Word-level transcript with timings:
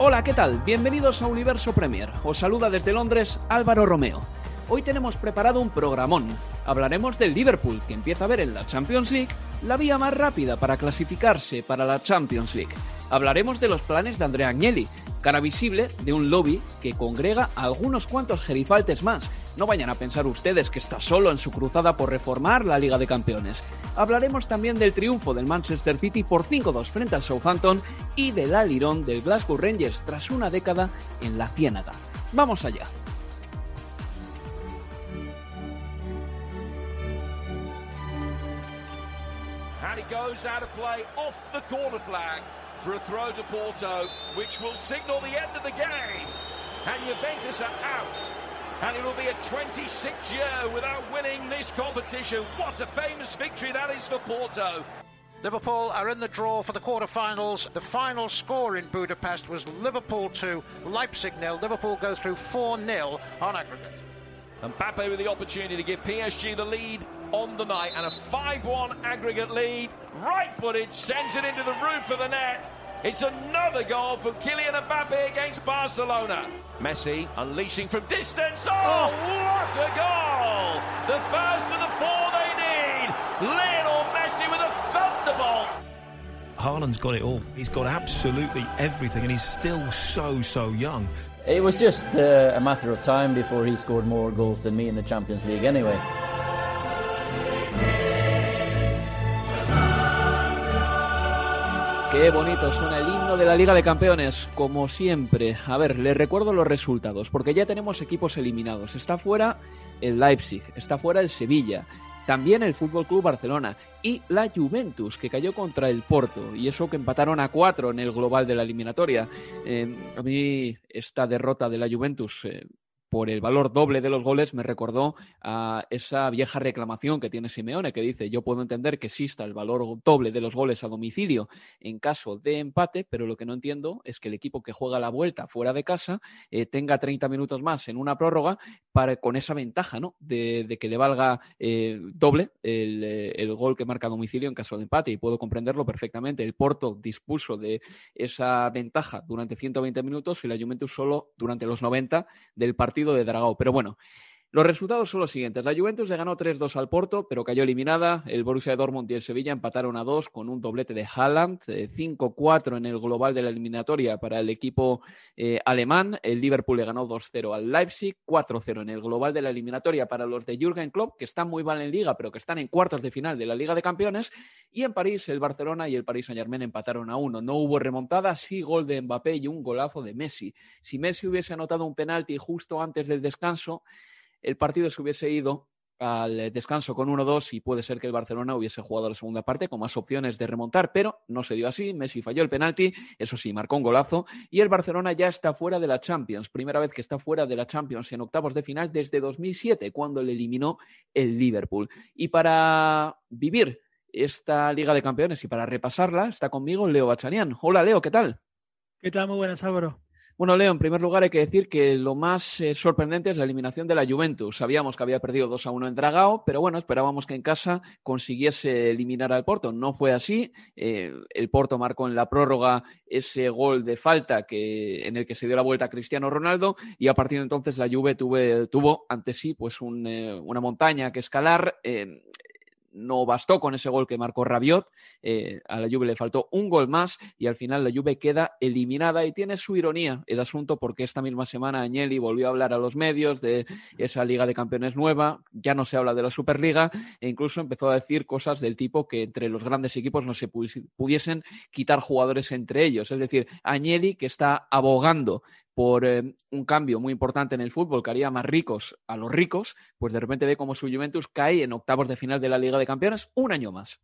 Hola, 0.00 0.22
¿qué 0.22 0.32
tal? 0.32 0.62
Bienvenidos 0.64 1.22
a 1.22 1.26
Universo 1.26 1.72
Premier. 1.72 2.08
Os 2.22 2.38
saluda 2.38 2.70
desde 2.70 2.92
Londres 2.92 3.40
Álvaro 3.48 3.84
Romeo. 3.84 4.20
Hoy 4.68 4.82
tenemos 4.82 5.16
preparado 5.16 5.60
un 5.60 5.70
programón. 5.70 6.28
Hablaremos 6.66 7.18
del 7.18 7.34
Liverpool, 7.34 7.82
que 7.88 7.94
empieza 7.94 8.24
a 8.24 8.28
ver 8.28 8.38
en 8.38 8.54
la 8.54 8.64
Champions 8.64 9.10
League 9.10 9.34
la 9.62 9.76
vía 9.76 9.98
más 9.98 10.14
rápida 10.14 10.56
para 10.56 10.76
clasificarse 10.76 11.64
para 11.64 11.84
la 11.84 12.00
Champions 12.00 12.54
League. 12.54 12.72
Hablaremos 13.10 13.58
de 13.58 13.66
los 13.66 13.80
planes 13.80 14.20
de 14.20 14.24
Andrea 14.24 14.50
Agnelli, 14.50 14.86
cara 15.20 15.40
visible 15.40 15.88
de 16.04 16.12
un 16.12 16.30
lobby 16.30 16.62
que 16.80 16.94
congrega 16.94 17.50
a 17.56 17.64
algunos 17.64 18.06
cuantos 18.06 18.40
gerifaltes 18.42 19.02
más. 19.02 19.28
No 19.58 19.66
vayan 19.66 19.90
a 19.90 19.94
pensar 19.94 20.24
ustedes 20.24 20.70
que 20.70 20.78
está 20.78 21.00
solo 21.00 21.32
en 21.32 21.38
su 21.38 21.50
cruzada 21.50 21.96
por 21.96 22.10
reformar 22.10 22.64
la 22.64 22.78
Liga 22.78 22.96
de 22.96 23.08
Campeones. 23.08 23.60
Hablaremos 23.96 24.46
también 24.46 24.78
del 24.78 24.92
triunfo 24.92 25.34
del 25.34 25.46
Manchester 25.46 25.96
City 25.96 26.22
por 26.22 26.44
5-2 26.44 26.86
frente 26.86 27.16
al 27.16 27.22
Southampton 27.22 27.82
y 28.14 28.30
del 28.30 28.54
alirón 28.54 29.04
del 29.04 29.20
Glasgow 29.20 29.56
Rangers 29.56 30.02
tras 30.06 30.30
una 30.30 30.48
década 30.48 30.90
en 31.20 31.38
la 31.38 31.48
ciénaga. 31.48 31.90
Vamos 32.30 32.64
allá. 32.64 32.86
And 39.82 39.98
it 39.98 40.08
goes 40.08 40.46
out 40.46 40.62
of 40.62 40.68
play 40.76 41.02
off 41.16 41.34
the 41.52 41.62
corner 41.68 41.98
flag 42.06 42.42
for 42.84 42.94
a 42.94 43.00
throw 43.08 43.32
to 43.32 43.42
Porto, 43.50 44.06
which 44.36 44.60
will 44.60 44.76
signal 44.76 45.20
the 45.20 45.36
end 45.36 45.50
of 45.56 45.64
the 45.64 45.72
game. 45.72 46.28
And 46.86 47.02
Juventus 47.08 47.60
are 47.60 47.74
out. 47.82 48.47
And 48.80 48.96
it 48.96 49.02
will 49.02 49.14
be 49.14 49.26
a 49.26 49.34
26th 49.34 50.32
year 50.32 50.72
without 50.72 51.02
winning 51.12 51.48
this 51.48 51.72
competition. 51.72 52.44
What 52.56 52.80
a 52.80 52.86
famous 52.86 53.34
victory 53.34 53.72
that 53.72 53.90
is 53.90 54.06
for 54.06 54.20
Porto. 54.20 54.84
Liverpool 55.42 55.90
are 55.92 56.08
in 56.08 56.20
the 56.20 56.28
draw 56.28 56.62
for 56.62 56.72
the 56.72 56.80
quarter-finals. 56.80 57.68
The 57.72 57.80
final 57.80 58.28
score 58.28 58.76
in 58.76 58.86
Budapest 58.86 59.48
was 59.48 59.66
Liverpool 59.68 60.30
2, 60.30 60.62
Leipzig 60.84 61.32
nil. 61.40 61.58
Liverpool 61.60 61.98
go 62.00 62.14
through 62.14 62.34
4-0 62.34 63.20
on 63.40 63.56
aggregate. 63.56 64.00
And 64.62 64.72
Mbappe 64.74 65.10
with 65.10 65.18
the 65.18 65.28
opportunity 65.28 65.76
to 65.76 65.82
give 65.82 66.02
PSG 66.04 66.56
the 66.56 66.64
lead 66.64 67.04
on 67.32 67.56
the 67.56 67.64
night 67.64 67.92
and 67.96 68.06
a 68.06 68.10
5-1 68.10 68.96
aggregate 69.04 69.50
lead. 69.50 69.90
Right 70.22 70.54
footed, 70.54 70.92
sends 70.92 71.36
it 71.36 71.44
into 71.44 71.62
the 71.64 71.74
roof 71.74 72.10
of 72.10 72.18
the 72.20 72.28
net. 72.28 72.77
It's 73.04 73.22
another 73.22 73.84
goal 73.84 74.16
from 74.16 74.34
Kylian 74.36 74.74
Mbappe 74.74 75.30
against 75.30 75.64
Barcelona. 75.64 76.50
Messi 76.80 77.28
unleashing 77.36 77.86
from 77.86 78.04
distance. 78.06 78.66
Oh, 78.68 79.10
what 79.30 79.70
a 79.76 79.88
goal! 79.94 80.82
The 81.06 81.22
first 81.30 81.70
of 81.70 81.78
the 81.78 81.92
four 81.94 82.24
they 82.34 82.50
need. 82.58 83.14
Lionel 83.40 84.02
Messi 84.12 84.50
with 84.50 84.60
a 84.60 84.72
thunderbolt. 84.92 85.68
Haaland's 86.58 86.98
got 86.98 87.14
it 87.14 87.22
all. 87.22 87.40
He's 87.54 87.68
got 87.68 87.86
absolutely 87.86 88.66
everything, 88.78 89.22
and 89.22 89.30
he's 89.30 89.44
still 89.44 89.92
so, 89.92 90.42
so 90.42 90.70
young. 90.70 91.08
It 91.46 91.62
was 91.62 91.78
just 91.78 92.08
uh, 92.16 92.54
a 92.56 92.60
matter 92.60 92.90
of 92.90 93.00
time 93.02 93.32
before 93.32 93.64
he 93.64 93.76
scored 93.76 94.08
more 94.08 94.32
goals 94.32 94.64
than 94.64 94.74
me 94.74 94.88
in 94.88 94.96
the 94.96 95.04
Champions 95.04 95.44
League 95.44 95.62
anyway. 95.62 95.96
Qué 102.20 102.30
bonito 102.30 102.72
suena 102.72 102.98
el 102.98 103.06
himno 103.06 103.36
de 103.36 103.46
la 103.46 103.54
Liga 103.54 103.72
de 103.72 103.82
Campeones, 103.84 104.48
como 104.56 104.88
siempre. 104.88 105.56
A 105.68 105.78
ver, 105.78 106.00
les 106.00 106.16
recuerdo 106.16 106.52
los 106.52 106.66
resultados, 106.66 107.30
porque 107.30 107.54
ya 107.54 107.64
tenemos 107.64 108.02
equipos 108.02 108.36
eliminados. 108.36 108.96
Está 108.96 109.18
fuera 109.18 109.60
el 110.00 110.18
Leipzig, 110.18 110.64
está 110.74 110.98
fuera 110.98 111.20
el 111.20 111.28
Sevilla, 111.28 111.86
también 112.26 112.64
el 112.64 112.74
Fútbol 112.74 113.06
Club 113.06 113.22
Barcelona 113.22 113.76
y 114.02 114.20
la 114.30 114.50
Juventus, 114.50 115.16
que 115.16 115.30
cayó 115.30 115.54
contra 115.54 115.90
el 115.90 116.02
Porto, 116.02 116.56
y 116.56 116.66
eso 116.66 116.90
que 116.90 116.96
empataron 116.96 117.38
a 117.38 117.50
cuatro 117.50 117.92
en 117.92 118.00
el 118.00 118.10
global 118.10 118.48
de 118.48 118.56
la 118.56 118.64
eliminatoria. 118.64 119.28
Eh, 119.64 120.12
a 120.16 120.20
mí 120.20 120.76
esta 120.88 121.28
derrota 121.28 121.68
de 121.70 121.78
la 121.78 121.88
Juventus 121.88 122.44
eh, 122.46 122.66
por 123.08 123.30
el 123.30 123.40
valor 123.40 123.72
doble 123.72 124.00
de 124.00 124.10
los 124.10 124.22
goles 124.22 124.54
me 124.54 124.62
recordó 124.62 125.14
a 125.40 125.86
esa 125.90 126.28
vieja 126.30 126.58
reclamación 126.58 127.20
que 127.20 127.30
tiene 127.30 127.48
Simeone, 127.48 127.92
que 127.92 128.02
dice, 128.02 128.28
yo 128.28 128.42
puedo 128.42 128.60
entender 128.60 128.98
que 128.98 129.06
exista 129.06 129.44
el 129.44 129.54
valor 129.54 129.98
doble 130.04 130.30
de 130.30 130.40
los 130.40 130.54
goles 130.54 130.84
a 130.84 130.88
domicilio 130.88 131.48
en 131.80 131.98
caso 131.98 132.36
de 132.36 132.58
empate, 132.58 133.06
pero 133.08 133.26
lo 133.26 133.36
que 133.36 133.46
no 133.46 133.54
entiendo 133.54 134.02
es 134.04 134.20
que 134.20 134.28
el 134.28 134.34
equipo 134.34 134.62
que 134.62 134.72
juega 134.72 135.00
la 135.00 135.08
vuelta 135.08 135.46
fuera 135.46 135.72
de 135.72 135.84
casa 135.84 136.20
eh, 136.50 136.66
tenga 136.66 136.98
30 136.98 137.28
minutos 137.28 137.62
más 137.62 137.88
en 137.88 137.96
una 137.96 138.18
prórroga 138.18 138.58
para, 138.92 139.16
con 139.16 139.36
esa 139.36 139.54
ventaja 139.54 140.00
¿no? 140.00 140.14
de, 140.20 140.76
que 140.78 140.88
le 140.88 140.96
valga 140.96 141.40
eh, 141.58 142.00
doble 142.14 142.50
el, 142.62 143.02
eh, 143.04 143.32
el, 143.36 143.54
gol 143.54 143.76
que 143.76 143.84
marca 143.84 144.08
a 144.08 144.10
domicilio 144.10 144.48
en 144.48 144.54
caso 144.54 144.76
de 144.76 144.82
empate, 144.82 145.10
y 145.10 145.16
puedo 145.16 145.38
comprenderlo 145.38 145.86
perfectamente. 145.86 146.44
El 146.44 146.54
Porto 146.54 146.98
dispuso 147.00 147.56
de 147.56 147.80
esa 148.14 148.68
ventaja 148.70 149.24
durante 149.26 149.56
120 149.56 150.02
minutos 150.02 150.44
y 150.44 150.48
la 150.48 150.56
Juventus 150.58 150.92
solo 150.92 151.32
durante 151.36 151.66
los 151.66 151.82
90 151.82 152.26
del 152.54 152.74
partido 152.74 152.97
de 153.04 153.24
Dragao. 153.24 153.56
Pero 153.56 153.72
bueno, 153.72 153.98
los 154.50 154.64
resultados 154.64 155.10
son 155.10 155.20
los 155.20 155.30
siguientes. 155.30 155.66
La 155.66 155.74
Juventus 155.74 156.08
le 156.08 156.16
ganó 156.16 156.34
3-2 156.34 156.74
al 156.76 156.88
Porto, 156.88 157.28
pero 157.28 157.44
cayó 157.44 157.64
eliminada. 157.64 158.24
El 158.26 158.44
Borussia 158.44 158.74
Dortmund 158.76 159.10
y 159.10 159.14
el 159.14 159.20
Sevilla 159.20 159.52
empataron 159.52 159.94
a 159.98 160.04
2 160.04 160.30
con 160.30 160.48
un 160.48 160.62
doblete 160.62 160.94
de 160.94 161.06
Haaland. 161.06 161.60
5-4 161.60 162.78
en 162.78 162.86
el 162.86 162.98
global 162.98 163.34
de 163.34 163.42
la 163.42 163.50
eliminatoria 163.50 164.16
para 164.16 164.40
el 164.40 164.48
equipo 164.48 165.02
eh, 165.36 165.60
alemán. 165.66 166.18
El 166.22 166.40
Liverpool 166.40 166.78
le 166.78 166.86
ganó 166.86 167.06
2-0 167.06 167.54
al 167.54 167.70
Leipzig. 167.70 168.16
4-0 168.24 168.80
en 168.80 168.88
el 168.88 169.02
global 169.02 169.34
de 169.34 169.42
la 169.42 169.50
eliminatoria 169.50 170.06
para 170.06 170.24
los 170.24 170.46
de 170.46 170.56
Jürgen 170.56 170.90
Klopp, 170.90 171.18
que 171.18 171.26
están 171.26 171.50
muy 171.50 171.62
mal 171.62 171.82
en 171.82 171.90
liga, 171.90 172.16
pero 172.16 172.32
que 172.32 172.38
están 172.38 172.56
en 172.56 172.68
cuartos 172.68 173.02
de 173.02 173.10
final 173.10 173.38
de 173.38 173.44
la 173.44 173.54
Liga 173.54 173.74
de 173.74 173.82
Campeones. 173.82 174.32
Y 174.70 174.82
en 174.82 174.94
París, 174.94 175.28
el 175.28 175.40
Barcelona 175.40 175.90
y 175.90 175.94
el 175.94 176.06
Paris 176.06 176.24
Saint-Germain 176.24 176.62
empataron 176.62 177.10
a 177.10 177.16
1. 177.16 177.42
No 177.42 177.54
hubo 177.56 177.78
remontada, 177.78 178.34
sí 178.34 178.62
gol 178.62 178.86
de 178.86 179.02
Mbappé 179.02 179.36
y 179.36 179.46
un 179.46 179.62
golazo 179.62 180.00
de 180.00 180.14
Messi. 180.14 180.54
Si 180.80 180.98
Messi 180.98 181.26
hubiese 181.26 181.52
anotado 181.52 181.84
un 181.84 181.94
penalti 181.94 182.38
justo 182.38 182.80
antes 182.80 183.08
del 183.08 183.20
descanso, 183.20 183.82
el 184.42 184.56
partido 184.56 184.90
se 184.90 185.02
hubiese 185.02 185.30
ido 185.30 185.68
al 185.98 186.52
descanso 186.52 186.94
con 186.94 187.08
1-2 187.08 187.52
y 187.54 187.60
puede 187.60 187.82
ser 187.82 187.98
que 187.98 188.06
el 188.06 188.12
Barcelona 188.12 188.54
hubiese 188.54 188.80
jugado 188.82 189.08
la 189.08 189.14
segunda 189.14 189.42
parte 189.42 189.68
con 189.68 189.80
más 189.80 189.96
opciones 189.96 190.38
de 190.38 190.46
remontar, 190.46 190.92
pero 190.92 191.20
no 191.28 191.42
se 191.42 191.54
dio 191.54 191.66
así. 191.66 191.92
Messi 191.92 192.22
falló 192.22 192.42
el 192.42 192.48
penalti, 192.48 192.94
eso 193.18 193.36
sí, 193.36 193.52
marcó 193.52 193.76
un 193.76 193.82
golazo 193.82 194.26
y 194.50 194.60
el 194.60 194.68
Barcelona 194.68 195.12
ya 195.12 195.28
está 195.28 195.54
fuera 195.54 195.80
de 195.80 195.86
la 195.86 196.00
Champions. 196.00 196.50
Primera 196.50 196.80
vez 196.80 196.92
que 196.92 197.00
está 197.00 197.18
fuera 197.18 197.46
de 197.46 197.56
la 197.56 197.66
Champions 197.66 198.12
en 198.12 198.20
octavos 198.20 198.54
de 198.54 198.62
final 198.62 198.92
desde 198.92 199.20
2007, 199.20 199.90
cuando 199.92 200.22
le 200.22 200.32
eliminó 200.32 200.78
el 201.12 201.36
Liverpool. 201.36 201.88
Y 202.14 202.28
para 202.28 203.18
vivir 203.28 203.80
esta 204.12 204.72
Liga 204.72 204.94
de 204.94 205.02
Campeones 205.02 205.42
y 205.42 205.48
para 205.48 205.66
repasarla, 205.66 206.28
está 206.28 206.48
conmigo 206.48 206.88
Leo 206.88 207.06
Bachanian. 207.06 207.56
Hola 207.60 207.82
Leo, 207.82 208.00
¿qué 208.00 208.10
tal? 208.10 208.40
¿Qué 209.00 209.10
tal? 209.10 209.28
Muy 209.28 209.36
buenas, 209.36 209.62
Álvaro. 209.64 210.00
Bueno, 210.38 210.56
Leo, 210.56 210.70
en 210.70 210.78
primer 210.78 211.02
lugar 211.02 211.24
hay 211.24 211.30
que 211.30 211.40
decir 211.40 211.68
que 211.68 211.96
lo 211.96 212.14
más 212.14 212.60
eh, 212.60 212.72
sorprendente 212.72 213.28
es 213.28 213.36
la 213.36 213.42
eliminación 213.42 213.88
de 213.88 213.96
la 213.96 214.06
Juventus. 214.06 214.58
Sabíamos 214.58 214.96
que 214.96 215.02
había 215.02 215.18
perdido 215.18 215.48
2 215.48 215.66
a 215.66 215.72
1 215.72 215.88
en 215.88 215.96
Dragao, 215.96 216.44
pero 216.46 216.60
bueno, 216.60 216.78
esperábamos 216.78 217.26
que 217.26 217.34
en 217.34 217.42
casa 217.42 217.82
consiguiese 218.04 218.92
eliminar 218.92 219.32
al 219.32 219.44
Porto. 219.44 219.72
No 219.72 219.92
fue 219.92 220.12
así. 220.12 220.52
Eh, 220.76 221.12
el 221.30 221.50
Porto 221.50 221.76
marcó 221.76 222.06
en 222.06 222.14
la 222.14 222.30
prórroga 222.30 222.84
ese 223.04 223.48
gol 223.48 223.84
de 223.84 223.96
falta 223.96 224.44
que, 224.44 225.08
en 225.08 225.16
el 225.16 225.26
que 225.26 225.34
se 225.34 225.48
dio 225.48 225.56
la 225.56 225.62
vuelta 225.62 225.86
a 225.86 225.90
Cristiano 225.90 226.30
Ronaldo 226.30 226.76
y 226.98 227.08
a 227.08 227.14
partir 227.14 227.38
de 227.38 227.42
entonces 227.42 227.76
la 227.76 227.88
Juve 227.88 228.14
tuvo 228.14 229.06
ante 229.08 229.34
sí 229.34 229.54
pues 229.54 229.78
eh, 230.06 230.40
una 230.40 230.60
montaña 230.60 231.10
que 231.10 231.18
escalar 231.18 231.80
no 232.98 233.24
bastó 233.24 233.60
con 233.60 233.74
ese 233.74 233.88
gol 233.88 234.06
que 234.06 234.18
marcó 234.18 234.44
Rabiot, 234.44 234.88
eh, 235.22 235.60
a 235.68 235.80
la 235.80 235.88
Juve 235.90 236.06
le 236.06 236.16
faltó 236.16 236.48
un 236.52 236.68
gol 236.68 236.88
más 236.88 237.18
y 237.38 237.46
al 237.46 237.54
final 237.54 237.84
la 237.84 237.90
Juve 237.94 238.18
queda 238.18 238.52
eliminada 238.60 239.24
y 239.24 239.32
tiene 239.32 239.56
su 239.56 239.76
ironía 239.76 240.22
el 240.26 240.40
asunto 240.40 240.76
porque 240.76 241.04
esta 241.04 241.22
misma 241.22 241.46
semana 241.46 241.82
Agnelli 241.82 242.18
volvió 242.18 242.46
a 242.46 242.50
hablar 242.50 242.72
a 242.72 242.78
los 242.78 242.96
medios 242.96 243.40
de 243.40 243.66
esa 243.96 244.24
Liga 244.24 244.46
de 244.46 244.54
Campeones 244.54 244.96
nueva, 244.96 245.42
ya 245.52 245.74
no 245.74 245.84
se 245.84 245.96
habla 245.96 246.14
de 246.14 246.22
la 246.22 246.30
Superliga 246.30 246.90
e 247.20 247.28
incluso 247.28 247.60
empezó 247.60 247.88
a 247.90 247.94
decir 247.94 248.26
cosas 248.26 248.60
del 248.60 248.76
tipo 248.76 249.06
que 249.06 249.22
entre 249.22 249.48
los 249.48 249.62
grandes 249.62 249.96
equipos 249.96 250.26
no 250.26 250.34
se 250.34 250.48
pudiesen 250.48 251.42
quitar 251.70 252.00
jugadores 252.00 252.52
entre 252.52 252.84
ellos, 252.84 253.10
es 253.10 253.18
decir, 253.18 253.46
Agnelli 253.62 254.14
que 254.14 254.26
está 254.26 254.68
abogando 254.70 255.42
por 255.78 256.04
eh, 256.04 256.34
un 256.50 256.64
cambio 256.64 256.98
muy 256.98 257.12
importante 257.12 257.54
en 257.54 257.60
el 257.60 257.70
fútbol 257.70 258.02
que 258.02 258.10
haría 258.10 258.32
más 258.32 258.44
ricos 258.44 258.98
a 259.06 259.16
los 259.16 259.30
ricos, 259.30 259.76
pues 259.96 260.12
de 260.12 260.18
repente 260.18 260.44
ve 260.44 260.56
como 260.56 260.74
su 260.74 260.88
Juventus 260.88 261.28
cae 261.28 261.62
en 261.62 261.72
octavos 261.72 262.08
de 262.08 262.16
final 262.16 262.40
de 262.40 262.48
la 262.48 262.58
Liga 262.58 262.78
de 262.78 262.84
Campeones 262.84 263.30
un 263.34 263.52
año 263.52 263.70
más. 263.70 264.00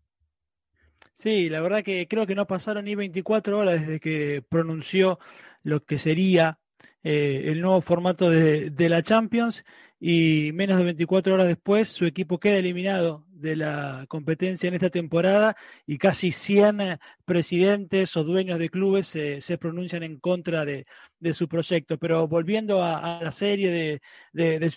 Sí, 1.13 1.49
la 1.49 1.61
verdad 1.61 1.83
que 1.83 2.07
creo 2.07 2.29
que 2.29 2.37
no 2.37 2.47
pasaron 2.47 2.85
ni 2.85 2.95
24 2.95 3.59
horas 3.59 3.81
desde 3.81 3.99
que 3.99 4.41
pronunció 4.49 5.19
lo 5.65 5.85
que 5.85 5.99
sería 5.99 6.61
eh, 7.03 7.47
el 7.47 7.61
nuevo 7.61 7.81
formato 7.81 8.31
de, 8.31 8.71
de, 8.71 8.89
la 8.89 9.03
Champions 9.03 9.65
y 10.01 10.51
menos 10.53 10.79
de 10.79 10.85
24 10.85 11.35
horas 11.35 11.47
después 11.47 11.89
su 11.89 12.05
equipo 12.05 12.39
queda 12.39 12.57
eliminado 12.57 13.25
de 13.31 13.57
la 13.57 14.05
competencia 14.09 14.69
en 14.69 14.75
esta 14.75 14.91
temporada 14.91 15.57
y 15.87 15.99
casi 15.99 16.33
100 16.33 16.81
eh, 16.81 16.99
presidentes 17.25 18.17
o 18.17 18.25
dueños 18.25 18.59
de 18.59 18.71
clubes 18.71 19.07
se 19.07 19.59
pronuncian 19.59 20.03
en 20.03 20.19
contra 20.19 20.65
de, 20.65 20.87
su 21.33 21.49
proyecto. 21.49 21.99
Pero 21.99 22.27
volviendo 22.29 22.83
a, 22.83 23.21
la 23.23 23.33
serie 23.33 24.01
de, 24.33 24.73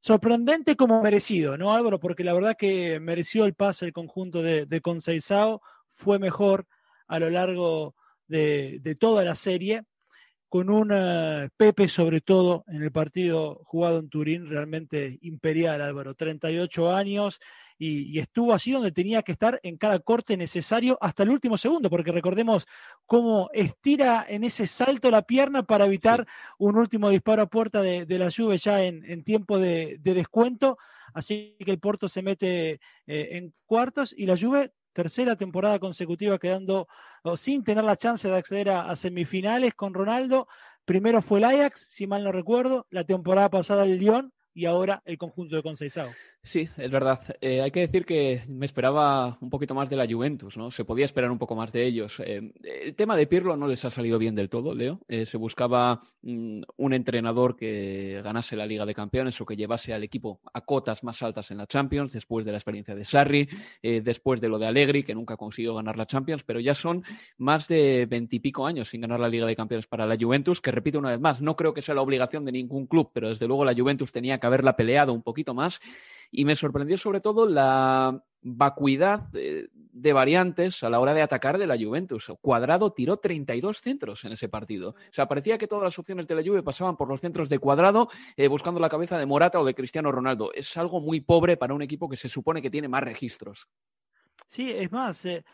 sorprendente 0.00 0.76
como 0.76 1.02
merecido, 1.02 1.58
¿no, 1.58 1.72
Álvaro? 1.72 1.98
Porque 2.00 2.24
la 2.24 2.34
verdad 2.34 2.56
que 2.56 3.00
mereció 3.00 3.44
el 3.44 3.54
pase 3.54 3.84
el 3.84 3.92
conjunto 3.92 4.42
de, 4.42 4.66
de 4.66 4.80
Conceizao, 4.80 5.60
fue 5.90 6.18
mejor 6.18 6.66
a 7.08 7.18
lo 7.18 7.30
largo 7.30 7.94
de, 8.28 8.96
toda 8.98 9.24
la 9.24 9.34
serie 9.34 9.82
con 10.48 10.70
un 10.70 10.88
Pepe 11.56 11.88
sobre 11.88 12.20
todo 12.20 12.64
en 12.68 12.82
el 12.82 12.92
partido 12.92 13.60
jugado 13.64 13.98
en 13.98 14.08
Turín, 14.08 14.48
realmente 14.48 15.18
imperial 15.22 15.82
Álvaro, 15.82 16.14
38 16.14 16.92
años 16.92 17.40
y, 17.78 18.18
estuvo 18.18 18.52
así 18.52 18.72
donde 18.72 18.92
tenía 18.92 19.22
que 19.22 19.32
estar 19.32 19.60
en 19.62 19.76
cada 19.76 20.00
corte 20.00 20.36
necesario 20.36 20.98
hasta 21.00 21.22
el 21.22 21.30
último 21.30 21.56
segundo, 21.56 21.88
porque 21.88 22.12
recordemos 22.12 22.66
cómo 23.06 23.50
estira 23.52 24.26
en 24.28 24.44
ese 24.44 24.66
salto 24.66 25.10
la 25.10 25.22
pierna 25.22 25.62
para 25.62 25.86
evitar 25.86 26.26
un 26.58 26.76
último 26.76 27.08
disparo 27.10 27.42
a 27.42 27.46
puerta 27.46 27.80
de, 27.80 28.18
la 28.18 28.28
lluvia 28.28 28.56
ya 28.56 28.82
en, 28.82 29.22
tiempo 29.22 29.58
de, 29.58 29.98
descuento, 30.02 30.76
así 31.14 31.56
que 31.64 31.70
el 31.70 31.78
Porto 31.78 32.08
se 32.08 32.22
mete 32.22 32.80
eh, 33.06 33.28
en 33.32 33.54
cuartos 33.64 34.12
y 34.16 34.26
la 34.26 34.36
Juve 34.36 34.72
tercera 34.98 35.36
temporada 35.36 35.78
consecutiva 35.78 36.40
quedando 36.40 36.88
sin 37.36 37.62
tener 37.62 37.84
la 37.84 37.94
chance 37.94 38.26
de 38.26 38.36
acceder 38.36 38.68
a, 38.70 38.96
semifinales 38.96 39.72
con 39.74 39.94
Ronaldo. 39.94 40.48
Primero 40.84 41.22
fue 41.22 41.38
el 41.38 41.44
Ajax, 41.44 41.86
si 41.88 42.08
mal 42.08 42.24
no 42.24 42.32
recuerdo, 42.32 42.84
la 42.90 43.04
temporada 43.04 43.48
pasada 43.48 43.84
el 43.84 43.96
Lyon 43.96 44.32
y 44.52 44.64
ahora 44.64 45.00
el 45.04 45.16
conjunto 45.16 45.54
de 45.54 45.62
Conceizao. 45.62 46.10
Sí, 46.48 46.66
es 46.78 46.90
verdad. 46.90 47.20
Eh, 47.42 47.60
hay 47.60 47.70
que 47.70 47.80
decir 47.80 48.06
que 48.06 48.42
me 48.48 48.64
esperaba 48.64 49.36
un 49.42 49.50
poquito 49.50 49.74
más 49.74 49.90
de 49.90 49.96
la 49.96 50.06
Juventus, 50.06 50.56
¿no? 50.56 50.70
Se 50.70 50.82
podía 50.82 51.04
esperar 51.04 51.30
un 51.30 51.36
poco 51.36 51.54
más 51.54 51.72
de 51.72 51.84
ellos. 51.84 52.22
Eh, 52.24 52.54
el 52.62 52.94
tema 52.94 53.18
de 53.18 53.26
Pirlo 53.26 53.54
no 53.58 53.68
les 53.68 53.84
ha 53.84 53.90
salido 53.90 54.18
bien 54.18 54.34
del 54.34 54.48
todo, 54.48 54.74
Leo. 54.74 54.98
Eh, 55.08 55.26
se 55.26 55.36
buscaba 55.36 56.00
mm, 56.22 56.62
un 56.78 56.92
entrenador 56.94 57.54
que 57.54 58.22
ganase 58.24 58.56
la 58.56 58.64
Liga 58.64 58.86
de 58.86 58.94
Campeones 58.94 59.38
o 59.42 59.44
que 59.44 59.56
llevase 59.56 59.92
al 59.92 60.04
equipo 60.04 60.40
a 60.54 60.62
cotas 60.62 61.04
más 61.04 61.22
altas 61.22 61.50
en 61.50 61.58
la 61.58 61.66
Champions, 61.66 62.12
después 62.12 62.46
de 62.46 62.52
la 62.52 62.56
experiencia 62.56 62.94
de 62.94 63.04
Sarri, 63.04 63.46
después 63.82 64.40
de 64.40 64.48
lo 64.48 64.58
de 64.58 64.68
Allegri, 64.68 65.02
que 65.02 65.14
nunca 65.14 65.36
consiguió 65.36 65.74
ganar 65.74 65.98
la 65.98 66.06
Champions, 66.06 66.44
pero 66.44 66.60
ya 66.60 66.74
son 66.74 67.04
más 67.36 67.68
de 67.68 68.06
veintipico 68.06 68.66
años 68.66 68.88
sin 68.88 69.02
ganar 69.02 69.20
la 69.20 69.28
Liga 69.28 69.44
de 69.44 69.54
Campeones 69.54 69.86
para 69.86 70.06
la 70.06 70.16
Juventus, 70.18 70.62
que 70.62 70.72
repito 70.72 70.98
una 70.98 71.10
vez 71.10 71.20
más, 71.20 71.42
no 71.42 71.56
creo 71.56 71.74
que 71.74 71.82
sea 71.82 71.94
la 71.94 72.00
obligación 72.00 72.46
de 72.46 72.52
ningún 72.52 72.86
club, 72.86 73.10
pero 73.12 73.28
desde 73.28 73.46
luego 73.46 73.66
la 73.66 73.74
Juventus 73.74 74.12
tenía 74.12 74.38
que 74.38 74.46
haberla 74.46 74.76
peleado 74.76 75.12
un 75.12 75.22
poquito 75.22 75.52
más 75.52 75.80
y 76.30 76.44
me 76.44 76.56
sorprendió 76.56 76.98
sobre 76.98 77.20
todo 77.20 77.46
la 77.46 78.22
vacuidad 78.40 79.28
de, 79.30 79.68
variantes 80.12 80.82
a 80.82 80.90
la 80.90 81.00
hora 81.00 81.12
de 81.12 81.22
atacar 81.22 81.58
de 81.58 81.66
la 81.66 81.76
Juventus. 81.76 82.32
Cuadrado 82.40 82.92
tiró 82.92 83.18
32 83.18 83.78
centros 83.78 84.24
en 84.24 84.32
ese 84.32 84.48
partido. 84.48 84.90
O 84.90 85.12
sea, 85.12 85.26
parecía 85.26 85.58
que 85.58 85.66
todas 85.66 85.84
las 85.84 85.98
opciones 85.98 86.26
de 86.26 86.34
la 86.34 86.42
Juve 86.42 86.62
pasaban 86.62 86.96
por 86.96 87.08
los 87.08 87.20
centros 87.20 87.48
de 87.48 87.58
Cuadrado 87.58 88.08
eh, 88.36 88.48
buscando 88.48 88.80
la 88.80 88.88
cabeza 88.88 89.18
de 89.18 89.26
Morata 89.26 89.60
o 89.60 89.64
de 89.64 89.74
Cristiano 89.74 90.12
Ronaldo. 90.12 90.52
Es 90.54 90.76
algo 90.76 91.00
muy 91.00 91.20
pobre 91.20 91.56
para 91.56 91.74
un 91.74 91.82
equipo 91.82 92.08
que 92.08 92.16
se 92.16 92.28
supone 92.28 92.62
que 92.62 92.70
tiene 92.70 92.88
más 92.88 93.02
registros. 93.02 93.68
Sí, 94.46 94.70
es 94.70 94.90
más, 94.92 95.24
eh, 95.26 95.44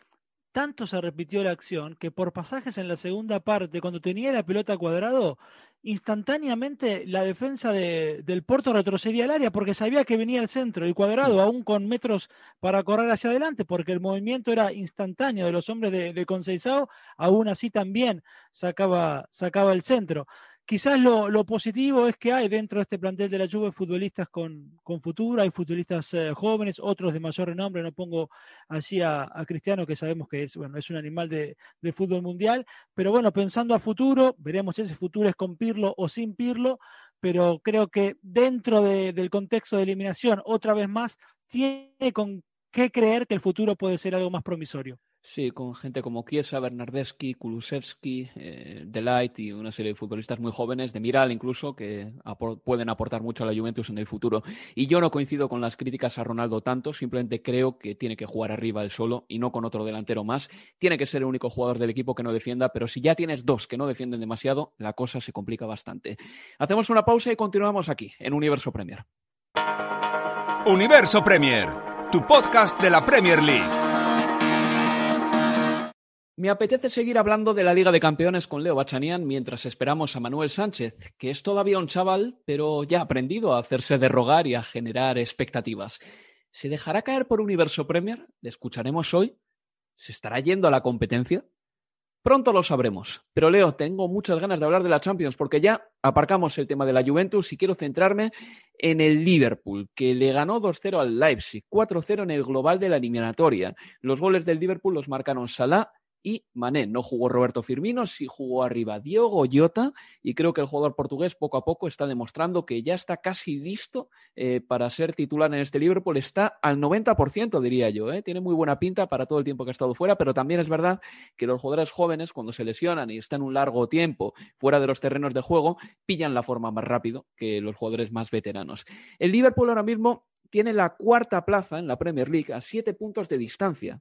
tanto 0.53 0.87
se 0.87 1.01
repitió 1.01 1.43
la 1.43 1.51
acción 1.51 1.97
que 1.97 2.13
por 2.13 2.33
pasajes 2.33 2.79
en 2.79 2.87
la 2.87 2.97
segunda 2.97 3.41
parte, 3.41 3.81
cuando 3.81 4.01
tenía 4.01 4.31
la 4.31 4.45
pelota 4.45 4.77
cuadrado, 4.77 5.39
instantáneamente 5.85 7.05
la 7.07 7.23
defensa 7.23 7.71
del 7.71 8.43
Porto 8.43 8.73
retrocedía 8.73 9.25
al 9.25 9.31
área 9.31 9.53
porque 9.53 9.75
sabía 9.75 10.05
que 10.05 10.17
venía 10.17 10.41
el 10.41 10.49
centro 10.49 10.87
y 10.87 10.95
cuadrado, 10.95 11.43
aún 11.43 11.63
con 11.63 11.87
metros 11.87 12.31
para 12.59 12.83
correr 12.83 13.11
hacia 13.11 13.31
adelante, 13.31 13.67
porque 13.67 13.93
el 13.93 14.01
movimiento 14.01 14.51
era 14.51 14.73
instantáneo 14.73 15.45
de 15.45 15.53
los 15.53 15.69
hombres 15.69 15.93
de, 15.93 16.15
de 16.15 16.27
Conceizao, 16.27 16.89
aún 17.19 17.49
así 17.49 17.69
también 17.69 18.25
sacaba, 18.51 19.29
sacaba 19.31 19.75
el 19.75 19.83
centro. 19.83 20.27
Quizás 20.67 20.99
lo, 20.99 21.45
positivo 21.45 22.09
es 22.09 22.17
que 22.17 22.33
hay 22.33 22.49
dentro 22.49 22.79
de 22.79 22.85
este 22.85 22.99
plantel 22.99 23.29
de 23.29 23.37
la 23.37 23.47
Juve 23.51 23.71
futbolistas 23.71 24.31
con, 24.31 24.79
con 24.83 24.99
futuro, 24.99 25.43
hay 25.43 25.51
futbolistas 25.51 26.15
eh, 26.15 26.33
jóvenes, 26.35 26.81
otros 26.81 27.13
de 27.13 27.21
mayor 27.21 27.49
renombre, 27.49 27.83
no 27.83 27.93
pongo 27.93 28.31
así 28.69 29.03
a, 29.03 29.29
Cristiano, 29.47 29.87
que 29.87 29.95
sabemos 29.95 30.27
que 30.27 30.45
es, 30.45 30.57
bueno, 30.57 30.79
es 30.79 30.89
un 30.89 30.97
animal 30.97 31.29
de, 31.29 31.55
fútbol 31.93 32.23
mundial, 32.23 32.65
pero 32.95 33.11
bueno, 33.11 33.31
pensando 33.31 33.75
a 33.75 33.79
futuro, 33.79 34.35
veremos 34.39 34.77
si 34.77 34.83
ese 34.83 34.95
futuro 34.95 35.29
es 35.29 35.35
con 35.35 35.59
Pirlo 35.59 35.93
o 35.99 36.09
sin 36.09 36.35
Pirlo, 36.35 36.79
pero 37.21 37.61
creo 37.63 37.89
que 37.89 38.17
dentro 38.23 38.81
del 38.81 39.29
contexto 39.29 39.77
de 39.77 39.83
eliminación, 39.83 40.41
otra 40.47 40.73
vez 40.73 40.89
más, 40.89 41.19
tiene 41.47 42.13
con 42.15 42.43
qué 42.71 42.91
creer 42.91 43.27
que 43.27 43.35
el 43.35 43.41
futuro 43.41 43.77
puede 43.77 43.99
ser 43.99 44.15
algo 44.15 44.31
más 44.31 44.43
promisorio. 44.43 44.99
Sí, 45.27 45.53
con 45.53 45.75
gente 45.75 46.03
como 46.03 46.23
Kiesa, 46.23 46.61
Bernardeschi, 46.61 47.33
Kulusevski, 47.33 48.29
eh, 48.37 48.83
Delight 48.87 49.39
y 49.39 49.53
una 49.53 49.73
serie 49.73 49.93
de 49.93 49.97
futbolistas 49.97 50.39
muy 50.39 50.53
jóvenes, 50.53 50.93
de 50.93 51.01
Miral 51.01 51.33
incluso, 51.33 51.75
que 51.75 52.13
pueden 52.63 52.91
aportar 52.91 53.23
mucho 53.23 53.43
a 53.43 53.47
la 53.47 53.59
Juventus 53.59 53.89
en 53.89 53.97
el 53.97 54.07
futuro. 54.07 54.43
Y 54.75 54.87
yo 54.87 55.01
no 55.01 55.11
coincido 55.11 55.49
con 55.49 55.63
las 55.63 55.79
críticas 55.79 56.19
a 56.19 56.25
Ronaldo 56.25 56.61
tanto, 56.61 56.93
simplemente 56.93 57.41
creo 57.41 57.79
que 57.79 57.95
tiene 57.95 58.19
que 58.19 58.27
jugar 58.27 58.53
arriba 58.53 58.83
él 58.83 58.91
solo 58.91 59.25
y 59.27 59.39
no 59.39 59.51
con 59.51 59.65
otro 59.65 59.87
delantero 59.87 60.25
más. 60.25 60.51
Tiene 60.79 60.99
que 60.99 61.07
ser 61.07 61.23
el 61.23 61.27
único 61.27 61.49
jugador 61.49 61.79
del 61.79 61.89
equipo 61.89 62.15
que 62.15 62.23
no 62.23 62.31
defienda, 62.31 62.69
pero 62.69 62.87
si 62.87 63.01
ya 63.01 63.15
tienes 63.15 63.47
dos 63.47 63.67
que 63.67 63.79
no 63.79 63.87
defienden 63.87 64.21
demasiado, 64.21 64.75
la 64.77 64.93
cosa 64.93 65.23
se 65.23 65.33
complica 65.33 65.65
bastante. 65.65 66.19
Hacemos 66.59 66.91
una 66.91 67.03
pausa 67.03 67.33
y 67.33 67.37
continuamos 67.37 67.89
aquí, 67.89 68.13
en 68.19 68.35
Universo 68.35 68.71
Premier. 68.71 69.07
Universo 70.67 71.25
Premier, 71.25 71.71
tu 72.13 72.27
podcast 72.27 72.79
de 72.79 72.91
la 72.91 73.03
Premier 73.07 73.43
League. 73.43 73.84
Me 76.37 76.51
apetece 76.51 76.91
seguir 76.91 77.17
hablando 77.17 77.55
de 77.55 77.63
la 77.63 77.73
Liga 77.73 77.93
de 77.93 78.01
Campeones 78.01 78.49
con 78.49 78.65
Leo 78.65 78.75
Bachanian 78.75 79.25
mientras 79.25 79.67
esperamos 79.67 80.17
a 80.17 80.21
Manuel 80.21 80.51
Sánchez, 80.51 81.15
que 81.17 81.31
es 81.31 81.45
todavía 81.45 81.79
un 81.79 81.87
chaval, 81.87 82.41
pero 82.45 82.83
ya 82.83 82.99
ha 82.99 83.03
aprendido 83.03 83.53
a 83.53 83.61
hacerse 83.61 83.99
de 83.99 84.09
rogar 84.09 84.49
y 84.49 84.57
a 84.57 84.65
generar 84.65 85.17
expectativas. 85.17 86.01
¿Se 86.51 86.69
dejará 86.69 87.03
caer 87.03 87.29
por 87.29 87.41
Universo 87.41 87.87
Premier? 87.87 88.27
¿Le 88.41 88.49
escucharemos 88.49 89.15
hoy? 89.15 89.39
¿Se 89.95 90.11
estará 90.11 90.41
yendo 90.41 90.67
a 90.67 90.73
la 90.73 90.81
competencia? 90.81 91.45
Pronto 92.21 92.53
lo 92.53 92.65
sabremos. 92.65 93.23
Pero 93.33 93.49
Leo, 93.49 93.77
tengo 93.77 94.09
muchas 94.09 94.41
ganas 94.41 94.59
de 94.59 94.67
hablar 94.67 94.83
de 94.83 94.89
la 94.89 94.99
Champions 94.99 95.37
porque 95.37 95.61
ya 95.61 95.89
aparcamos 96.03 96.59
el 96.59 96.67
tema 96.67 96.85
de 96.85 96.95
la 96.95 97.05
Juventus 97.05 97.53
y 97.53 97.57
quiero 97.57 97.77
centrarme 97.77 98.33
en 98.77 99.01
el 99.01 99.25
Liverpool, 99.25 99.89
que 99.95 100.15
le 100.15 100.33
ganó 100.33 100.61
2-0 100.61 100.99
al 100.99 101.17
Leipzig, 101.17 101.65
4-0 101.71 102.25
en 102.25 102.33
el 102.33 102.43
global 102.43 102.81
de 102.81 102.89
la 102.89 102.97
eliminatoria. 102.97 103.77
Los 104.01 104.19
goles 104.19 104.45
del 104.45 104.59
Liverpool 104.59 104.95
los 104.95 105.09
marcaron 105.09 105.47
Salah 105.47 105.93
y 106.25 106.47
Mané. 106.55 106.87
No 106.87 107.03
jugó 107.03 107.29
Roberto 107.29 107.63
Firmino, 107.63 108.07
sí 108.07 108.27
jugó 108.27 108.65
arriba 108.65 108.99
Diogo 108.99 109.45
Jota 109.51 109.93
y 110.23 110.35
creo 110.35 110.55
que 110.55 110.63
el 110.63 110.67
jugador 110.67 110.97
portugués 110.97 111.35
poco 111.37 111.59
a 111.59 111.65
poco 111.65 111.87
está 111.87 112.07
demostrando 112.07 112.65
que 112.65 112.83
ya 112.83 112.95
está 112.95 113.19
casi 113.19 113.59
listo 113.59 114.09
eh, 114.35 114.63
para 114.67 114.89
ser 114.91 115.13
titular 115.13 115.53
en 115.53 115.61
este 115.61 115.79
Liverpool. 115.79 116.17
Está 116.17 116.59
al 116.63 116.79
90%, 116.79 117.61
diría 117.61 117.91
yo. 117.91 118.11
¿eh? 118.11 118.23
Tiene 118.23 118.41
muy 118.41 118.55
buena 118.55 118.79
pinta 118.79 119.07
para 119.07 119.27
todo 119.27 119.39
el 119.39 119.45
tiempo 119.45 119.65
que 119.65 119.71
ha 119.71 119.73
estado 119.73 119.95
fuera, 119.95 120.17
pero 120.17 120.33
también 120.33 120.61
es 120.61 120.69
verdad 120.69 121.01
que 121.37 121.47
los 121.47 121.61
jugadores 121.61 121.91
jóvenes, 121.91 122.33
cuando 122.33 122.53
se 122.53 122.65
lesionan 122.65 123.11
y 123.11 123.19
están 123.19 123.43
un 123.43 123.53
largo 123.53 123.87
tiempo 123.87 124.33
fuera 124.57 124.81
de 124.81 124.87
los 124.87 125.01
terrenos 125.01 125.35
de 125.35 125.43
juego, 125.43 125.77
pillan 126.07 126.33
la 126.33 126.43
forma 126.43 126.71
más 126.71 126.85
rápido 126.85 127.27
que 127.37 127.61
los 127.61 127.77
jugadores 127.77 128.11
más 128.11 128.31
veteranos. 128.31 128.87
El 129.19 129.31
Liverpool 129.31 129.69
ahora 129.69 129.83
mismo 129.83 130.27
tiene 130.49 130.73
la 130.73 130.95
cuarta 130.97 131.45
plaza 131.45 131.79
en 131.79 131.87
la 131.87 131.99
Premier 131.99 132.31
League 132.31 132.55
a 132.55 132.61
siete 132.61 132.95
puntos 132.95 133.29
de 133.29 133.39
distancia. 133.39 134.01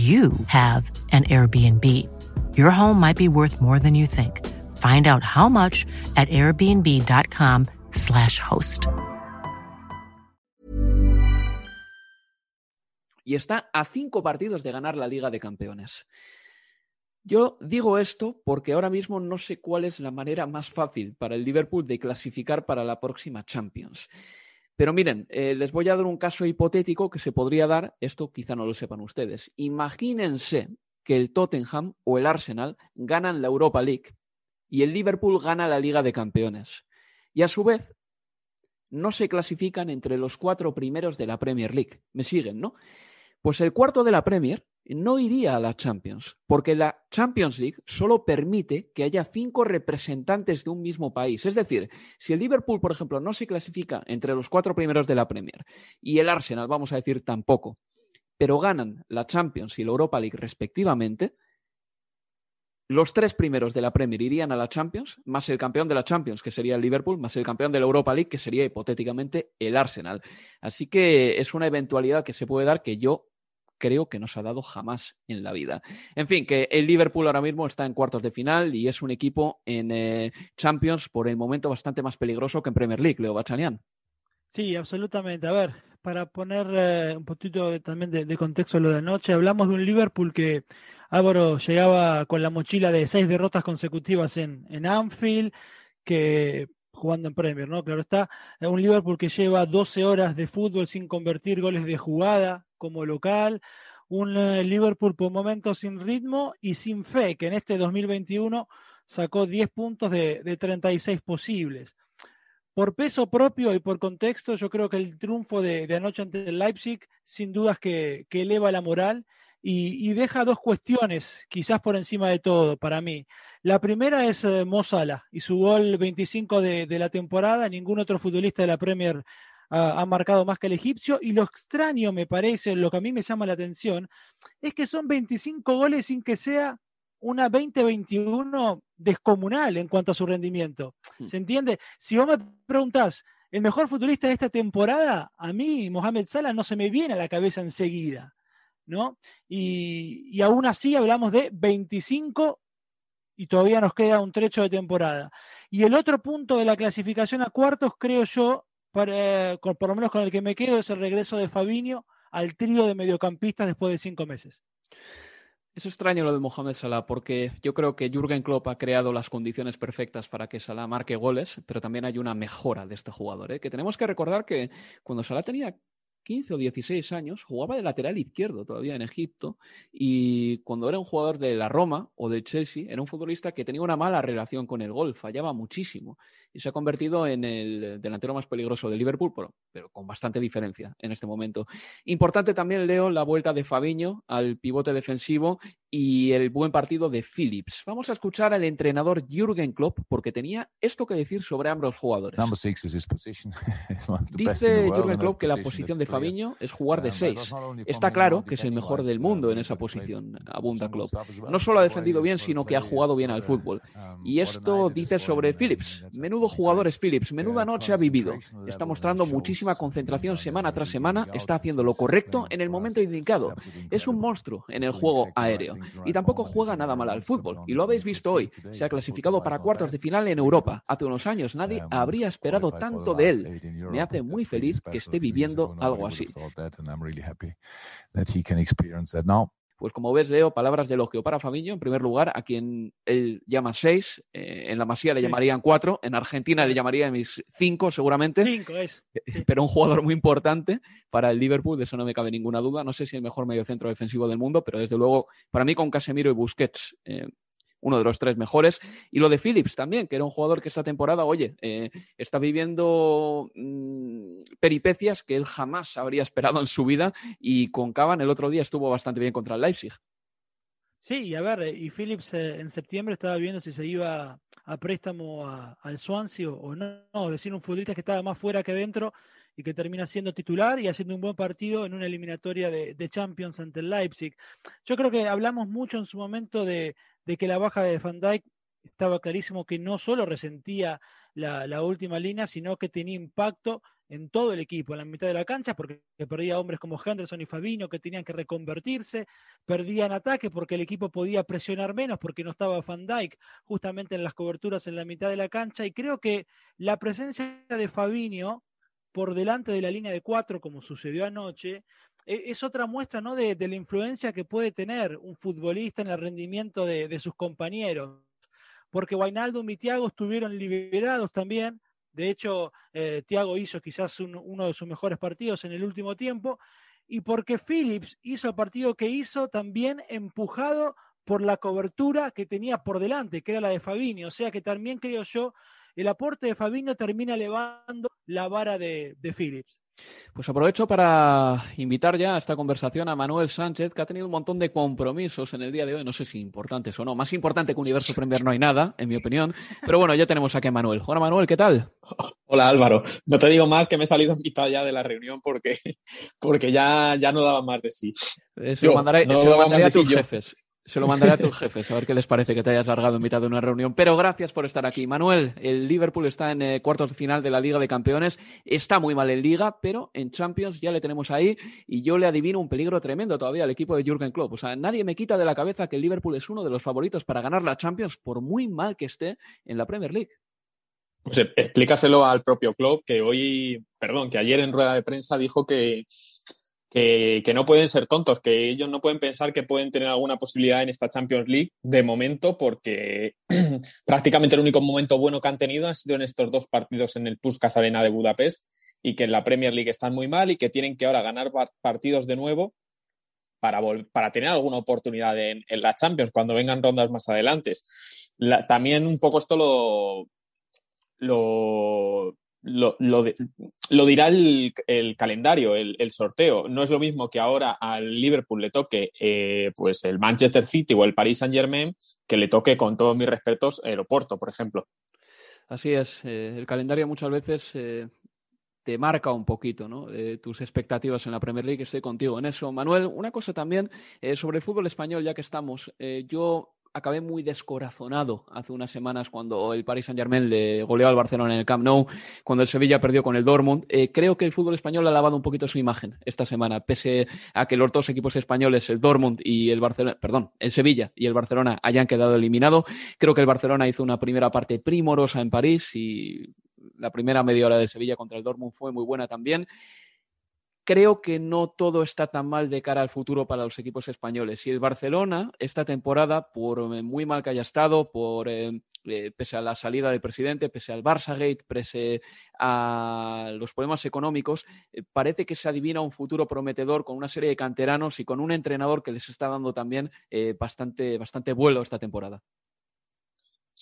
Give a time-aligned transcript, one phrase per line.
[0.00, 1.84] you have an Airbnb.
[2.56, 4.40] Your home might be worth more than you think.
[4.76, 8.86] Find out how much at airbnb.com/slash host.
[13.24, 16.06] Y está a cinco partidos de ganar la Liga de Campeones.
[17.22, 21.34] Yo digo esto porque ahora mismo no sé cuál es la manera más fácil para
[21.34, 24.08] el Liverpool de clasificar para la próxima Champions.
[24.80, 28.32] Pero miren, eh, les voy a dar un caso hipotético que se podría dar, esto
[28.32, 29.52] quizá no lo sepan ustedes.
[29.56, 30.70] Imagínense
[31.04, 34.16] que el Tottenham o el Arsenal ganan la Europa League
[34.70, 36.86] y el Liverpool gana la Liga de Campeones.
[37.34, 37.94] Y a su vez,
[38.88, 42.00] no se clasifican entre los cuatro primeros de la Premier League.
[42.14, 42.74] ¿Me siguen, no?
[43.42, 47.78] Pues el cuarto de la Premier no iría a la Champions, porque la Champions League
[47.86, 51.46] solo permite que haya cinco representantes de un mismo país.
[51.46, 55.14] Es decir, si el Liverpool, por ejemplo, no se clasifica entre los cuatro primeros de
[55.14, 55.64] la Premier
[56.00, 57.78] y el Arsenal, vamos a decir, tampoco,
[58.36, 61.34] pero ganan la Champions y la Europa League respectivamente,
[62.88, 66.02] los tres primeros de la Premier irían a la Champions, más el campeón de la
[66.02, 69.52] Champions, que sería el Liverpool, más el campeón de la Europa League, que sería hipotéticamente
[69.60, 70.20] el Arsenal.
[70.60, 73.29] Así que es una eventualidad que se puede dar que yo
[73.80, 75.82] creo que no se ha dado jamás en la vida.
[76.14, 79.10] En fin, que el Liverpool ahora mismo está en cuartos de final y es un
[79.10, 83.34] equipo en eh, Champions por el momento bastante más peligroso que en Premier League, Leo
[83.34, 83.80] Bachanian.
[84.50, 85.46] Sí, absolutamente.
[85.46, 89.74] A ver, para poner eh, un poquito también de, contexto lo de anoche, hablamos de
[89.74, 90.64] un Liverpool que
[91.08, 95.52] Álvaro llegaba con la mochila de seis derrotas consecutivas en, en Anfield,
[96.04, 96.68] que
[97.00, 97.82] jugando en Premier, ¿no?
[97.82, 98.28] Claro está,
[98.60, 103.60] un Liverpool que lleva 12 horas de fútbol sin convertir goles de jugada, como local,
[104.08, 108.68] un eh, Liverpool por momentos sin ritmo y sin fe, que en este 2021
[109.06, 111.94] sacó 10 puntos de, 36 posibles.
[112.74, 116.58] Por peso propio y por contexto, yo creo que el triunfo de, anoche ante el
[116.58, 119.26] Leipzig, sin dudas que, eleva la moral
[119.62, 123.26] y, deja dos cuestiones, quizás por encima de todo, para mí.
[123.62, 127.68] La primera es eh, Mo Salah y su gol 25 de, de, la temporada.
[127.68, 129.22] Ningún otro futbolista de la Premier
[129.70, 131.18] ha, marcado más que el egipcio.
[131.22, 134.08] Y lo extraño, me parece, lo que a mí me llama la atención,
[134.60, 136.78] es que son 25 goles sin que sea
[137.20, 140.94] una 2021 descomunal en cuanto a su rendimiento.
[141.18, 141.26] Hmm.
[141.26, 141.78] ¿Se entiende?
[141.98, 146.64] Si vos me preguntás, el mejor futbolista de esta temporada, a mí, Mohamed Salah, no
[146.64, 148.34] se me viene a la cabeza enseguida.
[148.86, 149.18] ¿no?
[149.48, 152.60] Y, y aún así hablamos de 25
[153.36, 155.30] y todavía nos queda un trecho de temporada.
[155.70, 160.10] Y el otro punto de la clasificación a cuartos, creo yo, para, por lo menos
[160.10, 163.92] con el que me quedo, es el regreso de Fabinho al trío de mediocampistas después
[163.92, 164.62] de cinco meses.
[165.74, 169.30] Es extraño lo de Mohamed Salah porque yo creo que Jürgen Klopp ha creado las
[169.30, 173.52] condiciones perfectas para que Salah marque goles, pero también hay una mejora de este jugador.
[173.52, 173.60] ¿eh?
[173.60, 174.70] Que tenemos que recordar que
[175.04, 175.76] cuando Salah tenía
[176.22, 179.58] 15 o 16 años, jugaba de lateral izquierdo todavía en Egipto
[179.92, 183.64] y cuando era un jugador de la Roma o de Chelsea, era un futbolista que
[183.64, 186.18] tenía una mala relación con el gol, fallaba muchísimo
[186.52, 190.40] y se ha convertido en el delantero más peligroso de Liverpool, pero, pero con bastante
[190.40, 191.66] diferencia en este momento.
[192.04, 195.60] Importante también, Leo, la vuelta de Fabiño al pivote defensivo
[195.90, 197.82] y el buen partido de Phillips.
[197.84, 202.38] Vamos a escuchar al entrenador Jürgen Klopp porque tenía esto que decir sobre ambos jugadores.
[204.32, 207.54] Dice Jürgen Klopp que la posición de Fabiño es jugar de seis.
[207.86, 211.10] Está claro que es el mejor del mundo en esa posición, abunda Klopp.
[211.48, 213.80] No solo ha defendido bien, sino que ha jugado bien al fútbol.
[214.24, 216.04] Y esto dice sobre Phillips.
[216.18, 218.34] Menudo jugador es Phillips, menuda noche ha vivido.
[218.66, 223.54] Está mostrando muchísima concentración semana tras semana, está haciendo lo correcto en el momento indicado.
[223.90, 227.60] Es un monstruo en el juego aéreo y tampoco juega nada mal al fútbol.
[227.66, 228.50] Y lo habéis visto hoy.
[228.70, 230.82] Se ha clasificado para cuartos de final en Europa.
[230.86, 233.60] Hace unos años nadie habría esperado tanto de él.
[233.90, 236.26] Me hace muy feliz que esté viviendo algo así.
[239.80, 243.42] Pues como ves, Leo, palabras de elogio para Fabiño, en primer lugar, a quien él
[243.46, 247.90] llama seis, eh, en la Masía le llamarían cuatro, en Argentina le llamaría mis cinco
[247.90, 248.44] seguramente.
[248.44, 249.02] Cinco es.
[249.14, 252.60] Eh, pero un jugador muy importante para el Liverpool, de eso no me cabe ninguna
[252.60, 252.84] duda.
[252.84, 255.90] No sé si el mejor mediocentro defensivo del mundo, pero desde luego, para mí con
[255.90, 257.26] Casemiro y Busquets, eh,
[257.80, 258.80] uno de los tres mejores.
[259.10, 262.38] Y lo de Phillips también, que era un jugador que esta temporada, oye, eh, está
[262.38, 267.12] viviendo mm, peripecias que él jamás habría esperado en su vida.
[267.38, 269.92] Y con Cavan el otro día estuvo bastante bien contra el Leipzig.
[271.02, 274.76] Sí, y a ver, y Phillips eh, en septiembre estaba viendo si se iba a
[274.76, 275.48] préstamo
[275.80, 279.12] al Swansea o no, no, decir un futbolista que estaba más fuera que dentro
[279.56, 283.08] y que termina siendo titular y haciendo un buen partido en una eliminatoria de, de
[283.08, 284.36] Champions ante el Leipzig.
[284.84, 286.94] Yo creo que hablamos mucho en su momento de,
[287.30, 288.44] de que la baja de Van Dijk
[288.82, 291.00] estaba clarísimo que no solo resentía
[291.34, 295.34] la, última línea, sino que tenía impacto en todo el equipo, en la mitad de
[295.34, 299.26] la cancha, porque perdía hombres como Henderson y Fabino que tenían que reconvertirse,
[299.64, 304.24] perdían ataque porque el equipo podía presionar menos porque no estaba Van Dijk justamente en
[304.24, 305.86] las coberturas en la mitad de la cancha.
[305.86, 308.64] Y creo que la presencia de Fabinho
[309.12, 311.84] por delante de la línea de cuatro, como sucedió anoche,
[312.26, 313.34] es otra muestra ¿no?
[313.34, 318.22] de, la influencia que puede tener un futbolista en el rendimiento de, sus compañeros.
[318.90, 321.80] Porque Wainaldo y Thiago estuvieron liberados también.
[322.12, 326.58] De hecho, eh, Thiago hizo quizás uno de sus mejores partidos en el último tiempo.
[327.06, 332.78] Y porque Phillips hizo el partido que hizo también empujado por la cobertura que tenía
[332.78, 334.24] por delante, que era la de Fabini.
[334.24, 335.54] O sea que también creo yo,
[335.96, 339.80] el aporte de Fabinho termina elevando la vara de, de Phillips.
[340.32, 344.32] Pues aprovecho para invitar ya a esta conversación a Manuel Sánchez, que ha tenido un
[344.32, 347.14] montón de compromisos en el día de hoy, no sé si importantes o no.
[347.16, 349.52] Más importante que Universo Premier no hay nada, en mi opinión.
[349.84, 351.02] Pero bueno, ya tenemos aquí a Manuel.
[351.04, 351.90] Hola Manuel, ¿qué tal?
[352.46, 353.02] Hola Álvaro.
[353.26, 355.78] No te digo más que me he salido mitad ya de la reunión porque,
[356.38, 358.12] porque ya, ya no daba más de sí.
[358.56, 359.26] Eso lo mandaré,
[359.84, 360.54] a tus jefes.
[360.90, 363.14] Se lo mandaré a tus jefes, a ver qué les parece que te hayas largado
[363.14, 363.94] en mitad de una reunión.
[363.94, 365.06] Pero gracias por estar aquí.
[365.06, 368.40] Manuel, el Liverpool está en eh, cuartos de final de la Liga de Campeones.
[368.64, 372.26] Está muy mal en Liga, pero en Champions ya le tenemos ahí y yo le
[372.26, 374.54] adivino un peligro tremendo todavía al equipo de Jürgen Klopp.
[374.54, 376.82] O sea, nadie me quita de la cabeza que el Liverpool es uno de los
[376.82, 380.30] favoritos para ganar la Champions, por muy mal que esté en la Premier League.
[381.22, 385.38] Pues eh, explícaselo al propio Klopp, que hoy, perdón, que ayer en rueda de prensa
[385.38, 386.06] dijo que
[386.90, 390.82] que, no pueden ser tontos, que ellos no pueden pensar que pueden tener alguna posibilidad
[390.82, 393.34] en esta Champions League de momento, porque
[394.06, 397.26] prácticamente el único momento bueno que han tenido han sido en estos dos partidos en
[397.26, 398.66] el Puskas Arena de Budapest
[399.02, 401.52] y que en la Premier League están muy mal y que tienen que ahora ganar
[401.80, 402.74] partidos de nuevo
[403.60, 407.72] para, para tener alguna oportunidad en, la Champions cuando vengan rondas más adelante.
[408.68, 410.26] también un poco esto lo,
[411.18, 416.68] lo, lo, lo, dirá el, calendario, el, sorteo.
[416.68, 420.94] No es lo mismo que ahora al Liverpool le toque eh, pues el Manchester City
[420.94, 421.94] o el Paris Saint Germain
[422.26, 424.86] que le toque, con todos mis respetos, el Oporto, por ejemplo.
[425.68, 428.08] Así es, eh, el calendario muchas veces eh,
[428.82, 430.08] te marca un poquito ¿no?
[430.42, 431.82] tus expectativas en la Premier League.
[431.82, 432.72] Estoy contigo en eso.
[432.72, 433.90] Manuel, una cosa también
[434.34, 435.92] sobre el fútbol español, ya que estamos.
[436.26, 441.54] yo acabé muy descorazonado hace unas semanas cuando el Paris Saint-Germain le goleó al Barcelona
[441.54, 442.06] en el Camp Nou,
[442.44, 443.84] cuando el Sevilla perdió con el Dortmund.
[443.88, 447.28] Eh, creo que el fútbol español ha lavado un poquito su imagen esta semana, pese
[447.54, 451.26] a que los dos equipos españoles, el Dortmund y el Barcelona, perdón, el Sevilla y
[451.26, 452.84] el Barcelona hayan quedado eliminados.
[453.18, 456.54] Creo que el Barcelona hizo una primera parte primorosa en París y
[456.98, 459.66] la primera media hora de Sevilla contra el Dortmund fue muy buena también.
[460.90, 464.58] Creo que no todo está tan mal de cara al futuro para los equipos españoles.
[464.58, 469.30] Si el Barcelona esta temporada, por eh, muy mal que haya estado, por eh, eh,
[469.30, 472.22] pese a la salida del presidente, pese al Barça Gate, pese
[472.58, 474.66] a los problemas económicos,
[475.12, 478.50] parece que se adivina un futuro prometedor con una serie de canteranos y con un
[478.50, 480.10] entrenador que les está dando también
[480.58, 482.42] bastante, bastante vuelo esta temporada.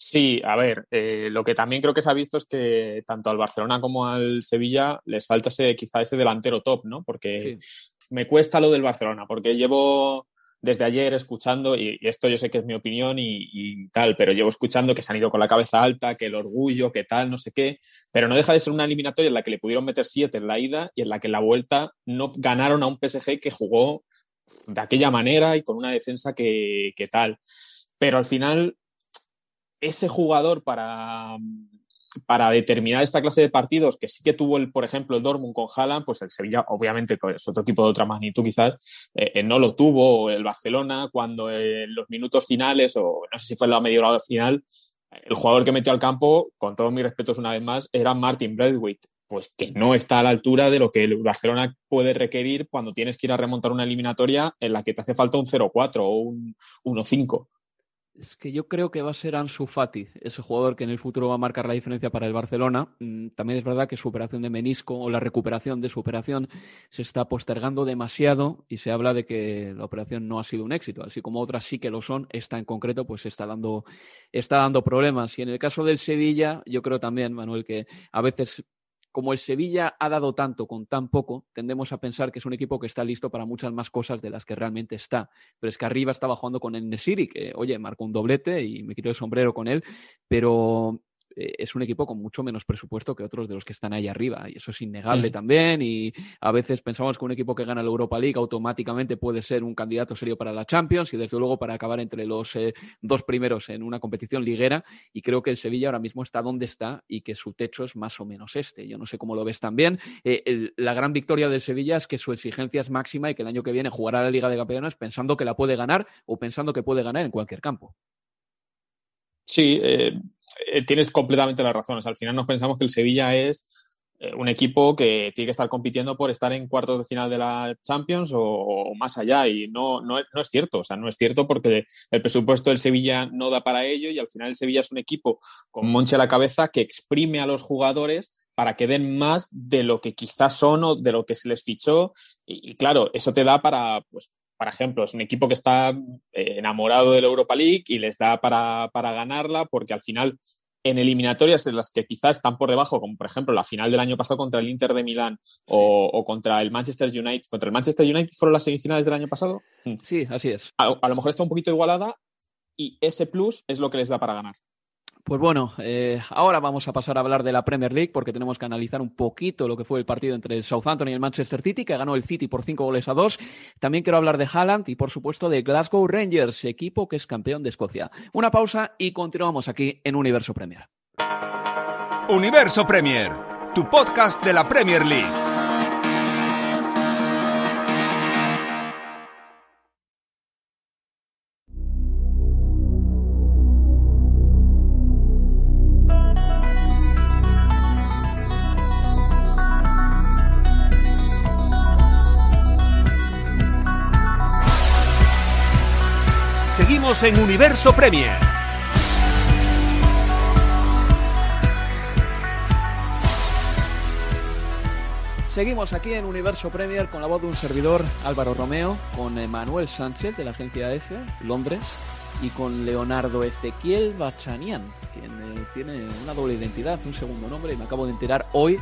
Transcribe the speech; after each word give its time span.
Sí, 0.01 0.41
a 0.45 0.55
ver, 0.55 0.87
eh, 0.93 1.29
lo 1.31 1.43
que 1.43 1.55
también 1.55 1.83
creo 1.83 1.93
que 1.93 2.03
se 2.03 2.09
ha 2.09 2.15
visto 2.15 2.37
es 2.37 2.45
que 2.45 3.03
tanto 3.05 3.31
al 3.31 3.37
Barcelona 3.37 3.81
como 3.81 4.07
al 4.07 4.45
Sevilla 4.45 5.01
les 5.05 5.27
falta 5.27 5.49
ese, 5.49 5.75
quizá 5.75 6.01
ese 6.01 6.17
delantero 6.17 6.63
top, 6.63 6.85
¿no? 6.85 7.03
Porque 7.03 7.59
me 8.11 8.27
cuesta 8.27 8.61
lo 8.61 8.71
del 8.71 8.83
Barcelona, 8.83 9.27
porque 9.27 9.57
llevo 9.57 10.29
desde 10.63 10.85
ayer 10.85 11.15
escuchando, 11.15 11.77
y, 11.77 11.99
esto 12.01 12.29
yo 12.29 12.39
sé 12.39 12.49
que 12.49 12.59
es 12.59 12.65
mi 12.65 12.75
opinión 12.75 13.17
y, 13.19 13.89
tal, 13.91 14.17
pero 14.17 14.33
llevo 14.33 14.49
escuchando 14.49 14.95
que 14.95 15.03
se 15.03 15.13
han 15.13 15.19
ido 15.19 15.31
con 15.31 15.41
la 15.41 15.49
cabeza 15.49 15.83
alta, 15.83 16.15
que 16.15 16.27
el 16.27 16.37
orgullo, 16.37 16.93
que 16.93 17.05
tal, 17.05 17.29
no 17.29 17.37
sé 17.37 17.51
qué, 17.53 17.79
pero 18.13 18.29
no 18.29 18.37
deja 18.37 18.53
de 18.53 18.61
ser 18.61 18.73
una 18.73 18.85
eliminatoria 18.85 19.29
en 19.29 19.35
la 19.35 19.43
que 19.43 19.51
le 19.51 19.59
pudieron 19.59 19.85
meter 19.85 20.07
siete 20.07 20.39
en 20.39 20.47
la 20.47 20.61
ida 20.61 20.91
y 20.95 21.03
en 21.03 21.09
la 21.09 21.19
que 21.19 21.27
en 21.27 21.33
la 21.33 21.41
vuelta 21.41 21.93
no 22.07 22.33
ganaron 22.37 22.85
a 22.85 22.87
un 22.87 22.99
PSG 22.99 23.41
que 23.41 23.51
jugó 23.51 24.05
de 24.69 24.81
aquella 24.81 25.11
manera 25.11 25.57
y 25.57 25.63
con 25.63 25.77
una 25.77 25.91
defensa 25.91 26.35
que, 26.35 26.93
que 26.97 27.09
tal. 27.09 27.37
Pero 27.99 28.17
al 28.17 28.25
final 28.25 28.77
ese 29.81 30.09
jugador 30.09 30.63
para, 30.63 31.37
para 32.27 32.51
determinar 32.51 33.03
esta 33.03 33.23
clase 33.23 33.43
de 33.43 33.51
partidos, 33.51 33.99
que 33.99 34.09
sí 34.09 34.23
que 34.23 34.33
tuvo, 34.33 34.57
el, 34.57 34.73
por 34.73 34.85
ejemplo, 34.85 35.17
el 35.17 35.23
Dortmund 35.23 35.55
con 35.55 35.67
Haaland, 35.75 36.05
pues 36.05 36.23
el 36.23 36.31
Sevilla, 36.31 36.65
obviamente, 36.69 37.15
es 37.15 37.21
pues, 37.21 37.49
otro 37.49 37.63
equipo 37.63 37.85
de 37.85 37.91
otra 37.91 38.07
magnitud 38.07 38.43
quizás, 38.43 39.11
eh, 39.15 39.33
eh, 39.35 39.43
no 39.43 39.59
lo 39.59 39.75
tuvo. 39.75 40.31
El 40.31 40.45
Barcelona, 40.45 41.09
cuando 41.13 41.51
en 41.51 41.95
los 41.95 42.09
minutos 42.09 42.47
finales, 42.47 42.97
o 42.97 43.23
no 43.33 43.39
sé 43.39 43.47
si 43.47 43.57
fue 43.57 43.69
la 43.69 43.81
media 43.81 44.07
hora 44.07 44.19
final, 44.21 44.63
el 45.11 45.35
jugador 45.35 45.65
que 45.65 45.73
metió 45.73 45.93
al 45.93 45.99
campo, 45.99 46.51
con 46.59 46.77
todos 46.77 46.93
mis 46.93 47.05
respetos 47.05 47.39
una 47.39 47.53
vez 47.53 47.63
más, 47.63 47.89
era 47.93 48.15
Martin 48.15 48.57
Braithwaite. 48.57 49.09
Pues 49.27 49.53
que 49.55 49.67
no 49.75 49.95
está 49.95 50.21
a 50.21 50.23
la 50.23 50.31
altura 50.31 50.71
de 50.71 50.79
lo 50.79 50.91
que 50.91 51.05
el 51.05 51.19
Barcelona 51.19 51.77
puede 51.87 52.15
requerir 52.15 52.67
cuando 52.71 52.93
tienes 52.93 53.19
que 53.19 53.27
ir 53.27 53.33
a 53.33 53.37
remontar 53.37 53.73
una 53.73 53.85
eliminatoria 53.85 54.55
en 54.59 54.73
la 54.73 54.83
que 54.83 54.95
te 54.95 55.03
hace 55.03 55.15
falta 55.15 55.37
un 55.37 55.45
0-4 55.45 55.99
o 55.99 56.17
un 56.17 56.57
1-5. 56.85 57.47
Es 58.19 58.35
que 58.35 58.51
yo 58.51 58.67
creo 58.67 58.91
que 58.91 59.01
va 59.01 59.13
a 59.13 59.15
ser 59.15 59.37
Ansu 59.37 59.69
Fati, 59.69 60.09
ese 60.21 60.43
jugador 60.43 60.75
que 60.75 60.83
en 60.83 60.91
el 60.91 60.99
futuro 60.99 61.29
va 61.29 61.37
a 61.37 61.39
marcar 61.39 61.69
la 61.69 61.75
diferencia 61.75 62.11
para 62.11 62.27
el 62.27 62.33
Barcelona. 62.33 62.97
Mm, 62.99 63.29
también 63.29 63.59
es 63.59 63.65
verdad 63.65 63.87
que 63.87 63.97
su 63.97 64.09
operación 64.09 64.43
de 64.43 64.51
menisco 64.51 64.99
o 64.99 65.09
la 65.09 65.21
recuperación 65.21 65.81
de 65.81 65.89
su 65.89 66.01
operación 66.01 66.49
se 66.91 67.03
está 67.03 67.29
postergando 67.29 67.85
demasiado 67.85 68.65
y 68.69 68.79
se 68.79 68.91
habla 68.91 69.15
de 69.15 69.25
que 69.25 69.73
la 69.73 69.85
operación 69.85 70.27
no 70.27 70.41
ha 70.41 70.45
sido 70.45 70.65
un 70.65 70.73
éxito, 70.73 71.05
así 71.05 71.23
como 71.23 71.41
otras 71.41 71.63
sí 71.63 71.79
que 71.79 71.91
lo 71.91 72.03
son. 72.03 72.27
Esta 72.31 72.59
en 72.59 72.65
concreto 72.65 73.07
pues 73.07 73.25
está 73.25 73.47
dando, 73.47 73.85
está 74.33 74.57
dando 74.57 74.83
problemas. 74.83 75.39
Y 75.39 75.43
en 75.43 75.51
el 75.51 75.61
caso 75.61 75.85
del 75.85 75.99
Sevilla, 75.99 76.65
yo 76.67 76.83
creo 76.83 76.99
también, 76.99 77.33
Manuel, 77.33 77.65
que 77.65 77.87
a 78.11 78.21
veces 78.21 78.65
como 79.19 79.33
el 79.33 79.39
Sevilla 79.39 79.97
ha 79.99 80.09
dado 80.09 80.33
tanto 80.33 80.69
con 80.69 80.87
tan 80.87 81.09
poco, 81.09 81.45
tendemos 81.53 81.91
a 81.91 81.99
pensar 81.99 82.31
que 82.31 82.39
es 82.39 82.47
un 82.47 82.53
equipo 82.53 82.79
que 82.79 82.87
está 82.87 83.03
listo 83.03 83.31
para 83.31 83.45
muchas 83.47 83.73
más 83.73 83.91
cosas 83.91 84.23
de 84.23 84.31
las 84.31 84.45
que 84.45 84.55
realmente 84.55 84.95
está. 84.95 85.29
Pero 85.59 85.69
es 85.69 85.77
que 85.77 85.87
arriba 85.87 86.13
estaba 86.13 86.37
jugando 86.37 86.61
con 86.61 86.77
el 86.77 86.89
Nesiri, 86.89 87.27
que, 87.27 87.51
oye, 87.57 87.77
marcó 87.81 88.05
un 88.05 88.13
doblete 88.13 88.63
y 88.63 88.85
me 88.85 88.95
quito 88.95 89.09
el 89.09 89.17
sombrero 89.17 89.53
con 89.53 89.67
él, 89.67 89.83
pero 90.29 91.03
es 91.39 91.75
un 91.75 91.83
equipo 91.83 92.07
con 92.07 92.21
mucho 92.21 92.43
menos 92.43 92.65
presupuesto 92.65 93.15
que 93.15 93.23
otros 93.23 93.49
de 93.49 93.55
los 93.55 93.65
que 93.65 93.73
están 93.73 93.93
ahí 93.93 94.09
arriba. 94.09 94.47
Y 94.49 94.57
eso 94.57 94.71
es 94.71 94.81
innegable 94.83 95.31
también. 95.31 95.81
Y 95.83 96.13
a 96.41 96.53
veces 96.53 96.83
pensamos 96.83 97.17
que 97.17 97.25
un 97.25 97.33
equipo 97.33 97.55
que 97.55 97.65
gana 97.65 97.83
la 97.83 97.89
Europa 97.89 98.19
League 98.19 98.39
automáticamente 98.39 99.17
puede 99.17 99.43
ser 99.43 99.63
un 99.63 99.75
candidato 99.75 100.17
serio 100.17 100.37
para 100.37 100.53
la 100.53 100.65
Champions 100.65 101.13
y 101.15 101.17
desde 101.17 101.39
luego 101.39 101.59
para 101.59 101.75
acabar 101.75 102.01
entre 102.01 102.27
los 102.27 102.55
eh, 102.57 102.75
dos 103.01 103.23
primeros 103.23 103.69
en 103.69 103.83
una 103.83 104.01
competición 104.01 104.45
liguera. 104.45 104.85
Y 105.13 105.23
creo 105.23 105.43
que 105.43 105.51
el 105.51 105.57
Sevilla 105.57 105.89
ahora 105.89 106.01
mismo 106.01 106.23
está 106.23 106.43
donde 106.43 106.65
está 106.65 107.05
y 107.07 107.21
que 107.21 107.35
su 107.35 107.53
techo 107.53 107.85
es 107.85 107.97
más 107.97 108.19
o 108.21 108.25
menos 108.25 108.57
este. 108.57 108.89
Yo 108.89 108.99
no 108.99 109.07
sé 109.07 109.19
cómo 109.19 109.35
lo 109.35 109.45
ves 109.45 109.61
también. 109.61 109.99
Eh, 110.25 110.73
la 110.77 110.95
gran 110.95 111.13
victoria 111.13 111.49
del 111.49 111.61
Sevilla 111.61 111.97
es 111.97 112.07
que 112.07 112.19
su 112.19 112.33
exigencia 112.33 112.81
es 112.81 112.91
máxima 112.91 113.31
y 113.31 113.35
que 113.35 113.43
el 113.43 113.49
año 113.49 113.63
que 113.63 113.73
viene 113.73 113.91
jugará 113.91 114.23
la 114.23 114.31
Liga 114.31 114.49
de 114.49 114.57
Campeones 114.57 114.97
pensando 114.97 115.37
que 115.37 115.45
la 115.45 115.55
puede 115.55 115.77
ganar 115.77 116.07
o 116.27 116.39
pensando 116.39 116.73
que 116.73 116.83
puede 116.83 117.03
ganar 117.03 117.25
en 117.25 117.31
cualquier 117.31 117.61
campo. 117.61 117.95
Sí, 119.45 119.81
eh, 119.83 120.21
tienes 120.87 121.11
completamente 121.11 121.63
la 121.63 121.73
razón. 121.73 122.01
al 122.05 122.17
final 122.17 122.35
nos 122.35 122.47
pensamos 122.47 122.79
que 122.79 122.85
el 122.85 122.91
Sevilla 122.91 123.35
es 123.35 123.67
eh, 124.21 124.35
un 124.35 124.49
equipo 124.49 124.97
que 124.97 125.33
tiene 125.35 125.47
que 125.47 125.53
estar 125.53 125.69
compitiendo 125.69 126.17
por 126.17 126.31
estar 126.31 126.53
en 126.53 126.67
cuartos 126.67 126.99
de 126.99 127.05
final 127.05 127.31
de 127.31 127.39
la 127.39 127.77
Champions 127.83 128.33
o, 128.35 128.93
más 128.97 129.17
allá. 129.17 129.47
Y 129.47 129.69
no, 129.69 130.01
no, 130.01 130.19
no, 130.35 130.41
es 130.41 130.49
cierto. 130.49 130.81
O 130.81 130.85
sea, 130.85 130.97
no 130.97 131.09
es 131.09 131.17
cierto 131.17 131.47
porque 131.47 131.85
el 132.11 132.21
presupuesto 132.21 132.71
del 132.71 132.79
Sevilla 132.79 133.27
no 133.27 133.51
da 133.51 133.63
para 133.63 133.85
ello 133.85 134.11
y 134.11 134.19
al 134.19 134.29
final 134.29 134.49
el 134.49 134.57
Sevilla 134.57 134.81
es 134.81 134.91
un 134.91 134.99
equipo 134.99 135.39
con 135.71 135.89
Monche 135.89 136.17
a 136.17 136.19
la 136.19 136.29
cabeza 136.29 136.69
que 136.69 136.81
exprime 136.81 137.41
a 137.41 137.47
los 137.47 137.63
jugadores 137.63 138.33
para 138.57 138.75
que 138.75 138.89
den 138.89 139.17
más 139.19 139.49
de 139.53 139.85
lo 139.85 140.01
que 140.01 140.15
quizás 140.15 140.55
son 140.55 140.83
o 140.83 140.97
de 140.97 141.13
lo 141.13 141.25
que 141.25 141.37
se 141.37 141.49
les 141.49 141.63
fichó. 141.63 142.13
Y, 142.45 142.73
y 142.73 142.75
claro, 142.75 143.11
eso 143.15 143.33
te 143.33 143.45
da 143.45 143.63
para, 143.63 144.01
pues, 144.11 144.33
por 144.59 144.69
ejemplo, 144.69 145.05
es 145.05 145.15
un 145.15 145.21
equipo 145.21 145.47
que 145.47 145.55
está 145.55 145.91
eh, 146.33 146.57
enamorado 146.59 147.13
de 147.13 147.21
la 147.21 147.29
Europa 147.29 147.55
League 147.55 147.85
y 147.87 147.99
les 147.99 148.19
da 148.19 148.41
para, 148.41 148.91
ganarla 148.93 149.67
porque 149.67 149.95
al 149.95 150.01
final 150.01 150.39
en 150.85 150.99
eliminatorias 150.99 151.67
en 151.67 151.77
las 151.77 151.91
que 151.91 152.07
quizás 152.07 152.39
están 152.39 152.59
por 152.59 152.71
debajo, 152.71 153.01
como 153.01 153.17
por 153.17 153.27
ejemplo 153.27 153.55
la 153.55 153.65
final 153.65 153.91
del 153.91 154.01
año 154.01 154.17
pasado 154.17 154.39
contra 154.39 154.61
el 154.61 154.69
Inter 154.69 154.95
de 154.95 155.05
Milán 155.05 155.39
o, 155.67 156.25
contra 156.25 156.61
el 156.61 156.71
Manchester 156.71 157.09
United. 157.09 157.45
¿Contra 157.49 157.69
el 157.69 157.73
Manchester 157.73 158.07
United 158.07 158.35
fueron 158.37 158.53
las 158.53 158.65
semifinales 158.65 159.05
del 159.05 159.15
año 159.15 159.29
pasado? 159.29 159.61
Sí, 160.03 160.27
así 160.29 160.49
es. 160.49 160.75
a 160.77 161.09
lo 161.09 161.15
mejor 161.15 161.31
está 161.31 161.43
un 161.43 161.49
poquito 161.49 161.71
igualada 161.71 162.17
y 162.77 162.99
ese 163.01 163.27
plus 163.27 163.65
es 163.69 163.81
lo 163.81 163.91
que 163.91 163.99
les 163.99 164.09
da 164.09 164.19
para 164.19 164.35
ganar. 164.35 164.55
Pues 165.25 165.41
bueno, 165.41 165.73
eh, 165.79 166.21
ahora 166.31 166.61
vamos 166.61 166.89
a 166.89 166.93
pasar 166.93 167.19
a 167.19 167.21
hablar 167.21 167.43
de 167.43 167.53
la 167.53 167.65
Premier 167.65 167.93
League 167.93 168.11
porque 168.13 168.33
tenemos 168.33 168.59
que 168.59 168.65
analizar 168.65 169.03
un 169.03 169.15
poquito 169.15 169.69
lo 169.69 169.77
que 169.77 169.85
fue 169.85 169.99
el 169.99 170.07
partido 170.07 170.35
entre 170.35 170.57
el 170.57 170.65
Southampton 170.65 171.09
y 171.09 171.13
el 171.13 171.21
Manchester 171.21 171.61
City, 171.61 171.85
que 171.85 171.97
ganó 171.97 172.15
el 172.15 172.23
City 172.23 172.49
por 172.49 172.63
cinco 172.63 172.85
goles 172.85 173.09
a 173.09 173.15
dos. 173.15 173.39
También 173.79 174.05
quiero 174.05 174.17
hablar 174.17 174.39
de 174.39 174.49
Haaland 174.51 174.89
y, 174.89 174.97
por 174.97 175.11
supuesto, 175.11 175.49
de 175.49 175.63
Glasgow 175.63 176.07
Rangers, 176.07 176.65
equipo 176.65 177.09
que 177.09 177.17
es 177.17 177.27
campeón 177.27 177.63
de 177.63 177.69
Escocia. 177.69 178.11
Una 178.33 178.51
pausa 178.51 178.95
y 178.99 179.13
continuamos 179.13 179.69
aquí 179.69 180.01
en 180.05 180.17
Universo 180.17 180.55
Premier. 180.55 180.89
Universo 182.29 182.87
Premier, 182.87 183.33
tu 183.75 183.89
podcast 183.89 184.43
de 184.45 184.53
la 184.53 184.69
Premier 184.69 185.07
League. 185.07 185.48
En 207.23 207.41
Universo 207.41 207.93
Premier. 207.93 208.39
Seguimos 215.53 215.93
aquí 215.93 216.15
en 216.15 216.25
Universo 216.25 216.71
Premier 216.71 217.09
con 217.09 217.21
la 217.21 217.27
voz 217.27 217.41
de 217.43 217.49
un 217.49 217.57
servidor, 217.57 218.05
Álvaro 218.25 218.55
Romeo, 218.55 218.97
con 219.17 219.51
Manuel 219.51 219.89
Sánchez 219.89 220.37
de 220.37 220.45
la 220.45 220.53
agencia 220.53 220.93
EFE, 220.93 221.19
Londres, 221.41 221.97
y 222.41 222.51
con 222.51 222.85
Leonardo 222.85 223.43
Ezequiel 223.43 224.15
Bachanian, 224.15 224.85
quien 225.13 225.59
eh, 225.59 225.67
tiene 225.75 226.07
una 226.23 226.35
doble 226.35 226.55
identidad, 226.55 227.01
un 227.05 227.15
segundo 227.15 227.49
nombre, 227.49 227.73
y 227.73 227.77
me 227.77 227.85
acabo 227.85 228.07
de 228.07 228.13
enterar 228.13 228.47
hoy 228.53 228.79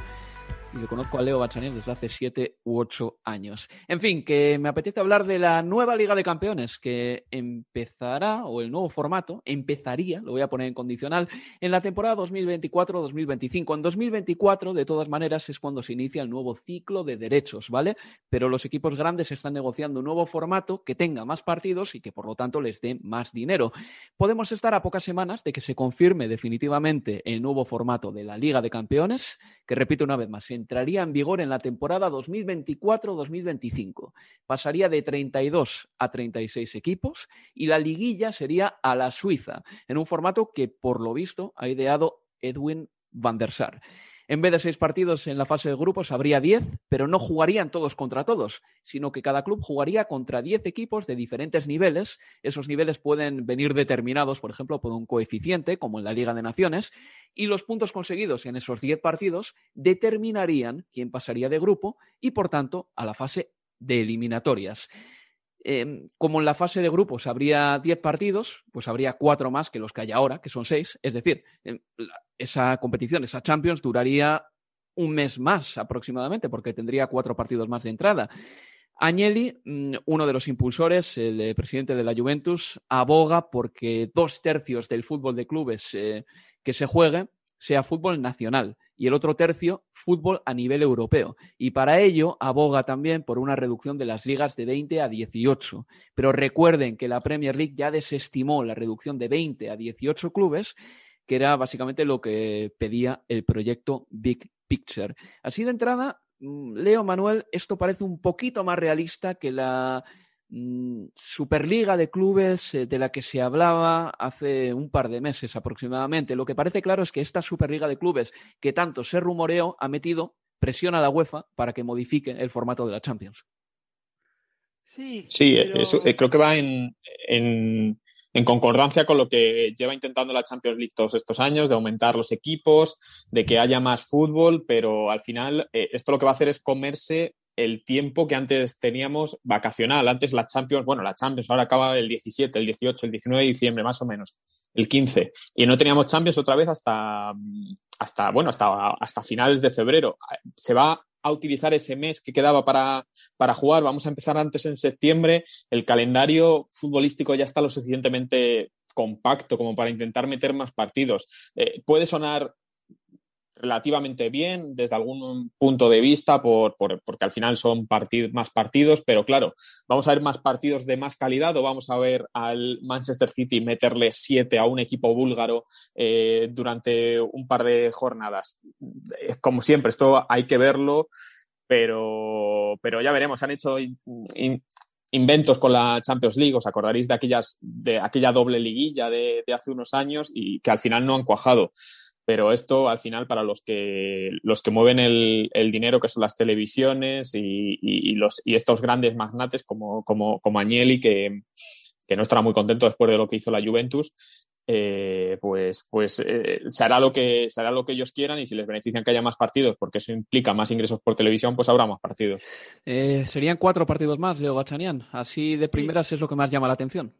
y 0.82 0.86
conozco 0.86 1.18
a 1.18 1.22
Leo 1.22 1.38
Bachanian 1.38 1.74
desde 1.74 1.92
hace 1.92 2.08
siete 2.08 2.58
u 2.64 2.78
ocho 2.78 3.18
años. 3.24 3.68
En 3.88 4.00
fin, 4.00 4.24
que 4.24 4.58
me 4.58 4.68
apetece 4.68 5.00
hablar 5.00 5.24
de 5.24 5.38
la 5.38 5.62
nueva 5.62 5.96
Liga 5.96 6.14
de 6.14 6.22
Campeones 6.22 6.78
que 6.78 7.26
empezará, 7.30 8.44
o 8.44 8.60
el 8.60 8.70
nuevo 8.70 8.88
formato, 8.88 9.42
empezaría, 9.44 10.20
lo 10.20 10.32
voy 10.32 10.40
a 10.40 10.48
poner 10.48 10.68
en 10.68 10.74
condicional, 10.74 11.28
en 11.60 11.70
la 11.70 11.80
temporada 11.80 12.16
2024-2025. 12.16 13.74
En 13.74 13.82
2024, 13.82 14.74
de 14.74 14.84
todas 14.84 15.08
maneras, 15.08 15.48
es 15.48 15.58
cuando 15.60 15.82
se 15.82 15.92
inicia 15.94 16.22
el 16.22 16.30
nuevo 16.30 16.54
ciclo 16.54 17.04
de 17.04 17.16
derechos, 17.16 17.70
¿vale? 17.70 17.96
Pero 18.28 18.48
los 18.48 18.64
equipos 18.64 18.96
grandes 18.96 19.32
están 19.32 19.54
negociando 19.54 20.00
un 20.00 20.04
nuevo 20.06 20.26
formato 20.26 20.82
que 20.84 20.94
tenga 20.94 21.24
más 21.24 21.42
partidos 21.42 21.94
y 21.94 22.00
que 22.00 22.12
por 22.12 22.26
lo 22.26 22.34
tanto 22.34 22.60
les 22.60 22.80
dé 22.80 22.98
más 23.02 23.32
dinero. 23.32 23.72
Podemos 24.16 24.52
estar 24.52 24.74
a 24.74 24.82
pocas 24.82 25.04
semanas 25.04 25.42
de 25.44 25.52
que 25.52 25.60
se 25.60 25.74
confirme 25.74 26.28
definitivamente 26.28 27.22
el 27.24 27.40
nuevo 27.40 27.64
formato 27.64 28.12
de 28.12 28.24
la 28.24 28.36
Liga 28.36 28.60
de 28.60 28.70
Campeones, 28.70 29.38
que 29.66 29.74
repito 29.74 30.04
una 30.04 30.16
vez 30.16 30.28
más, 30.28 30.44
entraría 30.66 31.02
en 31.02 31.12
vigor 31.12 31.40
en 31.40 31.48
la 31.48 31.58
temporada 31.58 32.10
2024-2025. 32.10 34.12
Pasaría 34.46 34.88
de 34.88 35.00
32 35.00 35.88
a 35.96 36.10
36 36.10 36.74
equipos 36.74 37.28
y 37.54 37.66
la 37.66 37.78
liguilla 37.78 38.32
sería 38.32 38.66
a 38.82 38.96
la 38.96 39.12
Suiza, 39.12 39.62
en 39.86 39.96
un 39.96 40.06
formato 40.06 40.50
que 40.52 40.66
por 40.66 41.00
lo 41.00 41.14
visto 41.14 41.52
ha 41.54 41.68
ideado 41.68 42.24
Edwin 42.40 42.90
van 43.12 43.38
der 43.38 43.52
Sar. 43.52 43.80
En 44.28 44.42
vez 44.42 44.50
de 44.50 44.58
seis 44.58 44.76
partidos 44.76 45.28
en 45.28 45.38
la 45.38 45.46
fase 45.46 45.68
de 45.68 45.76
grupos, 45.76 46.10
habría 46.10 46.40
diez, 46.40 46.64
pero 46.88 47.06
no 47.06 47.20
jugarían 47.20 47.70
todos 47.70 47.94
contra 47.94 48.24
todos, 48.24 48.62
sino 48.82 49.12
que 49.12 49.22
cada 49.22 49.44
club 49.44 49.62
jugaría 49.62 50.06
contra 50.06 50.42
diez 50.42 50.62
equipos 50.64 51.06
de 51.06 51.14
diferentes 51.14 51.68
niveles. 51.68 52.18
Esos 52.42 52.66
niveles 52.66 52.98
pueden 52.98 53.46
venir 53.46 53.72
determinados, 53.72 54.40
por 54.40 54.50
ejemplo, 54.50 54.80
por 54.80 54.92
un 54.92 55.06
coeficiente, 55.06 55.78
como 55.78 56.00
en 56.00 56.04
la 56.04 56.12
Liga 56.12 56.34
de 56.34 56.42
Naciones, 56.42 56.92
y 57.34 57.46
los 57.46 57.62
puntos 57.62 57.92
conseguidos 57.92 58.46
en 58.46 58.56
esos 58.56 58.80
diez 58.80 59.00
partidos 59.00 59.54
determinarían 59.74 60.86
quién 60.92 61.12
pasaría 61.12 61.48
de 61.48 61.60
grupo 61.60 61.96
y, 62.20 62.32
por 62.32 62.48
tanto, 62.48 62.90
a 62.96 63.04
la 63.04 63.14
fase 63.14 63.52
de 63.78 64.00
eliminatorias. 64.00 64.88
Em, 65.68 66.10
como 66.16 66.38
en 66.38 66.44
la 66.44 66.54
fase 66.54 66.80
de 66.80 66.88
grupos 66.88 67.26
habría 67.26 67.80
10 67.82 67.98
partidos, 67.98 68.62
pues 68.70 68.86
habría 68.86 69.14
cuatro 69.14 69.50
más 69.50 69.68
que 69.68 69.80
los 69.80 69.92
que 69.92 70.02
hay 70.02 70.12
ahora, 70.12 70.38
que 70.38 70.48
son 70.48 70.64
seis. 70.64 70.96
Es 71.02 71.12
decir, 71.12 71.42
em, 71.64 71.80
esa 72.38 72.76
competición, 72.76 73.24
esa 73.24 73.42
Champions, 73.42 73.82
duraría 73.82 74.46
un 74.94 75.10
mes 75.10 75.40
más 75.40 75.76
aproximadamente, 75.76 76.48
porque 76.48 76.72
tendría 76.72 77.08
cuatro 77.08 77.34
partidos 77.34 77.68
más 77.68 77.82
de 77.82 77.90
entrada. 77.90 78.30
Agnelli, 78.94 79.60
mm, 79.64 79.94
uno 80.04 80.24
de 80.28 80.32
los 80.32 80.46
impulsores, 80.46 81.18
el 81.18 81.40
eh, 81.40 81.54
presidente 81.56 81.96
de 81.96 82.04
la 82.04 82.14
Juventus, 82.14 82.80
aboga 82.88 83.50
porque 83.50 84.08
dos 84.14 84.42
tercios 84.42 84.88
del 84.88 85.02
fútbol 85.02 85.34
de 85.34 85.48
clubes 85.48 85.94
eh, 85.94 86.26
que 86.62 86.72
se 86.72 86.86
juegue 86.86 87.26
sea 87.58 87.82
fútbol 87.82 88.22
nacional 88.22 88.76
y 88.96 89.06
el 89.06 89.14
otro 89.14 89.36
tercio 89.36 89.84
fútbol 89.92 90.42
a 90.44 90.54
nivel 90.54 90.82
europeo. 90.82 91.36
Y 91.58 91.72
para 91.72 92.00
ello 92.00 92.36
aboga 92.40 92.84
también 92.84 93.22
por 93.22 93.38
una 93.38 93.56
reducción 93.56 93.98
de 93.98 94.06
las 94.06 94.26
ligas 94.26 94.56
de 94.56 94.64
20 94.64 95.00
a 95.00 95.08
18. 95.08 95.86
Pero 96.14 96.32
recuerden 96.32 96.96
que 96.96 97.08
la 97.08 97.22
Premier 97.22 97.56
League 97.56 97.74
ya 97.76 97.90
desestimó 97.90 98.64
la 98.64 98.74
reducción 98.74 99.18
de 99.18 99.28
20 99.28 99.70
a 99.70 99.76
18 99.76 100.32
clubes, 100.32 100.74
que 101.26 101.36
era 101.36 101.56
básicamente 101.56 102.04
lo 102.04 102.20
que 102.20 102.72
pedía 102.78 103.22
el 103.28 103.44
proyecto 103.44 104.06
Big 104.10 104.50
Picture. 104.68 105.14
Así 105.42 105.64
de 105.64 105.70
entrada, 105.70 106.22
mm, 106.38 106.76
Leo 106.76 107.04
Manuel, 107.04 107.44
esto 107.52 107.76
parece 107.76 108.04
un 108.04 108.20
poquito 108.20 108.64
más 108.64 108.78
realista 108.78 109.34
que 109.34 109.52
la 109.52 110.04
Superliga 110.48 111.96
de 111.96 112.08
clubes 112.08 112.74
eh, 112.74 112.86
de 112.86 112.98
la 112.98 113.10
que 113.10 113.22
se 113.22 113.42
hablaba 113.42 114.10
hace 114.10 114.72
un 114.72 114.90
par 114.90 115.08
de 115.08 115.20
meses 115.20 115.56
aproximadamente. 115.56 116.36
Lo 116.36 116.46
que 116.46 116.54
parece 116.54 116.82
claro 116.82 117.02
es 117.02 117.10
que 117.10 117.20
esta 117.20 117.42
Superliga 117.42 117.88
de 117.88 117.98
clubes 117.98 118.32
que 118.60 118.72
tanto 118.72 119.02
se 119.02 119.18
rumoreó 119.18 119.76
ha 119.80 119.88
metido 119.88 120.36
presión 120.58 120.94
a 120.94 121.00
la 121.00 121.10
UEFA 121.10 121.46
para 121.54 121.72
que 121.72 121.82
modifique 121.82 122.30
el 122.30 122.50
formato 122.50 122.86
de 122.86 122.92
la 122.92 123.00
Champions. 123.00 123.44
Sí, 124.84 125.26
sí 125.28 125.56
eh, 125.58 126.16
creo 126.16 126.30
que 126.30 126.38
va 126.38 126.56
en, 126.56 126.96
en, 127.26 127.98
concordancia 128.44 129.04
con 129.04 129.16
lo 129.16 129.28
que 129.28 129.74
lleva 129.76 129.94
intentando 129.94 130.32
la 130.32 130.44
Champions 130.44 130.78
League 130.78 130.92
todos 130.94 131.14
estos 131.14 131.40
años, 131.40 131.68
de 131.68 131.74
aumentar 131.74 132.14
los 132.14 132.30
equipos, 132.30 132.96
de 133.30 133.44
que 133.44 133.58
haya 133.58 133.80
más 133.80 134.06
fútbol, 134.06 134.64
pero 134.64 135.10
al 135.10 135.22
final 135.22 135.68
eh, 135.72 135.88
esto 135.92 136.12
lo 136.12 136.18
que 136.20 136.26
va 136.26 136.30
a 136.30 136.34
hacer 136.34 136.48
es 136.48 136.60
comerse 136.60 137.34
el 137.56 137.84
tiempo 137.84 138.26
que 138.26 138.34
antes 138.34 138.78
teníamos 138.78 139.38
vacacional. 139.42 140.06
Antes 140.06 140.32
la 140.32 140.46
Champions, 140.46 140.84
bueno, 140.84 141.02
la 141.02 141.14
Champions 141.14 141.50
ahora 141.50 141.64
acaba 141.64 141.98
el 141.98 142.08
17, 142.08 142.58
el 142.58 142.66
18, 142.66 143.06
el 143.06 143.12
19 143.12 143.42
de 143.42 143.48
diciembre, 143.48 143.82
más 143.82 144.00
o 144.02 144.06
menos, 144.06 144.36
el 144.74 144.88
15. 144.88 145.32
Y 145.54 145.66
no 145.66 145.76
teníamos 145.76 146.06
Champions 146.06 146.38
otra 146.38 146.54
vez 146.54 146.68
hasta, 146.68 147.32
hasta 147.98 148.30
bueno, 148.30 148.50
hasta, 148.50 148.90
hasta 149.00 149.22
finales 149.22 149.60
de 149.62 149.70
febrero. 149.70 150.18
Se 150.54 150.74
va 150.74 151.00
a 151.22 151.32
utilizar 151.32 151.74
ese 151.74 151.96
mes 151.96 152.20
que 152.20 152.32
quedaba 152.32 152.64
para, 152.64 153.06
para 153.36 153.54
jugar. 153.54 153.82
Vamos 153.82 154.06
a 154.06 154.10
empezar 154.10 154.36
antes 154.36 154.64
en 154.66 154.76
septiembre. 154.76 155.42
El 155.70 155.84
calendario 155.84 156.68
futbolístico 156.70 157.34
ya 157.34 157.44
está 157.44 157.60
lo 157.60 157.70
suficientemente 157.70 158.70
compacto 158.94 159.58
como 159.58 159.74
para 159.74 159.90
intentar 159.90 160.26
meter 160.26 160.54
más 160.54 160.72
partidos. 160.72 161.52
Eh, 161.56 161.82
puede 161.84 162.06
sonar 162.06 162.54
relativamente 163.56 164.30
bien 164.30 164.76
desde 164.76 164.96
algún 164.96 165.50
punto 165.58 165.88
de 165.88 166.00
vista, 166.00 166.42
por, 166.42 166.76
porque 166.76 167.24
al 167.24 167.30
final 167.30 167.56
son 167.56 167.86
más 168.32 168.50
partidos, 168.50 169.02
pero 169.04 169.24
claro, 169.24 169.54
vamos 169.88 170.06
a 170.06 170.12
ver 170.12 170.22
más 170.22 170.38
partidos 170.38 170.86
de 170.86 170.96
más 170.96 171.16
calidad 171.16 171.56
o 171.56 171.62
vamos 171.62 171.90
a 171.90 171.98
ver 171.98 172.26
al 172.32 172.78
Manchester 172.82 173.30
City 173.30 173.60
meterle 173.60 174.12
siete 174.12 174.58
a 174.58 174.66
un 174.66 174.78
equipo 174.78 175.14
búlgaro 175.14 175.64
eh, 175.94 176.48
durante 176.52 177.20
un 177.20 177.46
par 177.48 177.64
de 177.64 177.90
jornadas. 177.92 178.58
Como 179.40 179.62
siempre, 179.62 179.88
esto 179.88 180.26
hay 180.28 180.44
que 180.44 180.58
verlo, 180.58 181.08
pero, 181.66 182.74
pero 182.82 183.00
ya 183.00 183.12
veremos, 183.12 183.42
han 183.42 183.50
hecho 183.52 183.78
inventos 185.10 185.58
con 185.58 185.72
la 185.72 186.00
Champions 186.02 186.36
League, 186.36 186.54
os 186.54 186.66
acordaréis 186.66 187.08
de, 187.08 187.14
aquellas, 187.14 187.56
de 187.60 187.98
aquella 187.98 188.32
doble 188.32 188.60
liguilla 188.60 189.08
de, 189.08 189.44
de 189.46 189.54
hace 189.54 189.70
unos 189.70 189.94
años 189.94 190.30
y 190.34 190.60
que 190.60 190.70
al 190.70 190.78
final 190.78 191.06
no 191.06 191.14
han 191.14 191.24
cuajado 191.24 191.70
pero 192.26 192.52
esto 192.52 192.88
al 192.88 192.98
final 192.98 193.28
para 193.28 193.44
los 193.44 193.62
que, 193.62 194.30
los 194.42 194.60
que 194.60 194.72
mueven 194.72 194.98
el, 194.98 195.70
dinero, 195.70 196.00
que 196.00 196.08
son 196.08 196.22
las 196.22 196.36
televisiones 196.36 197.30
y, 197.34 198.14
los, 198.16 198.42
y 198.44 198.56
estos 198.56 198.82
grandes 198.82 199.14
magnates 199.14 199.62
como, 199.62 200.02
como, 200.02 200.40
como 200.40 200.58
Agnelli, 200.58 200.98
que, 201.00 201.42
no 202.14 202.22
estará 202.22 202.42
muy 202.42 202.52
contento 202.52 202.86
después 202.86 203.10
de 203.10 203.16
lo 203.16 203.28
que 203.28 203.36
hizo 203.36 203.52
la 203.52 203.64
Juventus, 203.64 204.12
eh, 204.66 205.38
pues, 205.40 205.86
pues 205.88 206.18
eh, 206.18 206.62
se, 206.66 206.88
lo 206.88 207.12
que, 207.12 207.46
se 207.48 207.60
hará 207.60 207.70
lo 207.70 207.84
que 207.84 207.92
ellos 207.92 208.10
quieran 208.10 208.40
y 208.40 208.46
si 208.46 208.56
les 208.56 208.66
benefician 208.66 209.04
que 209.04 209.12
haya 209.12 209.22
más 209.22 209.36
partidos, 209.36 209.76
porque 209.78 209.98
eso 209.98 210.10
implica 210.10 210.52
más 210.52 210.72
ingresos 210.72 210.98
por 211.00 211.14
televisión, 211.14 211.54
pues 211.54 211.68
habrá 211.68 211.86
más 211.86 212.00
partidos. 212.00 212.42
Eh, 212.84 213.24
serían 213.26 213.56
cuatro 213.56 213.86
partidos 213.86 214.18
más, 214.18 214.40
Leo 214.40 214.54
Bachanian. 214.54 215.06
Así 215.12 215.54
de 215.54 215.68
primeras 215.68 216.10
es 216.10 216.20
lo 216.20 216.28
que 216.28 216.34
más 216.34 216.50
llama 216.50 216.66
la 216.66 216.74
atención. 216.74 217.14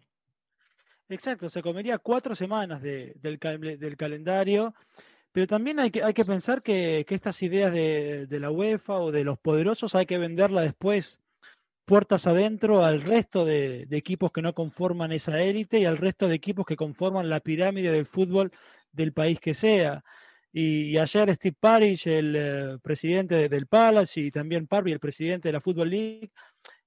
Exacto, 1.09 1.49
se 1.49 1.63
comería 1.63 1.99
cuatro 1.99 2.35
semanas 2.35 2.83
del, 2.83 3.15
del, 3.21 3.97
calendario, 3.97 4.75
pero 5.31 5.47
también 5.47 5.79
hay 5.79 5.91
que, 5.91 6.03
hay 6.03 6.13
que 6.13 6.25
pensar 6.25 6.61
que, 6.63 7.07
estas 7.09 7.43
ideas 7.43 7.73
de, 7.73 8.27
la 8.41 8.51
UEFA 8.51 8.95
o 8.95 9.13
de 9.13 9.23
los 9.23 9.39
poderosos 9.39 9.95
hay 9.95 10.07
que 10.07 10.19
venderla 10.19 10.63
después 10.63 11.21
puertas 11.85 12.27
adentro 12.27 12.85
al 12.85 13.03
resto 13.03 13.45
de, 13.45 13.87
equipos 13.93 14.33
que 14.33 14.43
no 14.43 14.53
conforman 14.53 15.13
esa 15.13 15.41
élite 15.41 15.79
y 15.79 15.85
al 15.85 15.99
resto 15.99 16.27
de 16.27 16.35
equipos 16.35 16.67
que 16.67 16.75
conforman 16.75 17.29
la 17.29 17.39
pirámide 17.39 17.93
del 17.93 18.07
fútbol 18.07 18.51
del 18.91 19.13
país 19.13 19.39
que 19.39 19.55
sea. 19.55 20.03
Y, 20.53 20.97
ayer 20.99 21.33
Steve 21.35 21.57
Parish, 21.61 22.09
el 22.09 22.35
eh, 22.37 22.79
presidente 22.83 23.49
del 23.49 23.67
Palace, 23.67 24.21
y 24.23 24.31
también 24.31 24.67
Parby, 24.67 24.91
el 24.91 25.01
presidente 25.01 25.49
de 25.49 25.53
la 25.53 25.61
Football 25.61 25.91
League, 25.91 26.31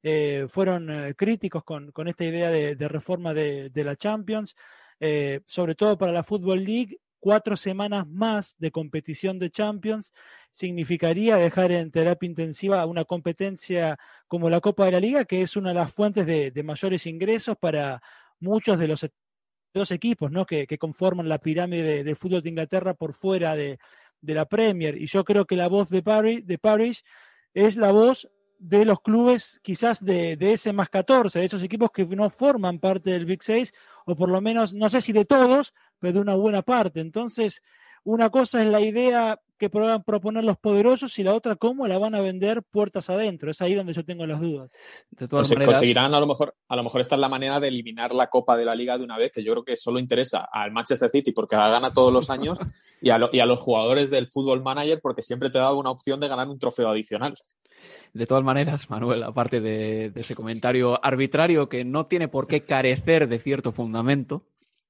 eh, 0.01 0.45
fueron 0.47 0.89
eh, 0.89 1.13
críticos 1.15 1.63
con, 1.63 1.91
esta 2.07 2.23
idea 2.23 2.49
de, 2.49 2.87
reforma 2.87 3.33
de, 3.33 3.71
la 3.75 3.95
Champions, 3.95 4.55
eh, 4.99 5.41
sobre 5.45 5.75
todo 5.75 5.97
para 5.97 6.11
la 6.11 6.23
Football 6.23 6.63
League. 6.63 6.99
Cuatro 7.21 7.57
semanas 7.57 8.07
más 8.07 8.55
de 8.59 8.71
competición 8.71 9.39
de 9.39 9.49
Champions 9.51 10.13
significaría 10.51 11.35
dejar 11.35 11.73
en 11.73 11.91
terapia 11.91 12.27
intensiva 12.27 12.85
una 12.85 13.03
competencia 13.03 13.97
como 14.25 14.49
la 14.49 14.61
Copa 14.61 14.85
de 14.85 14.91
la 14.93 15.01
Liga, 15.01 15.25
que 15.25 15.41
es 15.41 15.57
una 15.57 15.69
de 15.69 15.75
las 15.75 15.91
fuentes 15.91 16.25
de, 16.25 16.63
mayores 16.63 17.05
ingresos 17.05 17.57
para 17.57 18.01
muchos 18.39 18.79
de 18.79 18.87
los 18.87 19.05
dos 19.73 19.91
equipos 19.91 20.31
que, 20.47 20.77
conforman 20.77 21.27
la 21.27 21.39
pirámide 21.39 22.05
del 22.05 22.15
fútbol 22.15 22.41
de 22.41 22.49
Inglaterra 22.51 22.93
por 22.93 23.11
fuera 23.13 23.53
de, 23.57 23.79
la 24.21 24.45
Premier. 24.45 24.95
Y 24.95 25.07
yo 25.07 25.25
creo 25.25 25.45
que 25.45 25.57
la 25.57 25.67
voz 25.67 25.89
de 25.89 26.01
Paris, 26.01 26.47
de 26.47 26.57
Paris 26.57 27.03
es 27.53 27.75
la 27.75 27.91
voz 27.91 28.29
de 28.59 28.85
los 28.85 29.01
clubes 29.01 29.59
quizás 29.63 30.03
de, 30.03 30.37
de, 30.37 30.53
ese 30.53 30.73
más 30.73 30.89
14, 30.89 31.39
de 31.39 31.45
esos 31.45 31.63
equipos 31.63 31.91
que 31.91 32.05
no 32.05 32.29
forman 32.29 32.79
parte 32.79 33.11
del 33.11 33.25
Big 33.25 33.41
6, 33.41 33.73
o 34.05 34.15
por 34.15 34.29
lo 34.29 34.41
menos, 34.41 34.73
no 34.73 34.89
sé 34.89 35.01
si 35.01 35.13
de 35.13 35.25
todos, 35.25 35.73
pero 35.99 36.13
de 36.13 36.19
una 36.19 36.35
buena 36.35 36.61
parte. 36.61 36.99
Entonces, 36.99 37.63
una 38.03 38.29
cosa 38.29 38.61
es 38.61 38.67
la 38.67 38.81
idea 38.81 39.39
que 39.59 39.69
puedan 39.69 40.03
proponer 40.03 40.43
los 40.43 40.57
poderosos 40.57 41.19
y 41.19 41.23
la 41.23 41.35
otra 41.35 41.55
cómo 41.55 41.87
la 41.87 41.99
van 41.99 42.15
a 42.15 42.21
vender 42.21 42.63
puertas 42.63 43.09
adentro. 43.09 43.51
Es 43.51 43.61
ahí 43.61 43.75
donde 43.75 43.93
yo 43.93 44.03
tengo 44.05 44.25
las 44.25 44.39
dudas. 44.39 44.71
De 45.11 45.27
todas 45.27 45.49
maneras... 45.49 45.67
conseguirán 45.73 46.13
a 46.13 46.19
lo 46.19 46.25
mejor, 46.25 46.55
a 46.67 46.75
lo 46.75 46.83
mejor 46.83 47.01
esta 47.01 47.15
es 47.15 47.21
la 47.21 47.29
manera 47.29 47.59
de 47.59 47.67
eliminar 47.67 48.15
la 48.15 48.27
Copa 48.27 48.57
de 48.57 48.65
la 48.65 48.73
Liga 48.73 48.97
de 48.97 49.03
una 49.03 49.17
vez, 49.17 49.31
que 49.31 49.43
yo 49.43 49.51
creo 49.51 49.63
que 49.63 49.77
solo 49.77 49.99
interesa 49.99 50.47
al 50.51 50.71
Manchester 50.71 51.09
City 51.09 51.31
porque 51.33 51.57
la 51.57 51.69
gana 51.69 51.91
todos 51.91 52.11
los 52.11 52.29
años 52.29 52.57
y, 53.01 53.09
a 53.09 53.19
y 53.31 53.39
a 53.39 53.45
los 53.45 53.59
jugadores 53.59 54.09
del 54.09 54.27
fútbol 54.27 54.63
manager 54.63 54.99
porque 55.01 55.21
siempre 55.21 55.49
te 55.49 55.59
da 55.59 55.73
una 55.73 55.91
opción 55.91 56.19
de 56.19 56.29
ganar 56.29 56.47
un 56.47 56.57
trofeo 56.57 56.89
adicional. 56.89 57.35
De 58.13 58.25
todas 58.25 58.43
maneras, 58.43 58.89
Manuel, 58.89 59.23
aparte 59.23 59.61
de, 59.61 60.11
ese 60.15 60.35
comentario 60.35 61.03
arbitrario 61.03 61.69
que 61.69 61.83
no 61.83 62.07
tiene 62.07 62.27
por 62.27 62.47
qué 62.47 62.61
carecer 62.61 63.27
de 63.27 63.39
cierto 63.39 63.71
fundamento, 63.71 64.43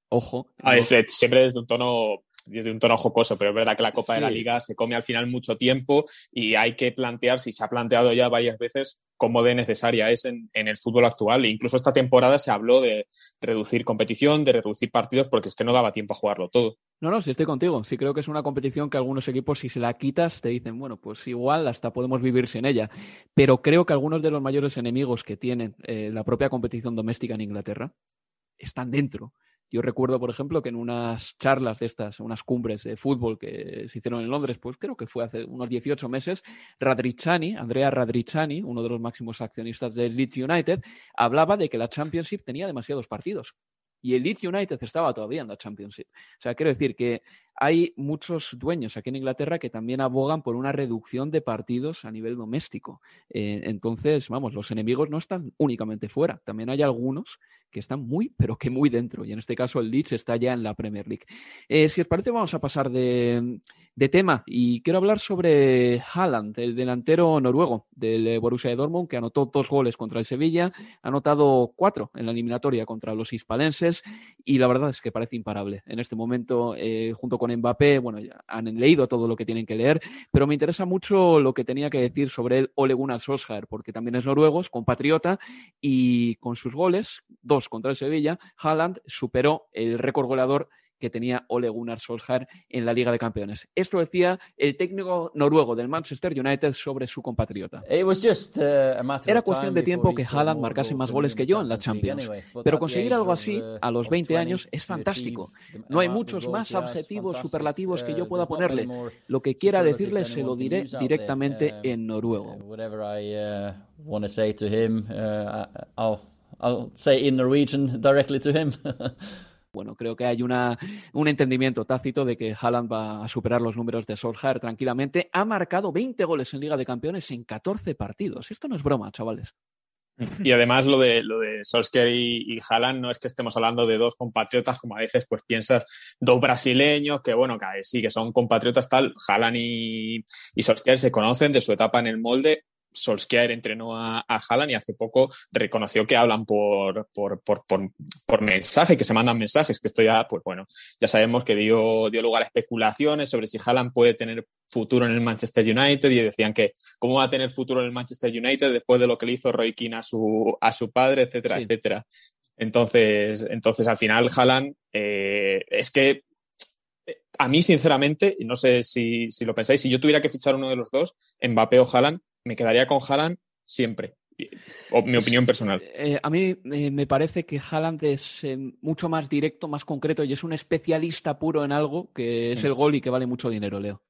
ojo. 0.10 0.48
Ah, 0.62 0.76
siempre 0.82 1.42
desde 1.42 1.60
un 1.60 1.68
tono 1.68 2.24
desde 2.50 2.72
un 2.72 2.80
tono 2.80 2.98
jocoso, 2.98 3.38
pero 3.38 3.52
es 3.52 3.56
verdad 3.56 3.78
que 3.78 3.84
la 3.84 3.94
Copa 3.94 4.16
de 4.16 4.22
la 4.22 4.32
Liga 4.32 4.60
se 4.60 4.76
come 4.76 4.96
al 4.96 5.04
final 5.04 5.28
mucho 5.28 5.58
tiempo 5.58 6.06
y 6.32 6.56
hay 6.56 6.76
que 6.76 6.92
plantear, 6.92 7.40
si 7.40 7.52
se 7.52 7.64
ha 7.64 7.70
planteado 7.70 8.12
ya 8.14 8.30
varias 8.30 8.58
veces, 8.58 9.00
cómo 9.20 9.44
de 9.44 9.54
necesaria 9.54 10.10
es 10.12 10.26
en, 10.26 10.50
el 10.54 10.78
fútbol 10.78 11.06
actual. 11.06 11.44
E 11.46 11.50
incluso 11.50 11.76
esta 11.76 11.94
temporada 11.94 12.40
se 12.40 12.52
habló 12.52 12.82
de 12.82 13.06
reducir 13.42 13.84
competición, 13.84 14.46
de 14.46 14.54
reducir 14.54 14.90
partidos, 14.92 15.28
porque 15.28 15.50
es 15.50 15.56
que 15.56 15.66
no 15.66 15.74
daba 15.74 15.92
tiempo 15.92 16.14
a 16.14 16.18
jugarlo 16.18 16.50
todo. 16.50 16.78
No, 17.02 17.12
no, 17.12 17.22
sí 17.22 17.32
estoy 17.32 17.46
contigo. 17.46 17.84
Sí 17.84 17.98
creo 17.98 18.14
que 18.14 18.22
es 18.22 18.30
una 18.30 18.44
competición 18.44 18.90
que 18.90 18.98
algunos 18.98 19.28
equipos, 19.28 19.60
si 19.60 19.70
se 19.70 19.80
la 19.80 19.94
quitas, 19.96 20.42
te 20.42 20.50
dicen, 20.50 20.80
bueno, 20.80 20.98
pues 20.98 21.28
igual 21.28 21.68
hasta 21.68 21.92
podemos 21.92 22.22
vivir 22.22 22.48
sin 22.48 22.66
ella. 22.66 22.90
Pero 23.34 23.62
creo 23.62 23.86
que 23.86 23.94
algunos 23.94 24.22
de 24.22 24.32
los 24.32 24.42
mayores 24.42 24.78
enemigos 24.78 25.24
que 25.24 25.38
tiene 25.38 25.74
eh, 25.84 26.10
la 26.14 26.24
propia 26.24 26.50
competición 26.50 26.96
doméstica 26.96 27.36
en 27.36 27.42
Inglaterra 27.42 27.94
están 28.58 28.90
dentro. 28.90 29.34
Yo 29.72 29.82
recuerdo, 29.82 30.20
por 30.20 30.30
ejemplo, 30.30 30.62
que 30.62 30.70
en 30.70 30.76
unas 30.76 31.38
charlas 31.38 31.80
de 31.80 31.86
estas, 31.86 32.20
unas 32.20 32.44
cumbres 32.44 32.84
de 32.84 32.98
fútbol 32.98 33.38
que 33.38 33.86
se 33.88 34.00
hicieron 34.00 34.22
en 34.22 34.30
Londres, 34.30 34.58
pues 34.58 34.78
creo 34.78 34.98
que 34.98 35.06
fue 35.06 35.24
hace 35.24 35.44
unos 35.46 35.70
18 35.70 36.10
meses, 36.10 36.44
Radrizzani, 36.80 37.56
Andrea 37.56 37.92
Radrizzani, 37.92 38.62
uno 38.66 38.82
de 38.82 38.90
los 38.90 39.02
máximos 39.02 39.42
accionistas 39.42 39.94
del 39.94 40.16
Leeds 40.16 40.38
United, 40.38 40.82
hablaba 41.16 41.56
de 41.56 41.70
que 41.70 41.78
la 41.78 41.88
Championship 41.88 42.44
tenía 42.44 42.66
demasiados 42.66 43.08
partidos 43.08 43.56
y 44.02 44.16
el 44.16 44.24
Leeds 44.24 44.44
United 44.44 44.80
estaba 44.82 45.14
todavía 45.14 45.42
en 45.42 45.48
la 45.48 45.58
Championship. 45.58 46.08
O 46.12 46.42
sea, 46.42 46.56
quiero 46.56 46.70
decir 46.70 46.96
que 46.96 47.22
hay 47.62 47.92
muchos 47.98 48.56
dueños 48.58 48.96
aquí 48.96 49.10
en 49.10 49.18
Inglaterra 49.18 49.60
que 49.60 49.70
también 49.70 50.00
abogan 50.00 50.42
por 50.42 50.56
una 50.56 50.72
reducción 50.72 51.30
de 51.30 51.42
partidos 51.42 52.06
a 52.06 52.12
nivel 52.12 52.38
doméstico. 52.38 53.02
Eh, 53.30 53.62
entonces, 53.66 54.30
vamos, 54.30 54.54
los 54.54 54.72
enemigos 54.72 55.10
no 55.10 55.18
están 55.18 55.54
únicamente 55.58 56.08
fuera, 56.08 56.42
también 56.46 56.70
hay 56.70 56.82
algunos 56.82 57.38
que 57.70 57.80
están 57.80 58.08
muy, 58.08 58.34
pero 58.36 58.58
que 58.58 58.70
muy 58.70 58.90
dentro. 58.90 59.26
Y 59.26 59.32
en 59.32 59.40
este 59.40 59.56
caso 59.56 59.80
el 59.80 59.92
Leeds 59.92 60.14
está 60.14 60.36
ya 60.36 60.54
en 60.54 60.64
la 60.64 60.74
Premier 60.74 61.08
League. 61.08 61.26
Eh, 61.68 61.90
si 61.90 62.02
os 62.02 62.08
parece, 62.08 62.32
vamos 62.32 62.54
a 62.54 62.60
pasar 62.60 62.90
de, 62.90 63.60
tema 64.12 64.44
y 64.46 64.82
quiero 64.82 64.98
hablar 64.98 65.20
sobre 65.20 66.02
Haaland, 66.14 66.58
el 66.58 66.74
delantero 66.74 67.42
noruego 67.42 67.88
del 67.92 68.40
Borussia 68.40 68.70
de 68.70 68.78
Dortmund, 68.78 69.10
que 69.10 69.18
anotó 69.18 69.46
dos 69.46 69.70
goles 69.70 69.98
contra 69.98 70.20
el 70.20 70.26
Sevilla, 70.26 70.72
ha 71.02 71.08
anotado 71.10 71.74
cuatro 71.76 72.10
en 72.16 72.26
la 72.26 72.32
eliminatoria 72.32 72.86
contra 72.86 73.14
los 73.14 73.34
hispalenses 73.34 74.02
y 74.46 74.58
la 74.58 74.68
verdad 74.68 74.92
es 74.92 75.02
que 75.02 75.12
parece 75.12 75.36
imparable. 75.36 75.84
En 75.86 76.00
este 76.00 76.16
momento, 76.16 76.76
eh, 76.78 77.12
junto 77.14 77.38
con 77.38 77.49
Mbappé, 77.56 78.00
bueno, 78.00 78.20
ya 78.20 78.44
han 78.48 78.66
leído 78.66 79.08
todo 79.08 79.28
lo 79.28 79.36
que 79.36 79.46
tienen 79.46 79.66
que 79.66 79.76
leer, 79.76 80.02
pero 80.32 80.48
me 80.48 80.56
interesa 80.56 80.86
mucho 80.86 81.40
lo 81.40 81.54
que 81.54 81.64
tenía 81.64 81.90
que 81.90 82.02
decir 82.02 82.30
sobre 82.30 82.60
el 82.60 82.72
Ole 82.76 82.94
Gunnar 82.94 83.20
Solskjaer, 83.20 83.68
porque 83.68 83.94
también 83.94 84.16
es 84.16 84.26
noruego, 84.26 84.62
es 84.62 84.70
compatriota 84.70 85.40
y 85.82 86.36
con 86.36 86.56
sus 86.56 86.74
goles, 86.74 87.24
dos 87.42 87.70
contra 87.70 87.92
el 87.92 87.98
Sevilla, 87.98 88.40
Haaland 88.58 89.00
superó 89.06 89.68
el 89.74 90.00
récord 90.00 90.28
goleador 90.28 90.70
que 91.00 91.10
tenía 91.10 91.46
Ole 91.48 91.70
Gunnar 91.70 92.00
Solskjaer 92.00 92.48
en 92.70 92.86
la 92.86 92.94
Liga 92.94 93.12
de 93.12 93.18
Campeones. 93.18 93.68
Esto 93.74 94.00
decía 94.00 94.40
el 94.58 94.78
técnico 94.78 95.32
noruego 95.34 95.76
del 95.76 95.88
Manchester 95.88 96.38
United 96.38 96.74
sobre 96.74 97.08
su 97.08 97.22
compatriota. 97.22 97.84
Uh, 97.90 98.12
Era 99.26 99.42
cuestión 99.42 99.74
de 99.74 99.84
tiempo 99.84 100.14
que 100.14 100.26
Haaland 100.30 100.62
marcase 100.62 100.94
más 100.94 101.12
goles 101.12 101.36
que 101.36 101.46
yo 101.46 101.62
en 101.62 101.70
la 101.70 101.78
Champions, 101.78 102.30
pero 102.64 102.80
conseguir 102.80 103.14
algo 103.14 103.32
así 103.32 103.60
uh, 103.60 103.78
a 103.82 103.92
los 103.92 104.10
20 104.10 104.38
años 104.38 104.68
es 104.72 104.86
fantástico. 104.86 105.52
No 105.88 106.00
hay 106.00 106.10
muchos 106.10 106.48
más 106.48 106.76
adjetivos 106.76 107.38
superlativos 107.38 108.04
que 108.04 108.16
yo 108.16 108.28
pueda 108.28 108.46
ponerle. 108.46 108.88
Lo 109.28 109.42
que 109.42 109.56
quiera 109.56 109.84
decirle 109.84 110.26
se 110.26 110.44
lo 110.44 110.56
diré 110.56 110.86
directamente 111.00 111.74
um, 111.74 111.80
en 111.84 112.08
noruego. 112.08 112.58
I'll 116.62 116.92
say 116.94 117.26
in 117.26 117.38
Norwegian 117.38 118.02
directly 118.02 118.40
to 118.40 118.52
him. 118.52 118.74
bueno, 119.72 119.96
creo 119.96 120.16
que 120.16 120.26
hay 120.26 120.42
una, 120.42 120.78
un 121.14 121.28
entendimiento 121.28 121.86
tácito 121.86 122.26
de 122.26 122.38
que 122.38 122.56
Haaland 122.60 122.92
va 122.92 123.24
a 123.24 123.28
superar 123.28 123.62
los 123.62 123.76
números 123.76 124.06
de 124.08 124.18
Solskjaer 124.18 124.60
tranquilamente. 124.60 125.30
Ha 125.32 125.46
marcado 125.46 125.92
20 125.92 126.24
goles 126.26 126.54
en 126.54 126.62
Liga 126.62 126.78
de 126.78 126.86
Campeones 126.86 127.30
en 127.32 127.44
14 127.44 127.96
partidos. 127.96 128.52
Esto 128.52 128.68
no 128.68 128.76
es 128.76 128.84
broma, 128.84 129.12
chavales. 129.12 129.54
Y 130.44 130.52
además 130.52 130.86
lo 130.86 131.00
de, 131.00 131.24
lo 131.24 131.40
de 131.40 131.64
Solskjaer 131.64 132.10
y, 132.10 132.56
y 132.56 132.60
Haaland 132.68 133.00
no 133.00 133.12
es 133.12 133.20
que 133.20 133.28
estemos 133.28 133.56
hablando 133.56 133.88
de 133.88 133.98
dos 133.98 134.16
compatriotas, 134.16 134.78
como 134.78 134.98
a 134.98 135.00
veces 135.00 135.26
pues 135.28 135.44
piensas, 135.48 135.86
dos 136.20 136.42
brasileños 136.42 137.22
que 137.22 137.34
bueno, 137.34 137.58
que 137.58 137.66
sí, 137.84 138.02
que 138.02 138.12
son 138.12 138.34
compatriotas 138.34 138.90
tal, 138.90 139.14
Haaland 139.28 139.58
y, 139.58 140.26
y 140.56 140.62
Solskjaer 140.62 141.00
se 141.00 141.12
conocen 141.12 141.54
de 141.54 141.62
su 141.62 141.72
etapa 141.72 142.00
en 142.00 142.08
el 142.08 142.20
molde, 142.20 142.66
Solskjaer 142.92 143.52
entrenó 143.52 143.96
a, 143.96 144.20
a 144.28 144.40
Haaland 144.50 144.72
y 144.72 144.74
hace 144.74 144.94
poco 144.94 145.32
reconoció 145.52 146.06
que 146.08 146.18
hablan 146.18 146.46
por, 146.46 147.08
por, 147.14 147.42
por, 147.42 147.64
por, 147.66 148.42
mensaje, 148.42 148.98
que 148.98 149.04
se 149.04 149.14
mandan 149.14 149.38
mensajes, 149.38 149.80
que 149.80 149.88
esto 149.88 150.02
ya, 150.02 150.28
pues 150.28 150.44
bueno, 150.44 150.66
ya 151.00 151.08
sabemos 151.08 151.44
que 151.44 151.56
dio, 151.56 152.10
dio 152.10 152.22
lugar 152.22 152.44
a 152.44 152.46
especulaciones 152.46 153.30
sobre 153.30 153.48
si 153.48 153.58
Haaland 153.64 153.94
puede 153.94 154.14
tener 154.14 154.46
futuro 154.68 155.06
en 155.06 155.12
el 155.12 155.22
Manchester 155.22 155.66
United 155.66 156.10
y 156.10 156.22
decían 156.22 156.54
que 156.54 156.74
cómo 157.00 157.16
va 157.16 157.24
a 157.24 157.30
tener 157.30 157.50
futuro 157.50 157.82
en 157.82 157.88
el 157.88 157.92
Manchester 157.92 158.32
United 158.32 158.72
después 158.72 159.00
de 159.00 159.08
lo 159.08 159.18
que 159.18 159.26
le 159.26 159.34
hizo 159.34 159.52
Roy 159.52 159.74
Keane 159.74 159.98
a 159.98 160.04
su, 160.04 160.58
a 160.62 160.72
su 160.72 160.92
padre, 160.92 161.24
etcétera, 161.24 161.60
etcétera. 161.60 162.06
Entonces, 162.58 163.48
entonces, 163.50 163.88
al 163.88 163.96
final, 163.96 164.30
Haaland 164.36 164.76
eh, 164.92 165.64
es 165.70 165.92
que 165.92 166.24
a 167.40 167.48
mí, 167.48 167.62
sinceramente, 167.62 168.36
y 168.38 168.44
no 168.44 168.58
sé 168.58 168.84
si, 168.84 169.32
si, 169.32 169.46
lo 169.46 169.56
pensáis, 169.56 169.80
si 169.80 169.90
yo 169.90 170.00
tuviera 170.00 170.22
que 170.22 170.30
fichar 170.30 170.56
uno 170.56 170.70
de 170.70 170.76
los 170.76 170.92
dos, 170.92 171.16
Mbappé 171.42 171.80
o 171.80 171.88
Haaland, 171.92 172.20
me 172.44 172.56
quedaría 172.56 172.86
con 172.86 173.00
Haaland 173.02 173.38
siempre. 173.66 174.16
O 174.92 175.02
mi 175.04 175.18
opinión 175.18 175.46
personal. 175.46 175.82
Eh, 175.96 176.20
a 176.22 176.30
mí 176.30 176.56
eh, 176.72 176.92
me 176.92 177.08
parece 177.08 177.46
que 177.46 177.60
Haaland 177.60 178.04
es 178.04 178.44
eh, 178.44 178.58
mucho 178.82 179.10
más 179.10 179.30
directo, 179.30 179.68
más 179.68 179.86
concreto 179.86 180.24
y 180.24 180.34
es 180.34 180.44
un 180.44 180.54
especialista 180.54 181.40
puro 181.40 181.64
en 181.64 181.72
algo 181.72 182.12
que 182.14 182.52
es 182.52 182.64
mm. 182.64 182.68
el 182.68 182.74
gol 182.74 182.96
y 182.96 183.02
que 183.02 183.10
vale 183.10 183.26
mucho 183.26 183.50
dinero, 183.50 183.80
Leo. 183.80 184.02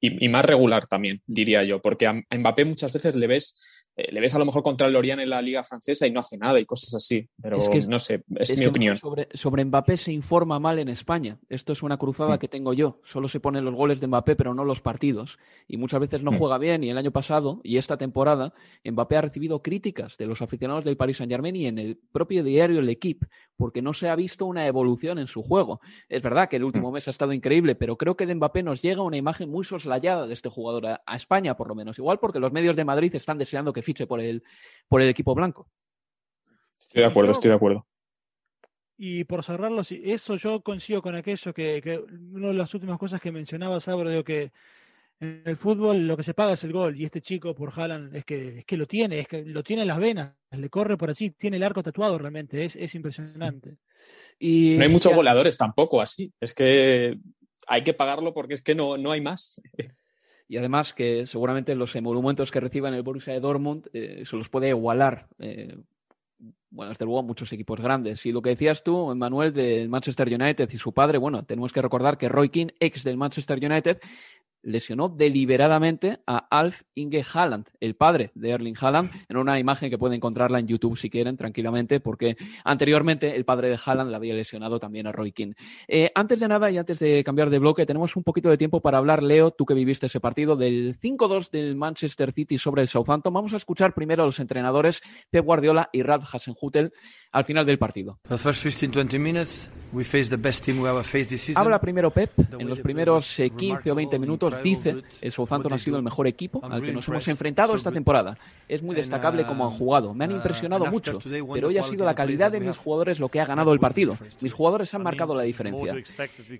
Y, 0.00 0.28
más 0.28 0.44
regular 0.44 0.86
también, 0.86 1.22
diría 1.26 1.64
yo, 1.64 1.80
porque 1.82 2.06
a 2.06 2.12
Mbappé 2.12 2.64
muchas 2.64 2.92
veces 2.92 3.16
le 3.16 3.26
ves 3.26 3.78
eh, 3.98 4.12
le 4.12 4.20
ves 4.20 4.32
a 4.36 4.38
lo 4.38 4.44
mejor 4.44 4.62
contra 4.62 4.86
el 4.86 4.92
Lorient 4.92 5.20
en 5.20 5.28
la 5.28 5.42
liga 5.42 5.64
francesa 5.64 6.06
y 6.06 6.12
no 6.12 6.20
hace 6.20 6.38
nada 6.38 6.60
y 6.60 6.64
cosas 6.64 6.94
así, 6.94 7.28
pero 7.42 7.58
no 7.88 7.98
sé, 7.98 8.22
es, 8.36 8.56
mi 8.56 8.66
opinión. 8.66 8.96
Sobre, 8.96 9.26
sobre, 9.34 9.64
Mbappé 9.64 9.96
se 9.96 10.12
informa 10.12 10.60
mal 10.60 10.78
en 10.78 10.88
España. 10.88 11.40
Esto 11.48 11.72
es 11.72 11.82
una 11.82 11.96
cruzada 11.96 12.36
mm. 12.36 12.38
que 12.38 12.46
tengo 12.46 12.72
yo. 12.74 13.00
Solo 13.04 13.26
se 13.26 13.40
ponen 13.40 13.64
los 13.64 13.74
goles 13.74 13.98
de 13.98 14.06
Mbappé, 14.06 14.36
pero 14.36 14.54
no 14.54 14.64
los 14.64 14.80
partidos. 14.82 15.40
Y 15.66 15.78
muchas 15.78 15.98
veces 15.98 16.22
no 16.22 16.30
mm. 16.30 16.38
juega 16.38 16.58
bien. 16.58 16.84
Y 16.84 16.90
el 16.90 16.98
año 16.98 17.10
pasado 17.10 17.60
y 17.64 17.76
esta 17.76 17.98
temporada, 17.98 18.54
Mbappé 18.84 19.16
ha 19.16 19.22
recibido 19.22 19.62
críticas 19.62 20.16
de 20.16 20.26
los 20.26 20.42
aficionados 20.42 20.84
del 20.84 20.96
Paris 20.96 21.16
Saint 21.16 21.32
Germain 21.32 21.56
y 21.56 21.66
en 21.66 21.78
el 21.78 21.96
propio 22.12 22.44
diario 22.44 22.78
El 22.78 22.88
Equipe, 22.88 23.26
porque 23.56 23.82
no 23.82 23.94
se 23.94 24.08
ha 24.08 24.14
visto 24.14 24.46
una 24.46 24.64
evolución 24.68 25.18
en 25.18 25.26
su 25.26 25.42
juego. 25.42 25.80
Es 26.08 26.22
verdad 26.22 26.48
que 26.48 26.54
el 26.54 26.62
último 26.62 26.92
mm. 26.92 26.94
mes 26.94 27.08
ha 27.08 27.10
estado 27.10 27.32
increíble, 27.32 27.74
pero 27.74 27.98
creo 27.98 28.16
que 28.16 28.26
de 28.26 28.36
Mbappé 28.36 28.62
nos 28.62 28.80
llega 28.80 29.02
una 29.02 29.16
imagen 29.16 29.50
muy 29.50 29.64
soslayada 29.88 30.26
de 30.26 30.34
este 30.34 30.48
jugador, 30.48 31.00
a 31.04 31.16
España 31.16 31.56
por 31.56 31.68
lo 31.68 31.74
menos. 31.74 31.98
Igual 31.98 32.18
porque 32.18 32.38
los 32.38 32.52
medios 32.52 32.76
de 32.76 32.84
Madrid 32.84 33.14
están 33.14 33.38
deseando 33.38 33.72
que 33.72 33.82
fiche 33.82 34.06
por 34.06 34.20
el, 34.20 34.42
por 34.88 35.00
el 35.00 35.08
equipo 35.08 35.34
blanco. 35.34 35.68
Estoy 36.78 37.02
de 37.02 37.08
acuerdo, 37.08 37.32
estoy 37.32 37.48
de 37.48 37.56
acuerdo. 37.56 37.86
Y 38.96 39.24
por 39.24 39.44
cerrarlo, 39.44 39.82
eso 39.88 40.36
yo 40.36 40.60
coincido 40.60 41.00
con 41.00 41.14
aquello 41.14 41.54
que, 41.54 42.04
una 42.32 42.48
de 42.48 42.54
las 42.54 42.74
últimas 42.74 42.98
cosas 42.98 43.20
que 43.20 43.32
mencionaba, 43.32 43.80
Sabro, 43.80 44.10
digo 44.10 44.24
que 44.24 44.52
en 45.20 45.42
el 45.44 45.56
fútbol 45.56 46.06
lo 46.06 46.16
que 46.16 46.22
se 46.22 46.34
paga 46.34 46.52
es 46.52 46.64
el 46.64 46.72
gol 46.72 46.96
y 46.96 47.04
este 47.04 47.20
chico 47.20 47.54
por 47.54 47.72
Haaland 47.74 48.14
es 48.14 48.24
que, 48.24 48.58
es 48.58 48.64
que 48.64 48.76
lo 48.76 48.86
tiene, 48.86 49.20
es 49.20 49.28
que 49.28 49.44
lo 49.44 49.62
tiene 49.62 49.82
en 49.82 49.88
las 49.88 49.98
venas, 49.98 50.34
le 50.50 50.68
corre 50.68 50.96
por 50.96 51.10
allí, 51.10 51.30
tiene 51.30 51.56
el 51.56 51.62
arco 51.62 51.82
tatuado 51.82 52.18
realmente, 52.18 52.64
es, 52.64 52.76
es 52.76 52.94
impresionante. 52.94 53.78
Y, 54.38 54.76
no 54.76 54.84
hay 54.84 54.88
muchos 54.88 55.14
voladores 55.14 55.56
tampoco 55.56 56.00
así, 56.00 56.32
es 56.40 56.54
que 56.54 57.18
hay 57.68 57.84
que 57.84 57.94
pagarlo 57.94 58.34
porque 58.34 58.54
es 58.54 58.62
que 58.62 58.74
no, 58.74 58.96
no 58.96 59.12
hay 59.12 59.20
más. 59.20 59.60
y 60.48 60.56
además 60.56 60.92
que 60.92 61.26
seguramente 61.26 61.74
los 61.74 61.94
emolumentos 61.94 62.50
que 62.50 62.60
reciban 62.60 62.94
el 62.94 63.02
Borussia 63.02 63.34
de 63.34 63.40
Dortmund 63.40 63.88
eh, 63.92 64.24
se 64.24 64.36
los 64.36 64.48
puede 64.48 64.70
igualar. 64.70 65.28
Eh, 65.38 65.76
bueno, 66.70 66.90
desde 66.90 67.04
luego 67.04 67.22
muchos 67.22 67.52
equipos 67.52 67.80
grandes. 67.80 68.24
Y 68.26 68.32
lo 68.32 68.42
que 68.42 68.50
decías 68.50 68.82
tú, 68.82 69.14
Manuel, 69.14 69.52
del 69.52 69.88
Manchester 69.88 70.28
United 70.28 70.68
y 70.70 70.76
su 70.76 70.92
padre, 70.92 71.18
bueno, 71.18 71.44
tenemos 71.44 71.72
que 71.72 71.82
recordar 71.82 72.18
que 72.18 72.28
Roy 72.28 72.50
King, 72.50 72.68
ex 72.78 73.04
del 73.04 73.16
Manchester 73.16 73.58
United, 73.62 73.98
lesionó 74.62 75.08
deliberadamente 75.08 76.20
a 76.26 76.38
Alf 76.50 76.82
Inge 76.94 77.24
Haaland, 77.32 77.66
el 77.80 77.94
padre 77.94 78.30
de 78.34 78.50
Erling 78.50 78.76
Haaland, 78.80 79.10
en 79.28 79.36
una 79.36 79.58
imagen 79.58 79.90
que 79.90 79.98
pueden 79.98 80.16
encontrarla 80.16 80.58
en 80.58 80.66
YouTube 80.66 80.98
si 80.98 81.10
quieren, 81.10 81.36
tranquilamente, 81.36 82.00
porque 82.00 82.36
anteriormente 82.64 83.36
el 83.36 83.44
padre 83.44 83.68
de 83.68 83.78
Haaland 83.84 84.10
le 84.10 84.16
había 84.16 84.34
lesionado 84.34 84.78
también 84.78 85.06
a 85.06 85.12
Roy 85.12 85.32
King. 85.32 85.52
Eh, 85.86 86.10
antes 86.14 86.40
de 86.40 86.48
nada 86.48 86.70
y 86.70 86.78
antes 86.78 86.98
de 86.98 87.22
cambiar 87.24 87.50
de 87.50 87.58
bloque, 87.58 87.86
tenemos 87.86 88.16
un 88.16 88.24
poquito 88.24 88.50
de 88.50 88.58
tiempo 88.58 88.80
para 88.80 88.98
hablar, 88.98 89.22
Leo, 89.22 89.50
tú 89.50 89.64
que 89.64 89.74
viviste 89.74 90.06
ese 90.06 90.20
partido, 90.20 90.56
del 90.56 90.98
5-2 90.98 91.50
del 91.50 91.76
Manchester 91.76 92.32
City 92.32 92.58
sobre 92.58 92.82
el 92.82 92.88
Southampton. 92.88 93.32
Vamos 93.32 93.54
a 93.54 93.56
escuchar 93.56 93.94
primero 93.94 94.22
a 94.22 94.26
los 94.26 94.40
entrenadores 94.40 95.02
Pep 95.30 95.44
Guardiola 95.44 95.88
y 95.92 96.02
Ralf 96.02 96.34
Hasenhutel 96.34 96.92
al 97.32 97.44
final 97.44 97.66
del 97.66 97.78
partido. 97.78 98.18
Habla 101.58 101.80
primero 101.80 102.10
Pep. 102.10 102.32
En 102.58 102.68
los 102.68 102.80
primeros 102.80 103.36
15 103.36 103.88
eh, 103.88 103.92
o 103.92 103.94
20 103.94 104.18
minutos 104.18 104.47
dice 104.62 105.02
el 105.20 105.32
Southampton 105.32 105.72
ha 105.72 105.78
sido 105.78 105.96
el 105.96 106.02
mejor 106.02 106.26
equipo 106.26 106.60
al 106.64 106.82
que 106.82 106.92
nos 106.92 107.08
hemos 107.08 107.26
enfrentado 107.28 107.74
esta 107.74 107.92
temporada. 107.92 108.38
Es 108.68 108.82
muy 108.82 108.94
destacable 108.94 109.46
cómo 109.46 109.64
han 109.64 109.70
jugado. 109.70 110.14
Me 110.14 110.24
han 110.24 110.32
uh, 110.32 110.36
impresionado 110.36 110.86
mucho, 110.86 111.18
pero 111.52 111.68
hoy 111.68 111.78
ha 111.78 111.82
sido 111.82 112.04
la 112.04 112.14
calidad 112.14 112.52
de 112.52 112.60
mis 112.60 112.76
jugadores 112.76 113.18
lo 113.18 113.28
que 113.28 113.40
ha 113.40 113.46
ganado 113.46 113.72
el 113.72 113.80
partido. 113.80 114.16
Mis 114.40 114.52
jugadores 114.52 114.92
han 114.94 115.02
marcado 115.02 115.34
la 115.34 115.42
diferencia. 115.42 115.94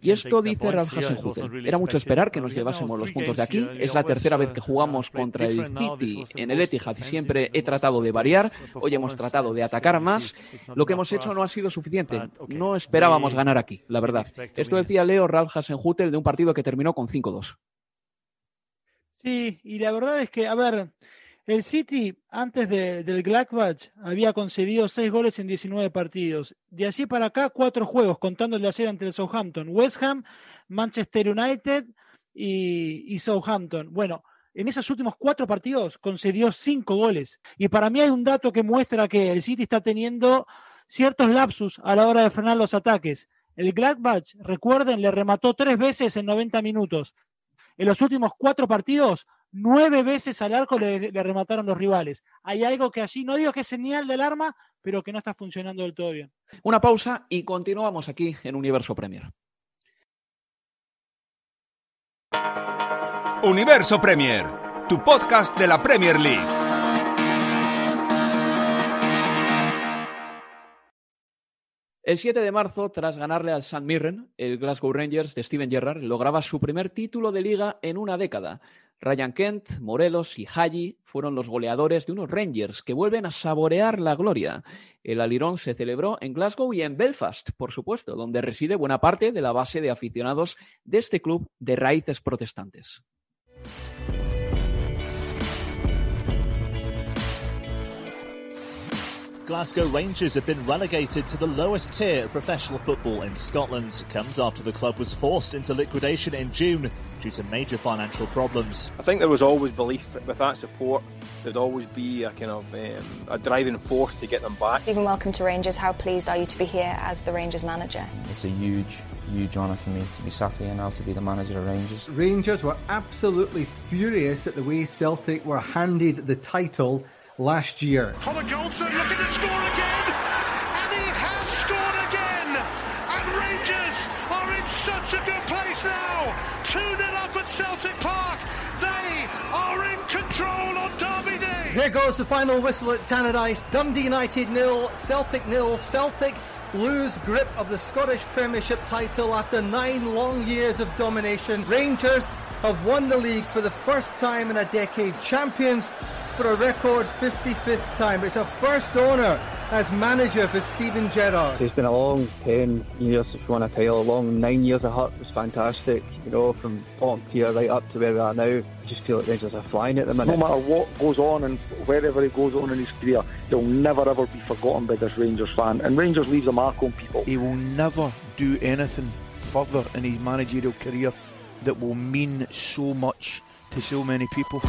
Y 0.00 0.10
esto 0.10 0.42
dice 0.42 0.70
Ralf 0.70 0.96
Hasenhutel. 0.96 1.66
Era 1.66 1.78
mucho 1.78 1.96
esperar 1.96 2.30
que 2.30 2.40
nos 2.40 2.54
llevásemos 2.54 2.98
los 2.98 3.12
puntos 3.12 3.36
de 3.36 3.42
aquí. 3.42 3.68
Es 3.78 3.94
la 3.94 4.02
tercera 4.02 4.36
vez 4.36 4.50
que 4.50 4.60
jugamos 4.60 5.10
contra 5.10 5.46
el 5.46 5.66
City 5.66 6.24
en 6.34 6.50
el 6.50 6.60
Etihad 6.60 6.96
y 6.98 7.02
siempre 7.02 7.50
he 7.52 7.62
tratado 7.62 8.00
de 8.00 8.12
variar. 8.12 8.52
Hoy 8.74 8.94
hemos 8.94 9.16
tratado 9.16 9.52
de 9.52 9.62
atacar 9.62 10.00
más 10.00 10.34
lo 10.74 10.86
que 10.86 10.92
hemos 10.92 11.12
hecho 11.12 11.34
no 11.34 11.42
ha 11.42 11.48
sido 11.48 11.70
suficiente. 11.70 12.20
No 12.48 12.76
esperábamos 12.76 13.34
ganar 13.34 13.58
aquí, 13.58 13.82
la 13.88 14.00
verdad. 14.00 14.26
Esto 14.56 14.76
decía 14.76 15.04
Leo 15.04 15.26
Ralf 15.26 15.56
Hasenhutel 15.56 16.10
de 16.10 16.16
un 16.16 16.22
partido 16.22 16.54
que 16.54 16.62
terminó 16.62 16.92
con 16.94 17.08
5-2. 17.08 17.56
Sí, 19.28 19.60
y 19.62 19.78
la 19.78 19.92
verdad 19.92 20.22
es 20.22 20.30
que, 20.30 20.48
a 20.48 20.54
ver, 20.54 20.90
El 21.44 21.62
City, 21.62 22.18
antes 22.30 22.66
del 22.66 23.22
Gladbach, 23.22 23.90
había 24.02 24.32
concedido 24.32 24.88
seis 24.88 25.10
goles 25.10 25.38
en 25.38 25.46
19 25.46 25.90
partidos. 25.90 26.56
De 26.70 26.86
allí 26.86 27.04
para 27.04 27.26
acá, 27.26 27.50
cuatro 27.50 27.84
juegos, 27.84 28.18
contando 28.18 28.56
el 28.56 28.62
de 28.62 28.68
ayer 28.68 28.88
ante 28.88 29.04
el 29.06 29.12
Southampton. 29.12 29.68
West 29.68 30.02
Ham, 30.02 30.24
Manchester 30.68 31.28
United 31.28 31.84
y, 32.32 33.18
Southampton. 33.18 33.92
Bueno, 33.92 34.24
en 34.54 34.66
esos 34.66 34.88
últimos 34.88 35.14
cuatro 35.18 35.46
partidos 35.46 35.98
concedió 35.98 36.50
cinco 36.50 36.96
goles. 36.96 37.38
Y 37.58 37.68
para 37.68 37.90
mí 37.90 38.00
hay 38.00 38.08
un 38.08 38.24
dato 38.24 38.50
que 38.50 38.62
muestra 38.62 39.08
que 39.08 39.30
el 39.30 39.42
City 39.42 39.64
está 39.64 39.82
teniendo 39.82 40.46
ciertos 40.86 41.28
lapsus 41.28 41.78
a 41.84 41.94
la 41.94 42.08
hora 42.08 42.22
de 42.22 42.30
frenar 42.30 42.56
los 42.56 42.72
ataques. 42.72 43.28
El 43.56 43.74
Gladbach, 43.74 44.24
recuerden, 44.38 45.02
le 45.02 45.10
remató 45.10 45.52
tres 45.52 45.76
veces 45.76 46.16
en 46.16 46.24
90 46.24 46.62
minutos. 46.62 47.14
En 47.78 47.86
los 47.86 48.00
últimos 48.02 48.32
cuatro 48.36 48.68
partidos 48.68 49.26
nueve 49.52 50.02
veces 50.02 50.42
al 50.42 50.54
arco 50.54 50.78
le, 50.78 51.10
remataron 51.10 51.64
los 51.64 51.78
rivales. 51.78 52.24
Hay 52.42 52.64
algo 52.64 52.90
que 52.90 53.00
allí, 53.00 53.24
no 53.24 53.36
digo 53.36 53.52
que 53.52 53.60
es 53.60 53.66
señal 53.66 54.06
del 54.06 54.20
arma, 54.20 54.54
pero 54.82 55.02
que 55.02 55.12
no 55.12 55.18
está 55.18 55.32
funcionando 55.32 55.82
del 55.82 55.94
todo 55.94 56.10
bien. 56.10 56.32
Una 56.62 56.80
pausa 56.80 57.26
y 57.28 57.44
continuamos 57.44 58.08
aquí 58.08 58.36
en 58.42 58.56
Universo 58.56 58.94
Premier. 58.94 59.30
Universo 63.44 64.00
Premier, 64.00 64.46
tu 64.88 65.02
podcast 65.02 65.56
de 65.56 65.68
la 65.68 65.80
Premier 65.80 66.20
League. 66.20 66.67
El 72.08 72.16
7 72.16 72.40
de 72.40 72.52
marzo, 72.52 72.88
tras 72.88 73.18
ganarle 73.18 73.52
al 73.52 73.58
St. 73.58 73.82
Mirren, 73.82 74.32
el 74.38 74.56
Glasgow 74.56 74.94
Rangers 74.94 75.34
de 75.34 75.42
Steven 75.42 75.70
Gerrard 75.70 76.02
lograba 76.02 76.40
su 76.40 76.58
primer 76.58 76.88
título 76.88 77.32
de 77.32 77.42
liga 77.42 77.78
en 77.82 77.98
una 77.98 78.16
década. 78.16 78.62
Ryan 78.98 79.34
Kent, 79.34 79.78
Morelos 79.80 80.38
y 80.38 80.46
Haji 80.46 80.96
fueron 81.04 81.34
los 81.34 81.50
goleadores 81.50 82.06
de 82.06 82.12
unos 82.12 82.30
Rangers 82.30 82.82
que 82.82 82.94
vuelven 82.94 83.26
a 83.26 83.30
saborear 83.30 83.98
la 84.00 84.16
gloria. 84.16 84.64
El 85.04 85.20
alirón 85.20 85.58
se 85.58 85.74
celebró 85.74 86.16
en 86.22 86.32
Glasgow 86.32 86.72
y 86.72 86.80
en 86.80 86.96
Belfast, 86.96 87.50
por 87.58 87.72
supuesto, 87.72 88.16
donde 88.16 88.40
reside 88.40 88.74
buena 88.76 89.02
parte 89.02 89.30
de 89.30 89.42
la 89.42 89.52
base 89.52 89.82
de 89.82 89.90
aficionados 89.90 90.56
de 90.84 90.96
este 90.96 91.20
club 91.20 91.50
de 91.58 91.76
raíces 91.76 92.22
protestantes. 92.22 93.02
Glasgow 99.48 99.86
Rangers 99.86 100.34
have 100.34 100.44
been 100.44 100.66
relegated 100.66 101.26
to 101.28 101.38
the 101.38 101.46
lowest 101.46 101.94
tier 101.94 102.26
of 102.26 102.32
professional 102.32 102.78
football 102.80 103.22
in 103.22 103.34
Scotland. 103.34 104.04
It 104.06 104.12
comes 104.12 104.38
after 104.38 104.62
the 104.62 104.72
club 104.72 104.98
was 104.98 105.14
forced 105.14 105.54
into 105.54 105.72
liquidation 105.72 106.34
in 106.34 106.52
June 106.52 106.90
due 107.22 107.30
to 107.30 107.42
major 107.44 107.78
financial 107.78 108.26
problems. 108.26 108.90
I 108.98 109.02
think 109.02 109.20
there 109.20 109.28
was 109.30 109.40
always 109.40 109.72
belief 109.72 110.12
that 110.12 110.26
with 110.26 110.36
that 110.36 110.58
support. 110.58 111.02
There'd 111.42 111.56
always 111.56 111.86
be 111.86 112.24
a 112.24 112.30
kind 112.32 112.50
of 112.50 112.74
um, 112.74 113.04
a 113.28 113.38
driving 113.38 113.78
force 113.78 114.14
to 114.16 114.26
get 114.26 114.42
them 114.42 114.54
back. 114.56 114.86
Even 114.86 115.04
welcome 115.04 115.32
to 115.32 115.44
Rangers. 115.44 115.78
How 115.78 115.94
pleased 115.94 116.28
are 116.28 116.36
you 116.36 116.44
to 116.44 116.58
be 116.58 116.66
here 116.66 116.94
as 117.00 117.22
the 117.22 117.32
Rangers 117.32 117.64
manager? 117.64 118.06
It's 118.24 118.44
a 118.44 118.50
huge, 118.50 118.98
huge 119.32 119.56
honour 119.56 119.76
for 119.76 119.88
me 119.88 120.04
to 120.12 120.22
be 120.24 120.30
sat 120.30 120.58
here 120.58 120.74
now 120.74 120.90
to 120.90 121.02
be 121.02 121.14
the 121.14 121.22
manager 121.22 121.58
of 121.58 121.64
Rangers. 121.64 122.06
Rangers 122.10 122.62
were 122.62 122.76
absolutely 122.90 123.64
furious 123.64 124.46
at 124.46 124.56
the 124.56 124.62
way 124.62 124.84
Celtic 124.84 125.42
were 125.46 125.58
handed 125.58 126.26
the 126.26 126.36
title 126.36 127.02
last 127.38 127.82
year. 127.82 128.14
Connor 128.20 128.42
Goldson 128.42 128.92
looking 128.92 129.16
to 129.16 129.32
score 129.32 129.62
again, 129.72 130.06
and 130.74 130.90
he 130.92 131.06
has 131.14 131.46
scored 131.62 131.98
again. 132.10 132.50
And 133.14 133.26
Rangers 133.38 133.98
are 134.28 134.50
in 134.54 134.66
such 134.82 135.14
a 135.14 135.24
good 135.24 135.44
place 135.46 135.84
now. 135.84 136.34
2 136.66 136.78
0 136.78 136.98
up 136.98 137.36
at 137.36 137.48
Celtic 137.48 137.94
Park. 138.00 138.40
They 138.80 139.26
are 139.54 139.84
in 139.92 139.98
control 140.08 140.78
on 140.78 140.90
Derby 140.98 141.38
Day. 141.38 141.70
Here 141.72 141.88
goes 141.88 142.16
the 142.16 142.24
final 142.24 142.60
whistle 142.60 142.90
at 142.90 143.00
Tannadice. 143.00 143.68
Dundee 143.70 144.02
United 144.02 144.50
nil, 144.50 144.90
Celtic 144.96 145.46
nil. 145.46 145.78
Celtic 145.78 146.34
lose 146.74 147.18
grip 147.18 147.48
of 147.56 147.70
the 147.70 147.78
Scottish 147.78 148.20
Premiership 148.20 148.84
title 148.86 149.34
after 149.34 149.62
nine 149.62 150.14
long 150.14 150.46
years 150.46 150.80
of 150.80 150.88
domination. 150.96 151.62
Rangers 151.62 152.28
have 152.62 152.84
won 152.84 153.08
the 153.08 153.16
league 153.16 153.44
for 153.44 153.60
the 153.60 153.70
first 153.70 154.16
time 154.18 154.50
in 154.50 154.56
a 154.56 154.64
decade. 154.66 155.14
Champions 155.22 155.90
for 156.36 156.50
a 156.50 156.54
record 156.56 157.06
55th 157.20 157.94
time. 157.94 158.24
It's 158.24 158.36
a 158.36 158.44
first 158.44 158.96
honour 158.96 159.40
as 159.70 159.92
manager 159.92 160.48
for 160.48 160.60
Steven 160.60 161.08
Gerrard. 161.10 161.60
It's 161.60 161.74
been 161.74 161.84
a 161.84 161.92
long 161.92 162.26
10 162.42 162.84
years 162.98 163.26
if 163.34 163.40
you 163.40 163.46
want 163.48 163.70
to 163.70 163.84
tell, 163.84 164.00
A 164.00 164.02
long 164.02 164.40
nine 164.40 164.64
years 164.64 164.82
of 164.82 164.92
Hut 164.92 165.16
was 165.18 165.28
fantastic. 165.30 166.02
You 166.24 166.32
know, 166.32 166.52
from 166.52 166.84
bottom 166.98 167.22
tier 167.30 167.52
right 167.52 167.70
up 167.70 167.88
to 167.92 167.98
where 168.00 168.12
we 168.12 168.18
are 168.18 168.34
now. 168.34 168.44
I 168.44 168.64
just 168.86 169.02
feel 169.02 169.18
like 169.18 169.28
Rangers 169.28 169.54
are 169.54 169.62
flying 169.64 169.98
at 169.98 170.06
the 170.06 170.14
minute. 170.14 170.36
No 170.36 170.48
matter 170.48 170.60
what 170.60 170.98
goes 170.98 171.18
on 171.18 171.44
and 171.44 171.58
wherever 171.86 172.22
he 172.22 172.28
goes 172.28 172.54
on 172.54 172.72
in 172.72 172.78
his 172.78 172.90
career, 172.92 173.22
he'll 173.48 173.62
never 173.62 174.08
ever 174.08 174.26
be 174.26 174.40
forgotten 174.40 174.86
by 174.86 174.96
this 174.96 175.16
Rangers 175.16 175.50
fan. 175.54 175.80
And 175.80 175.96
Rangers 175.96 176.28
leaves 176.28 176.46
a 176.46 176.52
mark 176.52 176.82
on 176.82 176.92
people. 176.92 177.24
He 177.24 177.36
will 177.36 177.56
never 177.56 178.10
do 178.36 178.58
anything 178.62 179.12
further 179.38 179.84
in 179.94 180.04
his 180.04 180.20
managerial 180.20 180.72
career 180.80 181.12
that 181.64 181.74
will 181.80 181.94
mean 181.94 182.46
so 182.50 182.94
much 182.94 183.42
to 183.74 183.80
so 183.80 184.04
many 184.04 184.26
people. 184.34 184.60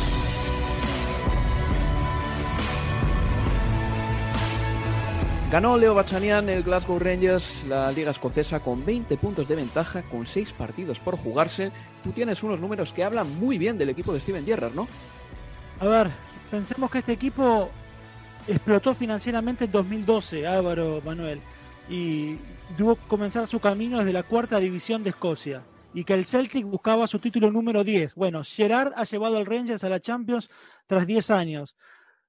Ganó 5.51 5.77
Leo 5.77 5.95
Bachanian 5.95 6.47
el 6.47 6.61
Glasgow 6.61 6.99
Rangers, 6.99 7.63
la 7.67 7.91
liga 7.91 8.11
escocesa, 8.11 8.59
con 8.59 8.85
20 8.85 9.17
puntos 9.17 9.47
de 9.47 9.55
ventaja, 9.55 10.03
con 10.03 10.27
6 10.27 10.53
partidos 10.53 10.99
por 10.99 11.17
jugarse. 11.17 11.71
Tú 12.03 12.11
tienes 12.11 12.43
unos 12.43 12.59
números 12.59 12.93
que 12.93 13.03
hablan 13.03 13.39
muy 13.39 13.57
bien 13.57 13.79
del 13.79 13.89
equipo 13.89 14.13
de 14.13 14.19
Steven 14.19 14.45
Gerrard, 14.45 14.75
¿no? 14.75 14.87
A 15.79 15.87
ver, 15.87 16.11
pensemos 16.51 16.91
que 16.91 16.99
este 16.99 17.13
equipo 17.13 17.71
explotó 18.47 18.93
financieramente 18.93 19.65
en 19.65 19.71
2012, 19.71 20.45
Álvaro 20.45 21.01
Manuel, 21.03 21.41
y 21.89 22.35
tuvo 22.77 22.95
que 22.95 23.07
comenzar 23.07 23.47
su 23.47 23.59
camino 23.59 23.97
desde 23.97 24.13
la 24.13 24.21
cuarta 24.21 24.59
división 24.59 25.03
de 25.03 25.09
Escocia, 25.09 25.63
y 25.93 26.03
que 26.03 26.13
el 26.13 26.25
Celtic 26.25 26.65
buscaba 26.65 27.07
su 27.07 27.19
título 27.19 27.51
número 27.51 27.83
10. 27.83 28.15
Bueno, 28.15 28.43
Gerard 28.43 28.93
ha 28.95 29.03
llevado 29.03 29.37
al 29.37 29.45
Rangers 29.45 29.83
a 29.83 29.89
la 29.89 29.99
Champions 29.99 30.49
tras 30.87 31.07
10 31.07 31.31
años. 31.31 31.75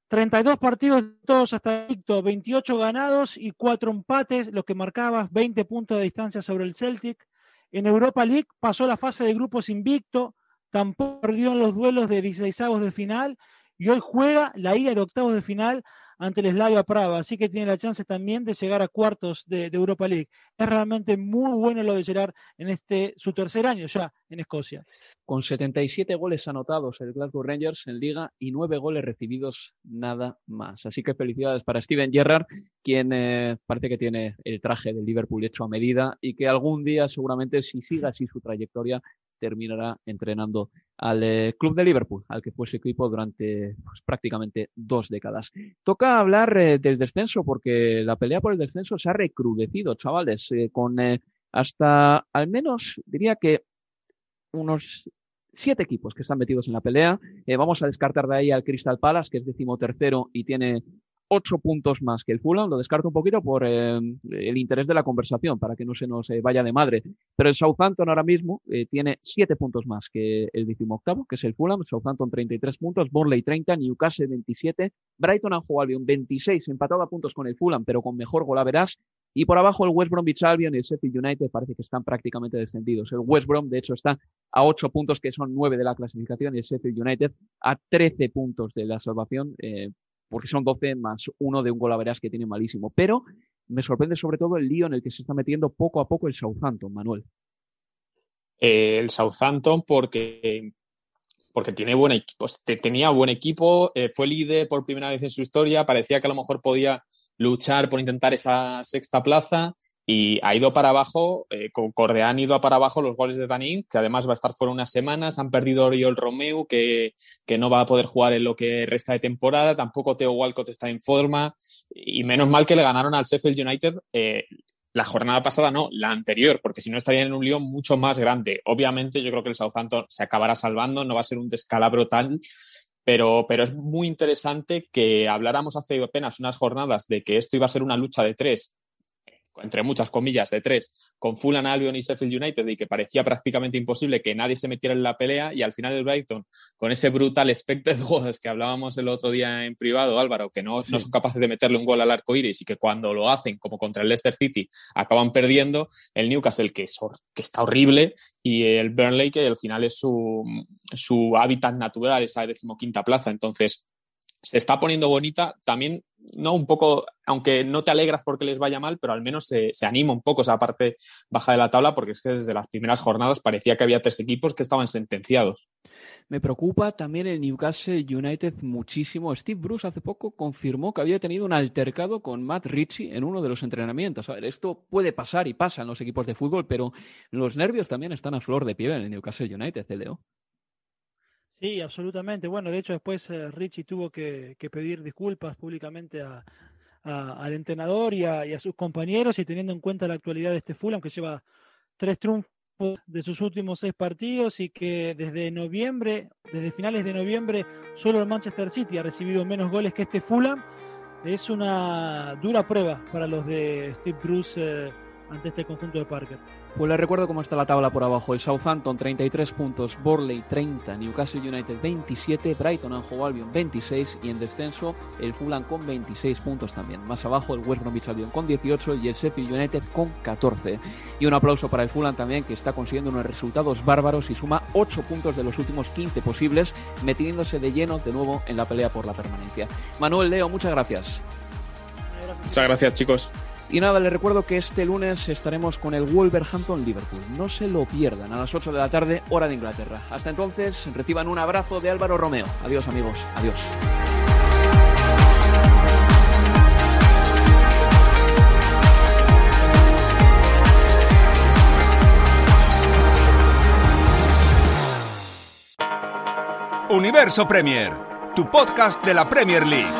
32 0.08 0.58
partidos 0.58 1.04
todos 1.24 1.52
hasta 1.52 1.86
el 1.86 2.22
28 2.22 2.78
ganados 2.78 3.36
y 3.36 3.52
4 3.52 3.90
empates, 3.90 4.52
lo 4.52 4.64
que 4.64 4.74
marcaba 4.74 5.28
20 5.30 5.64
puntos 5.64 5.98
de 5.98 6.04
distancia 6.04 6.42
sobre 6.42 6.64
el 6.64 6.74
Celtic. 6.74 7.28
En 7.70 7.86
Europa 7.86 8.24
League 8.24 8.48
pasó 8.58 8.86
la 8.86 8.96
fase 8.96 9.24
de 9.24 9.34
grupos 9.34 9.68
invicto, 9.68 10.34
tampoco 10.70 11.20
perdió 11.20 11.52
en 11.52 11.60
los 11.60 11.74
duelos 11.74 12.08
de 12.08 12.22
16 12.22 12.80
de 12.80 12.90
final 12.90 13.38
y 13.78 13.88
hoy 13.88 14.00
juega 14.02 14.52
la 14.56 14.76
ida 14.76 14.94
de 14.94 15.00
octavos 15.00 15.32
de 15.32 15.42
final 15.42 15.84
ante 16.20 16.42
el 16.42 16.52
Slavia 16.52 16.82
Praga, 16.84 17.18
así 17.18 17.38
que 17.38 17.48
tiene 17.48 17.66
la 17.66 17.78
chance 17.78 18.04
también 18.04 18.44
de 18.44 18.52
llegar 18.52 18.82
a 18.82 18.88
cuartos 18.88 19.42
de, 19.46 19.70
Europa 19.72 20.06
League. 20.06 20.28
Es 20.58 20.68
realmente 20.68 21.16
muy 21.16 21.58
bueno 21.58 21.82
lo 21.82 21.94
de 21.94 22.04
Gerard 22.04 22.34
en 22.58 22.68
este 22.68 23.14
su 23.16 23.32
tercer 23.32 23.66
año 23.66 23.86
ya 23.86 24.12
en 24.28 24.40
Escocia. 24.40 24.84
Con 25.24 25.42
77 25.42 26.14
goles 26.16 26.46
anotados 26.46 27.00
el 27.00 27.14
Glasgow 27.14 27.42
Rangers 27.42 27.86
en 27.86 27.98
Liga 27.98 28.30
y 28.38 28.52
9 28.52 28.76
goles 28.76 29.02
recibidos 29.02 29.74
nada 29.82 30.38
más. 30.46 30.84
Así 30.84 31.02
que 31.02 31.14
felicidades 31.14 31.64
para 31.64 31.80
Steven 31.80 32.12
Gerrard, 32.12 32.44
quien 32.82 33.12
eh, 33.14 33.56
parece 33.64 33.88
que 33.88 33.96
tiene 33.96 34.36
el 34.44 34.60
traje 34.60 34.92
del 34.92 35.06
Liverpool 35.06 35.42
hecho 35.42 35.64
a 35.64 35.68
medida 35.68 36.18
y 36.20 36.34
que 36.34 36.46
algún 36.46 36.84
día 36.84 37.08
seguramente 37.08 37.62
si 37.62 37.80
siga 37.80 38.08
así 38.08 38.26
su 38.26 38.40
trayectoria 38.40 39.02
terminará 39.40 39.96
entrenando 40.06 40.70
al 40.98 41.22
eh, 41.22 41.54
club 41.58 41.74
de 41.74 41.84
Liverpool, 41.84 42.24
al 42.28 42.42
que 42.42 42.52
fue 42.52 42.66
su 42.66 42.76
equipo 42.76 43.08
durante 43.08 43.74
pues, 43.84 44.02
prácticamente 44.04 44.70
dos 44.76 45.08
décadas. 45.08 45.50
Toca 45.82 46.18
hablar 46.18 46.56
eh, 46.58 46.78
del 46.78 46.98
descenso 46.98 47.42
porque 47.42 48.02
la 48.04 48.16
pelea 48.16 48.40
por 48.40 48.52
el 48.52 48.58
descenso 48.58 48.98
se 48.98 49.08
ha 49.08 49.14
recrudecido, 49.14 49.94
chavales, 49.94 50.48
eh, 50.52 50.68
con 50.70 50.96
hasta 51.52 52.26
al 52.32 52.48
menos 52.48 53.00
diría 53.06 53.34
que 53.34 53.64
unos 54.52 55.10
siete 55.52 55.82
equipos 55.82 56.14
que 56.14 56.22
están 56.22 56.38
metidos 56.38 56.68
en 56.68 56.74
la 56.74 56.80
pelea. 56.80 57.18
vamos 57.58 57.82
a 57.82 57.86
descartar 57.86 58.28
de 58.28 58.36
ahí 58.36 58.50
al 58.52 58.62
Crystal 58.62 58.98
Palace, 58.98 59.30
que 59.30 59.38
es 59.38 59.46
decimotercero 59.46 60.30
y 60.32 60.44
tiene 60.44 60.82
ocho 61.32 61.58
puntos 61.58 62.02
más 62.02 62.24
que 62.24 62.32
el 62.32 62.40
Fulham. 62.40 62.68
Lo 62.68 62.76
descarto 62.76 63.08
un 63.08 63.14
poquito 63.14 63.40
por 63.40 63.64
eh, 63.64 63.96
el 63.96 64.56
interés 64.58 64.88
de 64.88 64.94
la 64.94 65.04
conversación, 65.04 65.58
para 65.58 65.76
que 65.76 65.84
no 65.84 65.94
se 65.94 66.06
nos 66.06 66.28
eh, 66.30 66.40
vaya 66.40 66.62
de 66.62 66.72
madre. 66.72 67.02
Pero 67.36 67.48
el 67.48 67.54
Southampton 67.54 68.08
ahora 68.08 68.24
mismo 68.24 68.62
eh, 68.68 68.86
tiene 68.86 69.18
siete 69.22 69.54
puntos 69.56 69.86
más 69.86 70.08
que 70.10 70.48
el 70.52 70.76
octavo, 70.88 71.24
que 71.26 71.36
es 71.36 71.44
el 71.44 71.54
Fulham. 71.54 71.82
Southampton 71.84 72.30
33 72.30 72.76
puntos, 72.78 73.10
Borley 73.10 73.42
30, 73.42 73.76
Newcastle 73.76 74.26
27, 74.26 74.92
Brighton 75.18 75.52
and 75.52 75.62
Albion 75.78 76.04
26, 76.04 76.68
empatado 76.68 77.02
a 77.02 77.08
puntos 77.08 77.32
con 77.32 77.46
el 77.46 77.56
Fulham, 77.56 77.84
pero 77.84 78.02
con 78.02 78.16
mejor 78.16 78.44
golaveras. 78.44 78.98
Y 79.32 79.44
por 79.44 79.56
abajo 79.56 79.84
el 79.84 79.92
West 79.94 80.10
Bromwich 80.10 80.42
Albion 80.42 80.74
y 80.74 80.78
el 80.78 80.82
Sheffield 80.82 81.24
United 81.24 81.50
parece 81.52 81.76
que 81.76 81.82
están 81.82 82.02
prácticamente 82.02 82.56
descendidos. 82.56 83.12
El 83.12 83.20
West 83.20 83.46
Brom, 83.46 83.68
de 83.68 83.78
hecho, 83.78 83.94
está 83.94 84.18
a 84.50 84.64
ocho 84.64 84.90
puntos, 84.90 85.20
que 85.20 85.30
son 85.30 85.54
nueve 85.54 85.76
de 85.76 85.84
la 85.84 85.94
clasificación, 85.94 86.56
y 86.56 86.58
el 86.58 86.64
Sheffield 86.64 87.00
United 87.00 87.32
a 87.60 87.76
13 87.76 88.30
puntos 88.30 88.74
de 88.74 88.86
la 88.86 88.98
salvación 88.98 89.54
porque 90.30 90.48
son 90.48 90.64
12 90.64 90.94
más 90.94 91.24
uno 91.38 91.62
de 91.62 91.70
un 91.70 91.78
golaveras 91.78 92.20
que 92.20 92.30
tiene 92.30 92.46
malísimo. 92.46 92.90
Pero 92.94 93.24
me 93.68 93.82
sorprende 93.82 94.16
sobre 94.16 94.38
todo 94.38 94.56
el 94.56 94.68
lío 94.68 94.86
en 94.86 94.94
el 94.94 95.02
que 95.02 95.10
se 95.10 95.22
está 95.22 95.34
metiendo 95.34 95.68
poco 95.68 96.00
a 96.00 96.08
poco 96.08 96.28
el 96.28 96.34
Southampton, 96.34 96.94
Manuel. 96.94 97.24
El 98.58 99.10
Southampton 99.10 99.82
porque 99.82 100.72
porque 101.52 101.72
tiene 101.72 101.94
buen 101.94 102.12
equipo, 102.12 102.46
tenía 102.80 103.10
buen 103.10 103.28
equipo, 103.28 103.90
eh, 103.96 104.08
fue 104.14 104.28
líder 104.28 104.68
por 104.68 104.84
primera 104.84 105.10
vez 105.10 105.20
en 105.20 105.30
su 105.30 105.42
historia, 105.42 105.84
parecía 105.84 106.20
que 106.20 106.28
a 106.28 106.30
lo 106.30 106.36
mejor 106.36 106.62
podía 106.62 107.04
luchar 107.40 107.88
por 107.88 108.00
intentar 108.00 108.34
esa 108.34 108.84
sexta 108.84 109.22
plaza 109.22 109.74
y 110.04 110.38
ha 110.42 110.54
ido 110.54 110.74
para 110.74 110.90
abajo, 110.90 111.46
eh, 111.48 111.70
Correa 111.72 112.28
han 112.28 112.38
ido 112.38 112.60
para 112.60 112.76
abajo 112.76 113.00
los 113.00 113.16
goles 113.16 113.38
de 113.38 113.46
Danín, 113.46 113.86
que 113.88 113.96
además 113.96 114.26
va 114.26 114.32
a 114.32 114.34
estar 114.34 114.52
fuera 114.52 114.72
unas 114.72 114.90
semanas, 114.90 115.38
han 115.38 115.50
perdido 115.50 115.86
Oriol 115.86 116.16
Romeu, 116.16 116.66
que, 116.66 117.14
que, 117.46 117.56
no 117.56 117.70
va 117.70 117.80
a 117.80 117.86
poder 117.86 118.04
jugar 118.04 118.34
en 118.34 118.44
lo 118.44 118.56
que 118.56 118.84
resta 118.84 119.14
de 119.14 119.20
temporada, 119.20 119.74
tampoco 119.74 120.18
Teo 120.18 120.32
Walcott 120.32 120.68
está 120.68 120.90
en 120.90 121.00
forma, 121.00 121.54
y 121.94 122.24
menos 122.24 122.46
mal 122.48 122.66
que 122.66 122.76
le 122.76 122.82
ganaron 122.82 123.14
al 123.14 123.24
Sheffield 123.24 123.58
United 123.58 123.94
eh, 124.12 124.44
la 124.92 125.04
jornada 125.06 125.42
pasada, 125.42 125.70
no, 125.70 125.88
la 125.92 126.10
anterior, 126.10 126.60
porque 126.62 126.82
si 126.82 126.90
no 126.90 126.98
estarían 126.98 127.28
en 127.28 127.32
un 127.32 127.44
lío 127.44 127.60
mucho 127.60 127.96
más 127.96 128.18
grande. 128.18 128.60
Obviamente 128.66 129.22
yo 129.22 129.30
creo 129.30 129.42
que 129.42 129.50
el 129.50 129.54
Southampton 129.54 130.04
se 130.08 130.24
acabará 130.24 130.54
salvando, 130.54 131.04
no 131.04 131.14
va 131.14 131.20
a 131.22 131.24
ser 131.24 131.38
un 131.38 131.48
descalabro 131.48 132.06
tal, 132.06 132.38
pero, 133.04 133.46
pero 133.48 133.62
es 133.62 133.74
muy 133.74 134.06
interesante 134.06 134.88
que 134.92 135.28
habláramos 135.28 135.76
hace 135.76 136.02
apenas 136.02 136.40
unas 136.40 136.56
jornadas 136.56 137.06
de 137.06 137.22
que 137.22 137.36
esto 137.36 137.56
iba 137.56 137.66
a 137.66 137.70
ser 137.70 137.82
una 137.82 137.96
lucha 137.96 138.22
de 138.22 138.34
tres 138.34 138.76
entre 139.62 139.82
muchas 139.82 140.10
comillas, 140.10 140.50
de 140.50 140.60
tres, 140.60 141.12
con 141.18 141.36
Fulham, 141.36 141.66
Albion 141.66 141.96
y 141.96 142.00
Sheffield 142.00 142.42
United 142.42 142.66
y 142.66 142.76
que 142.76 142.86
parecía 142.86 143.24
prácticamente 143.24 143.78
imposible 143.78 144.22
que 144.22 144.34
nadie 144.34 144.56
se 144.56 144.68
metiera 144.68 144.94
en 144.94 145.02
la 145.02 145.16
pelea 145.16 145.52
y 145.54 145.62
al 145.62 145.72
final 145.72 145.92
el 145.92 146.04
Brighton, 146.04 146.44
con 146.76 146.92
ese 146.92 147.10
brutal 147.10 147.50
expected 147.50 148.00
goals 148.02 148.38
que 148.40 148.48
hablábamos 148.48 148.96
el 148.98 149.08
otro 149.08 149.30
día 149.30 149.64
en 149.64 149.76
privado, 149.76 150.18
Álvaro, 150.18 150.50
que 150.50 150.62
no, 150.62 150.84
no 150.88 150.98
son 150.98 151.10
capaces 151.10 151.40
de 151.40 151.48
meterle 151.48 151.78
un 151.78 151.84
gol 151.84 152.00
al 152.00 152.10
arco 152.10 152.36
iris 152.36 152.62
y 152.62 152.64
que 152.64 152.76
cuando 152.76 153.12
lo 153.12 153.28
hacen, 153.28 153.58
como 153.58 153.78
contra 153.78 154.02
el 154.02 154.08
Leicester 154.08 154.34
City, 154.34 154.68
acaban 154.94 155.32
perdiendo, 155.32 155.88
el 156.14 156.28
Newcastle, 156.28 156.70
que, 156.70 156.84
que 157.34 157.42
está 157.42 157.62
horrible, 157.62 158.14
y 158.42 158.64
el 158.64 158.90
Burnley, 158.90 159.30
que 159.30 159.46
al 159.46 159.56
final 159.56 159.84
es 159.84 159.98
su, 159.98 160.44
su 160.92 161.36
hábitat 161.36 161.74
natural, 161.74 162.22
esa 162.22 162.46
decimoquinta 162.46 163.02
plaza. 163.02 163.30
Entonces, 163.30 163.84
se 164.42 164.58
está 164.58 164.80
poniendo 164.80 165.08
bonita, 165.08 165.54
también, 165.64 166.02
¿no? 166.36 166.52
Un 166.54 166.66
poco, 166.66 167.06
aunque 167.26 167.64
no 167.64 167.82
te 167.82 167.90
alegras 167.90 168.24
porque 168.24 168.44
les 168.44 168.58
vaya 168.58 168.80
mal, 168.80 168.98
pero 168.98 169.12
al 169.12 169.22
menos 169.22 169.46
se, 169.46 169.72
anima 169.82 170.12
un 170.12 170.22
poco 170.22 170.42
esa 170.42 170.58
parte 170.58 170.96
baja 171.28 171.52
de 171.52 171.58
la 171.58 171.68
tabla, 171.68 171.94
porque 171.94 172.12
es 172.12 172.22
que 172.22 172.30
desde 172.30 172.54
las 172.54 172.68
primeras 172.68 173.00
jornadas 173.00 173.40
parecía 173.40 173.76
que 173.76 173.84
había 173.84 174.02
tres 174.02 174.20
equipos 174.20 174.54
que 174.54 174.62
estaban 174.62 174.86
sentenciados. 174.86 175.68
Me 176.28 176.40
preocupa 176.40 176.92
también 176.92 177.26
el 177.26 177.40
Newcastle 177.40 178.06
United 178.08 178.54
muchísimo. 178.62 179.34
Steve 179.34 179.60
Bruce 179.60 179.86
hace 179.86 180.00
poco 180.00 180.30
confirmó 180.30 180.94
que 180.94 181.00
había 181.00 181.18
tenido 181.18 181.44
un 181.44 181.52
altercado 181.52 182.20
con 182.20 182.42
Matt 182.42 182.66
Ritchie 182.66 183.16
en 183.16 183.24
uno 183.24 183.42
de 183.42 183.48
los 183.48 183.62
entrenamientos. 183.62 184.28
A 184.28 184.34
ver, 184.34 184.44
esto 184.44 184.86
puede 184.88 185.12
pasar 185.12 185.48
y 185.48 185.54
pasa 185.54 185.82
en 185.82 185.88
los 185.88 186.00
equipos 186.00 186.26
de 186.26 186.34
fútbol, 186.34 186.66
pero 186.66 186.92
los 187.30 187.56
nervios 187.56 187.88
también 187.88 188.12
están 188.12 188.34
a 188.34 188.40
flor 188.40 188.64
de 188.64 188.74
piel 188.74 188.92
en 188.92 189.02
el 189.02 189.10
Newcastle 189.10 189.54
United, 189.54 189.86
¿eh, 189.88 189.96
Leo. 189.96 190.20
Sí, 191.60 191.78
absolutamente. 191.82 192.48
Bueno, 192.48 192.70
de 192.70 192.78
hecho 192.78 192.94
después 192.94 193.28
eh, 193.28 193.50
Richie 193.50 193.84
tuvo 193.84 194.08
que, 194.08 194.56
pedir 194.72 195.02
disculpas 195.02 195.56
públicamente 195.56 196.22
al 197.02 197.52
entrenador 197.52 198.14
y 198.14 198.24
a, 198.24 198.58
sus 198.58 198.74
compañeros 198.74 199.38
y 199.38 199.44
teniendo 199.44 199.72
en 199.72 199.80
cuenta 199.80 200.08
la 200.08 200.14
actualidad 200.14 200.52
de 200.52 200.56
este 200.58 200.72
Fulham 200.74 201.02
que 201.02 201.10
lleva 201.10 201.42
tres 201.98 202.18
triunfos 202.18 202.48
de 203.06 203.22
sus 203.22 203.42
últimos 203.42 203.80
seis 203.80 203.92
partidos 203.92 204.58
y 204.60 204.70
que 204.70 205.14
desde 205.14 205.50
noviembre, 205.50 206.30
desde 206.50 206.72
finales 206.72 207.04
de 207.04 207.12
noviembre, 207.12 207.66
solo 207.94 208.20
el 208.20 208.26
Manchester 208.26 208.70
City 208.70 208.96
ha 208.96 209.02
recibido 209.02 209.44
menos 209.44 209.70
goles 209.70 209.92
que 209.92 210.02
este 210.02 210.22
Fulham. 210.22 210.64
Es 211.26 211.50
una 211.50 212.36
dura 212.36 212.66
prueba 212.66 213.04
para 213.12 213.26
los 213.26 213.44
de 213.44 213.92
Steve 213.94 214.18
Bruce 214.22 214.58
eh, 214.58 214.92
ante 215.30 215.48
este 215.48 215.64
conjunto 215.64 215.98
de 215.98 216.04
Parker. 216.04 216.38
Pues 216.76 216.88
les 216.88 216.98
recuerdo 216.98 217.26
cómo 217.26 217.40
está 217.40 217.56
la 217.56 217.66
tabla 217.66 217.90
por 217.90 218.04
abajo. 218.04 218.34
El 218.34 218.40
Southampton 218.40 218.96
33 218.96 219.52
puntos, 219.52 219.96
Borley 220.02 220.44
30, 220.48 220.96
Newcastle 220.96 221.40
United 221.40 221.80
27, 221.82 222.54
Brighton 222.58 222.92
and 222.92 223.04
Hove 223.10 223.24
Albion 223.24 223.52
26 223.52 224.18
y 224.22 224.30
en 224.30 224.38
descenso 224.38 224.94
el 225.20 225.34
Fulham 225.34 225.64
con 225.64 225.86
26 225.86 226.40
puntos 226.40 226.72
también. 226.72 227.04
Más 227.06 227.24
abajo 227.24 227.54
el 227.54 227.60
West 227.60 227.82
Bromwich 227.82 228.08
Albion 228.08 228.30
con 228.30 228.46
18 228.46 228.94
y 228.96 229.08
el 229.08 229.14
Sheffield 229.14 229.52
United 229.52 229.82
con 229.92 230.08
14. 230.22 230.78
Y 231.18 231.26
un 231.26 231.34
aplauso 231.34 231.68
para 231.68 231.82
el 231.82 231.88
Fulham 231.88 232.14
también 232.16 232.44
que 232.44 232.54
está 232.54 232.72
consiguiendo 232.72 233.10
unos 233.10 233.26
resultados 233.26 233.84
bárbaros 233.84 234.30
y 234.30 234.34
suma 234.34 234.62
8 234.74 235.02
puntos 235.02 235.36
de 235.36 235.44
los 235.44 235.58
últimos 235.58 235.88
15 235.88 236.22
posibles, 236.22 236.74
metiéndose 237.02 237.58
de 237.58 237.72
lleno 237.72 237.98
de 237.98 238.12
nuevo 238.12 238.42
en 238.46 238.56
la 238.56 238.66
pelea 238.66 238.88
por 238.88 239.06
la 239.06 239.12
permanencia. 239.12 239.68
Manuel 239.98 240.30
Leo, 240.30 240.48
muchas 240.48 240.72
gracias. 240.72 241.22
Muchas 242.44 242.64
gracias 242.64 242.94
chicos. 242.94 243.32
Y 243.72 243.78
nada, 243.80 244.00
les 244.00 244.12
recuerdo 244.12 244.44
que 244.44 244.56
este 244.56 244.84
lunes 244.84 245.28
estaremos 245.28 245.78
con 245.78 245.94
el 245.94 246.02
Wolverhampton 246.02 246.84
Liverpool. 246.84 247.20
No 247.38 247.48
se 247.48 247.68
lo 247.68 247.84
pierdan 247.84 248.32
a 248.32 248.36
las 248.36 248.52
8 248.52 248.72
de 248.72 248.78
la 248.78 248.88
tarde, 248.88 249.22
hora 249.30 249.46
de 249.46 249.54
Inglaterra. 249.54 250.00
Hasta 250.10 250.30
entonces, 250.30 250.88
reciban 250.92 251.28
un 251.28 251.38
abrazo 251.38 251.78
de 251.78 251.90
Álvaro 251.90 252.18
Romeo. 252.18 252.46
Adiós 252.64 252.88
amigos, 252.88 253.18
adiós. 253.36 253.54
Universo 266.90 267.46
Premier, 267.46 267.92
tu 268.34 268.50
podcast 268.50 269.04
de 269.04 269.14
la 269.14 269.28
Premier 269.28 269.64
League. 269.64 269.99